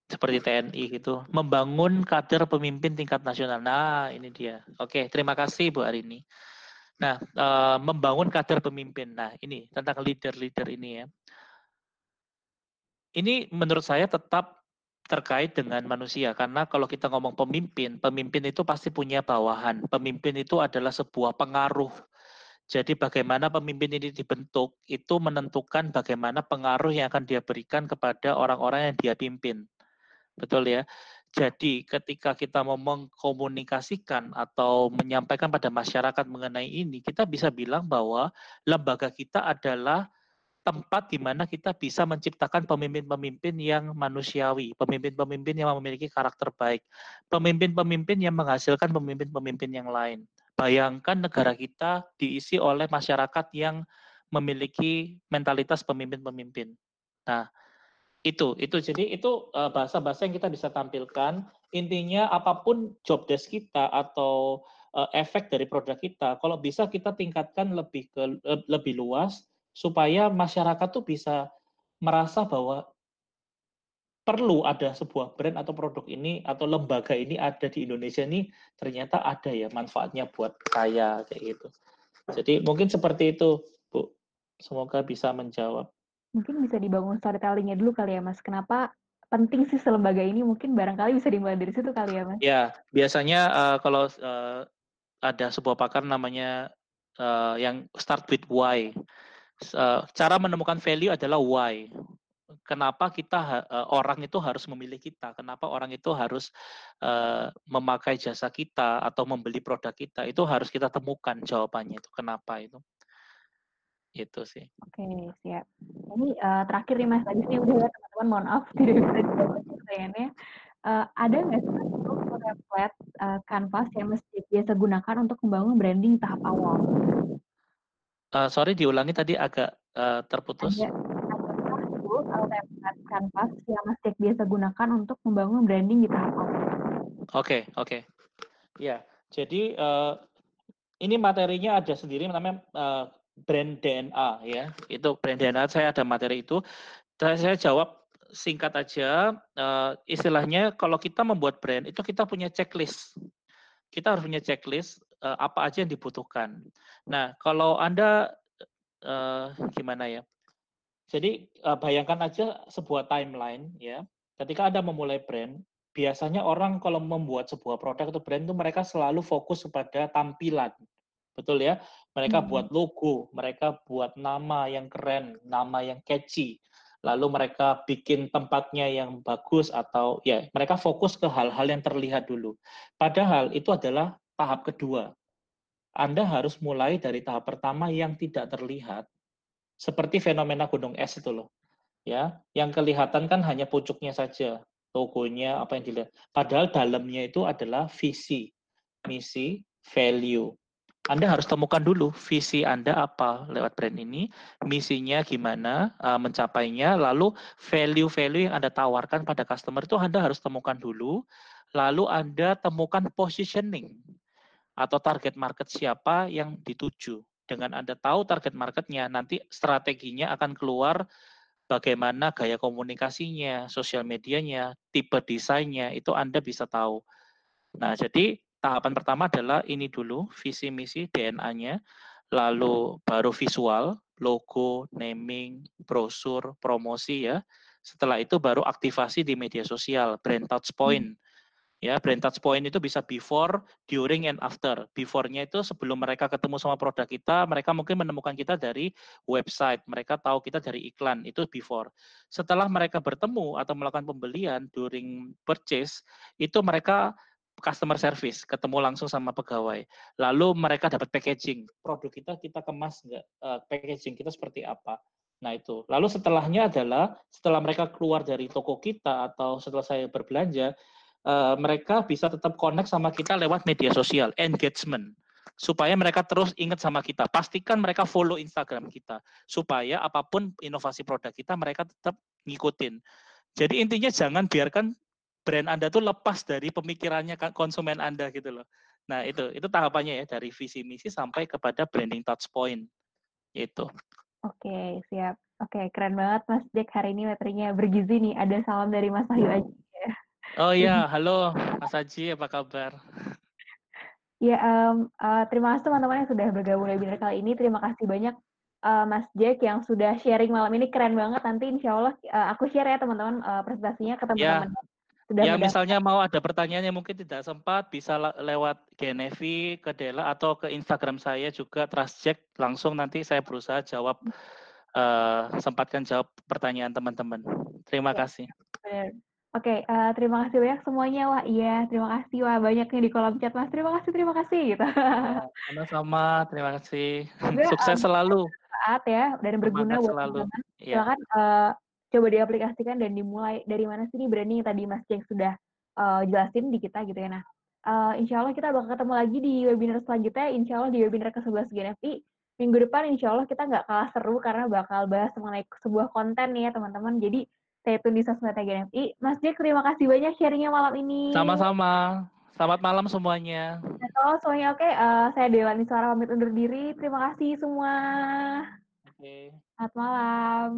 seperti 0.05 0.37
TNI 0.41 0.83
gitu, 0.97 1.25
membangun 1.29 2.01
kader 2.01 2.49
pemimpin 2.49 2.97
tingkat 2.97 3.21
nasional. 3.21 3.61
Nah, 3.61 4.09
ini 4.09 4.29
dia. 4.33 4.61
Oke, 4.81 5.05
terima 5.09 5.37
kasih 5.37 5.73
Bu 5.73 5.85
Arini. 5.85 6.21
Nah, 7.01 7.21
uh, 7.37 7.77
membangun 7.81 8.29
kader 8.33 8.65
pemimpin. 8.65 9.13
Nah, 9.13 9.33
ini 9.41 9.69
tentang 9.69 10.01
leader-leader 10.01 10.67
ini 10.73 10.91
ya. 11.03 11.05
ini 13.15 13.47
menurut 13.47 13.79
saya 13.79 14.11
tetap 14.11 14.64
terkait 15.05 15.53
dengan 15.53 15.85
manusia 15.85 16.33
karena 16.33 16.65
kalau 16.65 16.89
kita 16.89 17.05
ngomong 17.13 17.37
pemimpin, 17.37 18.01
pemimpin 18.01 18.49
itu 18.49 18.65
pasti 18.65 18.89
punya 18.89 19.21
bawahan. 19.21 19.85
Pemimpin 19.85 20.41
itu 20.41 20.57
adalah 20.57 20.89
sebuah 20.89 21.37
pengaruh. 21.37 21.93
Jadi 22.65 22.97
bagaimana 22.97 23.53
pemimpin 23.53 23.93
ini 23.93 24.09
dibentuk 24.09 24.81
itu 24.89 25.15
menentukan 25.21 25.93
bagaimana 25.93 26.41
pengaruh 26.41 26.89
yang 26.89 27.13
akan 27.13 27.29
dia 27.29 27.37
berikan 27.45 27.85
kepada 27.85 28.33
orang-orang 28.33 28.89
yang 28.89 28.95
dia 28.97 29.13
pimpin. 29.13 29.69
Betul 30.33 30.73
ya? 30.73 30.81
Jadi 31.35 31.85
ketika 31.85 32.33
kita 32.33 32.63
mau 32.65 32.79
mengkomunikasikan 32.79 34.33
atau 34.33 34.89
menyampaikan 34.89 35.51
pada 35.51 35.67
masyarakat 35.69 36.25
mengenai 36.25 36.65
ini, 36.65 37.03
kita 37.05 37.27
bisa 37.27 37.51
bilang 37.53 37.85
bahwa 37.85 38.33
lembaga 38.65 39.11
kita 39.11 39.43
adalah 39.43 40.09
tempat 40.65 41.13
di 41.13 41.21
mana 41.21 41.45
kita 41.45 41.77
bisa 41.77 42.09
menciptakan 42.09 42.65
pemimpin-pemimpin 42.65 43.53
yang 43.61 43.93
manusiawi, 43.93 44.73
pemimpin-pemimpin 44.73 45.61
yang 45.61 45.69
memiliki 45.77 46.09
karakter 46.09 46.49
baik, 46.57 46.81
pemimpin-pemimpin 47.29 48.17
yang 48.17 48.33
menghasilkan 48.33 48.89
pemimpin-pemimpin 48.89 49.69
yang 49.69 49.93
lain. 49.93 50.25
Bayangkan 50.57 51.21
negara 51.21 51.53
kita 51.53 52.09
diisi 52.17 52.57
oleh 52.57 52.89
masyarakat 52.89 53.45
yang 53.53 53.85
memiliki 54.33 55.21
mentalitas 55.29 55.85
pemimpin-pemimpin. 55.85 56.73
Nah, 57.29 57.45
itu 58.25 58.57
itu 58.57 58.81
jadi 58.81 59.13
itu 59.13 59.53
eh, 59.53 59.69
bahasa-bahasa 59.69 60.25
yang 60.25 60.33
kita 60.33 60.49
bisa 60.49 60.73
tampilkan. 60.73 61.45
Intinya 61.77 62.25
apa 62.33 62.65
pun 62.65 62.97
job 63.05 63.29
desk 63.29 63.51
kita 63.51 63.91
atau 63.91 64.65
uh, 64.95 65.09
efek 65.11 65.51
dari 65.51 65.67
produk 65.67 65.99
kita, 65.99 66.39
kalau 66.39 66.55
bisa 66.55 66.87
kita 66.87 67.11
tingkatkan 67.11 67.75
lebih 67.75 68.07
ke 68.15 68.23
lebih 68.71 68.95
luas 68.95 69.43
supaya 69.75 70.31
masyarakat 70.31 70.87
tuh 70.87 71.03
bisa 71.03 71.51
merasa 71.99 72.47
bahwa 72.47 72.87
perlu 74.25 74.65
ada 74.65 74.95
sebuah 74.95 75.37
brand 75.37 75.61
atau 75.61 75.75
produk 75.75 76.01
ini 76.09 76.41
atau 76.47 76.65
lembaga 76.65 77.13
ini 77.13 77.37
ada 77.37 77.69
di 77.69 77.85
Indonesia 77.85 78.25
ini 78.25 78.49
ternyata 78.79 79.21
ada 79.21 79.53
ya 79.53 79.69
manfaatnya 79.69 80.25
buat 80.31 80.57
saya 80.73 81.21
kayak 81.29 81.41
gitu. 81.43 81.67
Jadi 82.33 82.53
mungkin 82.65 82.89
seperti 82.89 83.37
itu, 83.37 83.61
Bu. 83.93 84.09
Semoga 84.57 85.05
bisa 85.05 85.29
menjawab. 85.29 85.91
Mungkin 86.33 86.65
bisa 86.65 86.81
dibangun 86.81 87.21
storytellingnya 87.21 87.77
dulu 87.77 87.93
kali 87.93 88.17
ya, 88.17 88.21
Mas. 88.25 88.41
Kenapa 88.41 88.89
penting 89.29 89.69
sih 89.69 89.77
selembaga 89.77 90.25
ini? 90.25 90.41
Mungkin 90.41 90.73
barangkali 90.73 91.21
bisa 91.21 91.29
dimulai 91.29 91.53
dari 91.53 91.69
situ 91.69 91.93
kali 91.93 92.17
ya, 92.17 92.23
Mas. 92.25 92.39
Ya, 92.41 92.61
biasanya 92.89 93.39
uh, 93.53 93.77
kalau 93.77 94.09
uh, 94.09 94.65
ada 95.21 95.53
sebuah 95.53 95.77
pakar 95.77 96.01
namanya 96.01 96.73
uh, 97.21 97.61
yang 97.61 97.85
start 97.93 98.25
with 98.33 98.41
why 98.49 98.89
cara 100.11 100.35
menemukan 100.41 100.77
value 100.81 101.13
adalah 101.13 101.39
why. 101.39 101.87
Kenapa 102.65 103.13
kita 103.13 103.65
orang 103.93 104.25
itu 104.25 104.41
harus 104.41 104.65
memilih 104.65 104.97
kita? 104.97 105.37
Kenapa 105.37 105.69
orang 105.69 105.93
itu 105.93 106.09
harus 106.17 106.49
memakai 107.69 108.17
jasa 108.17 108.49
kita 108.49 109.05
atau 109.05 109.25
membeli 109.25 109.61
produk 109.61 109.93
kita? 109.93 110.25
Itu 110.25 110.49
harus 110.49 110.73
kita 110.73 110.89
temukan 110.89 111.37
jawabannya 111.45 112.01
itu. 112.01 112.09
Kenapa 112.09 112.57
itu? 112.61 112.81
Itu 114.15 114.47
sih. 114.47 114.63
Oke, 114.79 115.03
siap. 115.43 115.67
Ini 116.15 116.39
uh, 116.39 116.63
terakhir 116.71 116.95
nih 117.03 117.09
Mas, 117.11 117.27
tadi 117.27 117.43
sih 117.51 117.59
udah 117.59 117.75
ya 117.83 117.87
teman-teman, 117.91 118.27
mohon 118.31 118.45
maaf 118.47 118.63
tidak 118.79 118.95
bisa 119.03 119.11
dijawab 119.19 119.61
pertanyaannya. 119.67 120.29
Uh, 120.85 121.05
ada 121.17 121.37
nggak 121.41 121.61
sih 121.65 121.85
template 122.45 122.95
uh, 123.19 123.39
canvas 123.49 123.87
yang 123.97 124.07
mesti 124.13 124.37
biasa 124.47 124.71
gunakan 124.77 125.15
untuk 125.25 125.37
membangun 125.43 125.75
branding 125.75 126.15
tahap 126.21 126.39
awal? 126.45 126.79
Uh, 128.35 128.51
sorry 128.51 128.75
diulangi 128.75 129.15
tadi 129.15 129.39
agak 129.39 129.71
uh, 129.95 130.19
terputus. 130.27 130.75
Ada, 130.75 130.91
kanvas 133.07 133.51
yang 133.63 133.83
Mas 133.87 133.99
biasa 134.19 134.43
gunakan 134.43 134.89
untuk 134.91 135.15
membangun 135.23 135.63
branding 135.63 136.03
di 136.03 136.09
tahap 136.11 136.35
awal? 136.35 136.51
Oke, 137.31 137.31
okay, 137.31 137.61
oke. 137.79 137.87
Okay. 137.87 138.01
Ya, 138.75 139.07
jadi 139.31 139.79
uh, 139.79 140.19
ini 140.99 141.15
materinya 141.15 141.79
ada 141.79 141.95
sendiri 141.95 142.27
namanya 142.27 142.59
uh, 142.75 143.07
brand 143.47 143.79
DNA 143.79 144.29
ya. 144.51 144.63
Itu 144.91 145.15
brand 145.15 145.39
DNA 145.39 145.71
saya 145.71 145.95
ada 145.95 146.03
materi 146.03 146.43
itu. 146.43 146.59
Saya, 147.15 147.39
saya 147.39 147.55
jawab 147.55 148.03
singkat 148.35 148.75
aja. 148.75 149.31
Uh, 149.55 149.95
istilahnya 150.11 150.75
kalau 150.75 150.99
kita 150.99 151.23
membuat 151.23 151.63
brand 151.63 151.87
itu 151.87 152.03
kita 152.03 152.27
punya 152.27 152.51
checklist. 152.51 153.15
Kita 153.87 154.11
harus 154.11 154.27
punya 154.27 154.43
checklist 154.43 154.99
uh, 155.25 155.37
apa 155.41 155.65
aja 155.65 155.81
yang 155.81 155.89
dibutuhkan. 155.89 156.61
Nah, 157.09 157.33
kalau 157.41 157.81
Anda 157.81 158.29
uh, 159.01 159.49
gimana 159.73 160.05
ya? 160.05 160.21
Jadi 161.09 161.49
uh, 161.65 161.77
bayangkan 161.77 162.21
aja 162.29 162.61
sebuah 162.69 163.09
timeline 163.09 163.73
ya. 163.81 164.05
Ketika 164.37 164.69
Anda 164.69 164.85
memulai 164.85 165.23
brand, 165.25 165.63
biasanya 165.95 166.43
orang 166.45 166.77
kalau 166.83 167.01
membuat 167.01 167.49
sebuah 167.49 167.79
produk 167.81 168.11
atau 168.11 168.21
brand 168.21 168.45
itu 168.45 168.53
mereka 168.53 168.85
selalu 168.85 169.25
fokus 169.25 169.65
kepada 169.65 170.11
tampilan. 170.11 170.75
Betul 171.35 171.63
ya? 171.63 171.79
Mereka 172.15 172.43
hmm. 172.43 172.47
buat 172.51 172.67
logo, 172.71 173.31
mereka 173.31 173.79
buat 173.87 174.15
nama 174.19 174.67
yang 174.67 174.91
keren, 174.91 175.39
nama 175.43 175.83
yang 175.83 175.99
catchy. 176.03 176.59
Lalu 177.05 177.37
mereka 177.37 177.85
bikin 177.85 178.33
tempatnya 178.33 178.89
yang 178.89 179.21
bagus 179.21 179.69
atau 179.69 180.25
ya 180.25 180.49
mereka 180.57 180.73
fokus 180.73 181.13
ke 181.13 181.29
hal-hal 181.29 181.69
yang 181.69 181.85
terlihat 181.85 182.25
dulu. 182.25 182.57
Padahal 182.97 183.53
itu 183.53 183.69
adalah 183.69 184.17
tahap 184.35 184.67
kedua. 184.67 185.15
Anda 185.95 186.27
harus 186.27 186.59
mulai 186.59 186.99
dari 186.99 187.23
tahap 187.23 187.47
pertama 187.47 187.87
yang 187.87 188.19
tidak 188.19 188.51
terlihat. 188.51 189.07
Seperti 189.79 190.19
fenomena 190.19 190.67
gunung 190.67 190.95
es 190.99 191.15
itu 191.15 191.31
loh. 191.31 191.47
Ya, 192.05 192.37
yang 192.53 192.69
kelihatan 192.69 193.25
kan 193.25 193.41
hanya 193.41 193.65
pucuknya 193.65 194.13
saja, 194.13 194.61
logonya 194.93 195.57
apa 195.63 195.79
yang 195.79 195.83
dilihat. 195.87 196.09
Padahal 196.29 196.69
dalamnya 196.69 197.25
itu 197.25 197.47
adalah 197.47 197.89
visi, 197.89 198.51
misi, 199.09 199.63
value. 199.89 200.53
Anda 201.05 201.29
harus 201.29 201.45
temukan 201.45 201.81
dulu 201.81 202.09
visi 202.13 202.65
Anda 202.65 203.05
apa 203.05 203.45
lewat 203.49 203.77
brand 203.77 203.97
ini, 203.97 204.25
misinya 204.65 205.21
gimana 205.21 205.93
uh, 206.01 206.17
mencapainya, 206.17 206.97
lalu 206.97 207.29
value-value 207.61 208.49
yang 208.49 208.57
Anda 208.57 208.73
tawarkan 208.73 209.21
pada 209.21 209.45
customer 209.45 209.85
itu 209.85 209.97
Anda 210.01 210.17
harus 210.17 210.41
temukan 210.41 210.73
dulu, 210.73 211.21
lalu 211.77 212.09
Anda 212.09 212.57
temukan 212.57 213.05
positioning 213.13 213.93
atau 214.75 214.99
target 214.99 215.39
market 215.39 215.71
siapa 215.71 216.27
yang 216.27 216.59
dituju. 216.61 217.23
Dengan 217.47 217.77
Anda 217.77 217.95
tahu 217.95 218.27
target 218.27 218.51
marketnya, 218.51 219.07
nanti 219.07 219.39
strateginya 219.47 220.33
akan 220.35 220.51
keluar 220.57 221.07
bagaimana 221.65 222.29
gaya 222.35 222.59
komunikasinya, 222.61 223.71
sosial 223.71 224.05
medianya, 224.05 224.77
tipe 224.93 225.17
desainnya, 225.25 225.93
itu 225.95 226.13
Anda 226.13 226.41
bisa 226.41 226.69
tahu. 226.69 227.01
Nah, 227.77 227.97
jadi 227.97 228.37
tahapan 228.61 228.93
pertama 228.93 229.29
adalah 229.29 229.61
ini 229.65 229.89
dulu, 229.89 230.29
visi 230.41 230.69
misi 230.69 231.05
DNA-nya, 231.09 231.81
lalu 232.33 232.97
baru 233.05 233.29
visual, 233.29 233.97
logo, 234.21 234.89
naming, 234.95 235.65
brosur, 235.85 236.57
promosi 236.57 237.29
ya. 237.29 237.41
Setelah 237.85 238.17
itu 238.17 238.41
baru 238.41 238.65
aktivasi 238.65 239.21
di 239.21 239.37
media 239.37 239.61
sosial, 239.61 240.17
brand 240.17 240.49
touch 240.49 240.73
point. 240.73 241.13
Ya, 241.83 241.99
brand 241.99 242.23
touch 242.23 242.39
point 242.39 242.63
itu 242.63 242.79
bisa 242.79 243.03
before, 243.03 243.61
during, 243.85 244.31
and 244.31 244.39
after. 244.39 244.87
Before-nya 244.95 245.43
itu 245.43 245.59
sebelum 245.59 246.01
mereka 246.01 246.31
ketemu 246.31 246.55
sama 246.55 246.79
produk 246.79 247.03
kita, 247.03 247.43
mereka 247.45 247.75
mungkin 247.75 247.99
menemukan 247.99 248.31
kita 248.31 248.55
dari 248.55 248.95
website, 249.27 249.83
mereka 249.85 250.15
tahu 250.15 250.39
kita 250.39 250.63
dari 250.63 250.87
iklan, 250.89 251.27
itu 251.27 251.43
before. 251.51 251.91
Setelah 252.31 252.71
mereka 252.71 253.03
bertemu 253.03 253.59
atau 253.59 253.75
melakukan 253.75 254.07
pembelian 254.07 254.71
during 254.71 255.35
purchase, 255.43 256.01
itu 256.39 256.63
mereka 256.63 257.11
customer 257.59 257.99
service, 257.99 258.43
ketemu 258.43 258.83
langsung 258.83 259.07
sama 259.11 259.31
pegawai. 259.35 259.83
Lalu 260.19 260.47
mereka 260.55 260.91
dapat 260.91 261.11
packaging, 261.11 261.67
produk 261.83 262.11
kita 262.11 262.33
kita 262.39 262.59
kemas 262.63 263.03
nggak, 263.03 263.25
uh, 263.43 263.59
packaging 263.67 264.15
kita 264.15 264.31
seperti 264.31 264.63
apa. 264.63 264.99
Nah 265.43 265.55
itu. 265.55 265.83
Lalu 265.91 266.07
setelahnya 266.07 266.71
adalah 266.71 267.15
setelah 267.31 267.59
mereka 267.59 267.91
keluar 267.91 268.23
dari 268.23 268.47
toko 268.47 268.79
kita 268.79 269.31
atau 269.31 269.59
setelah 269.59 269.83
saya 269.83 270.07
berbelanja, 270.07 270.75
uh, 271.25 271.57
mereka 271.59 272.05
bisa 272.05 272.29
tetap 272.31 272.55
connect 272.55 272.87
sama 272.87 273.11
kita 273.11 273.35
lewat 273.35 273.65
media 273.67 273.91
sosial, 273.91 274.31
engagement 274.39 275.11
supaya 275.55 275.95
mereka 275.95 276.19
terus 276.27 276.51
ingat 276.59 276.83
sama 276.83 276.99
kita. 276.99 277.31
Pastikan 277.31 277.79
mereka 277.79 278.03
follow 278.03 278.35
Instagram 278.35 278.91
kita 278.91 279.23
supaya 279.47 280.03
apa 280.03 280.21
pun 280.27 280.51
inovasi 280.59 281.07
produk 281.07 281.31
kita 281.31 281.55
mereka 281.55 281.87
tetap 281.87 282.19
ngikutin. 282.43 282.99
Jadi 283.55 283.79
intinya 283.79 284.11
jangan 284.11 284.51
biarkan 284.51 284.91
brand 285.47 285.67
Anda 285.71 285.87
tuh 285.87 286.03
lepas 286.03 286.43
dari 286.43 286.75
pemikirannya 286.75 287.39
konsumen 287.55 288.03
Anda 288.03 288.27
gitu 288.35 288.51
loh. 288.51 288.67
Nah, 289.07 289.23
itu 289.23 289.53
itu 289.55 289.67
tahapannya 289.69 290.19
ya 290.19 290.25
dari 290.27 290.51
visi 290.51 290.83
misi 290.83 291.07
sampai 291.07 291.47
kepada 291.47 291.87
branding 291.87 292.25
touch 292.25 292.51
point. 292.51 292.83
Itu. 293.55 293.87
Oke, 294.43 294.99
siap. 295.07 295.39
Oke, 295.63 295.87
keren 295.95 296.19
banget 296.19 296.43
Mas 296.51 296.65
Jack 296.75 296.91
hari 296.91 297.15
ini 297.15 297.31
materinya 297.31 297.71
bergizi 297.71 298.19
nih. 298.19 298.35
Ada 298.35 298.67
salam 298.67 298.91
dari 298.91 299.07
Mas 299.07 299.23
Wahyu 299.31 299.47
aja. 299.47 299.71
Oh 300.55 300.71
iya, 300.71 301.09
halo 301.09 301.51
Mas 301.81 301.91
Haji, 301.91 302.37
apa 302.37 302.47
kabar? 302.47 302.95
Ya, 304.43 304.59
um, 304.61 305.09
uh, 305.17 305.43
terima 305.49 305.75
kasih 305.75 305.89
teman-teman 305.89 306.23
yang 306.23 306.29
sudah 306.29 306.47
bergabung 306.53 306.87
di 306.87 306.95
webinar 306.95 307.17
kali 307.17 307.41
ini. 307.41 307.57
Terima 307.57 307.81
kasih 307.81 308.05
banyak 308.05 308.35
uh, 308.85 309.05
Mas 309.09 309.25
Jack 309.33 309.63
yang 309.65 309.81
sudah 309.81 310.15
sharing 310.21 310.53
malam 310.53 310.71
ini 310.77 310.91
keren 310.93 311.17
banget. 311.17 311.41
Nanti 311.41 311.65
insya 311.71 311.97
Allah 311.97 312.13
uh, 312.29 312.47
aku 312.53 312.69
share 312.69 312.85
ya 312.85 313.01
teman-teman 313.01 313.41
uh, 313.41 313.65
presentasinya 313.65 314.15
ke 314.19 314.25
teman-teman. 314.29 314.69
Ya. 314.69 314.93
Sudah 315.25 315.41
ya 315.41 315.53
misalnya 315.57 315.97
mau 315.97 316.21
ada 316.21 316.37
pertanyaan 316.37 316.85
yang 316.85 316.93
mungkin 316.93 317.17
tidak 317.17 317.41
sempat 317.41 317.89
bisa 317.89 318.13
lewat 318.37 318.77
Genevi 318.93 319.81
ke 319.81 319.89
Dela 319.97 320.29
atau 320.29 320.53
ke 320.53 320.69
Instagram 320.69 321.17
saya 321.17 321.49
juga 321.49 321.89
Trustcheck 321.89 322.53
langsung 322.61 322.93
nanti 322.93 323.25
saya 323.25 323.41
berusaha 323.41 323.81
jawab 323.81 324.21
uh, 324.93 325.49
sempatkan 325.57 326.05
jawab 326.05 326.29
pertanyaan 326.45 326.93
teman-teman. 326.93 327.41
Terima 327.89 328.13
ya. 328.13 328.21
kasih. 328.21 328.47
Oke, 329.55 329.71
okay, 329.71 329.79
uh, 329.87 330.11
terima 330.11 330.43
kasih 330.43 330.59
banyak 330.59 330.83
semuanya. 330.83 331.31
Wah, 331.31 331.43
iya, 331.47 331.87
terima 331.87 332.11
kasih. 332.11 332.43
Wah, 332.43 332.59
banyak 332.59 332.91
nih 332.91 333.03
di 333.07 333.09
kolom 333.09 333.39
chat, 333.39 333.55
Mas. 333.55 333.71
Terima 333.71 333.95
kasih, 333.95 334.11
terima 334.11 334.33
kasih. 334.35 334.61
Gitu. 334.75 334.83
Ya, 334.83 335.47
sama-sama, 335.71 336.43
terima 336.51 336.75
kasih. 336.75 337.31
Sukses 337.71 337.95
um, 337.95 338.03
selalu. 338.03 338.41
Saat 338.83 339.07
ya, 339.07 339.39
dan 339.39 339.63
berguna 339.63 340.03
buat 340.03 340.11
teman-teman. 340.11 340.59
Ya. 340.83 340.99
Silakan 340.99 341.19
uh, 341.39 341.69
coba 342.11 342.27
diaplikasikan 342.35 342.99
dan 342.99 343.15
dimulai 343.15 343.63
dari 343.63 343.87
mana 343.87 344.03
sih 344.11 344.19
nih 344.19 344.27
branding 344.27 344.59
yang 344.59 344.67
tadi 344.67 344.83
Mas 344.91 345.07
Jeng 345.07 345.23
sudah 345.23 345.55
uh, 346.03 346.21
jelasin 346.27 346.67
di 346.67 346.79
kita 346.83 347.07
gitu 347.07 347.15
ya. 347.15 347.39
Nah, 347.39 347.43
uh, 347.87 348.13
insya 348.19 348.43
Allah 348.43 348.51
kita 348.51 348.75
bakal 348.75 348.91
ketemu 348.91 349.13
lagi 349.15 349.37
di 349.39 349.55
webinar 349.71 350.03
selanjutnya. 350.03 350.45
Insya 350.51 350.73
Allah 350.83 350.91
di 350.91 350.99
webinar 350.99 351.31
ke-11 351.31 351.71
GNFI. 351.71 352.13
Minggu 352.59 352.91
depan 352.91 353.07
insya 353.07 353.31
Allah 353.31 353.47
kita 353.47 353.63
nggak 353.71 353.87
kalah 353.87 354.11
seru 354.11 354.35
karena 354.43 354.67
bakal 354.67 355.07
bahas 355.07 355.31
mengenai 355.39 355.63
sebuah 355.79 356.11
konten 356.11 356.51
nih 356.51 356.67
ya 356.67 356.71
teman-teman. 356.75 357.23
Jadi 357.23 357.47
stay 357.85 358.01
tune 358.01 358.17
di 358.17 358.25
sosmed 358.25 358.57
GNFI. 358.57 359.21
Mas 359.21 359.37
Jack, 359.45 359.61
terima 359.61 359.85
kasih 359.85 360.09
banyak 360.09 360.33
sharingnya 360.41 360.73
malam 360.73 360.97
ini. 360.97 361.29
Sama-sama. 361.37 362.25
Selamat 362.57 362.81
malam 362.81 363.05
semuanya. 363.05 363.77
Halo 363.85 364.41
semuanya, 364.41 364.73
oke. 364.73 364.89
Uh, 364.89 365.27
saya 365.37 365.47
Delani 365.53 365.85
Suara 365.85 366.09
pamit 366.09 366.33
undur 366.33 366.49
diri. 366.49 366.97
Terima 366.97 367.29
kasih 367.29 367.61
semua. 367.61 367.93
Oke. 369.05 369.21
Okay. 369.21 369.43
Selamat 369.77 369.93
malam. 369.93 370.69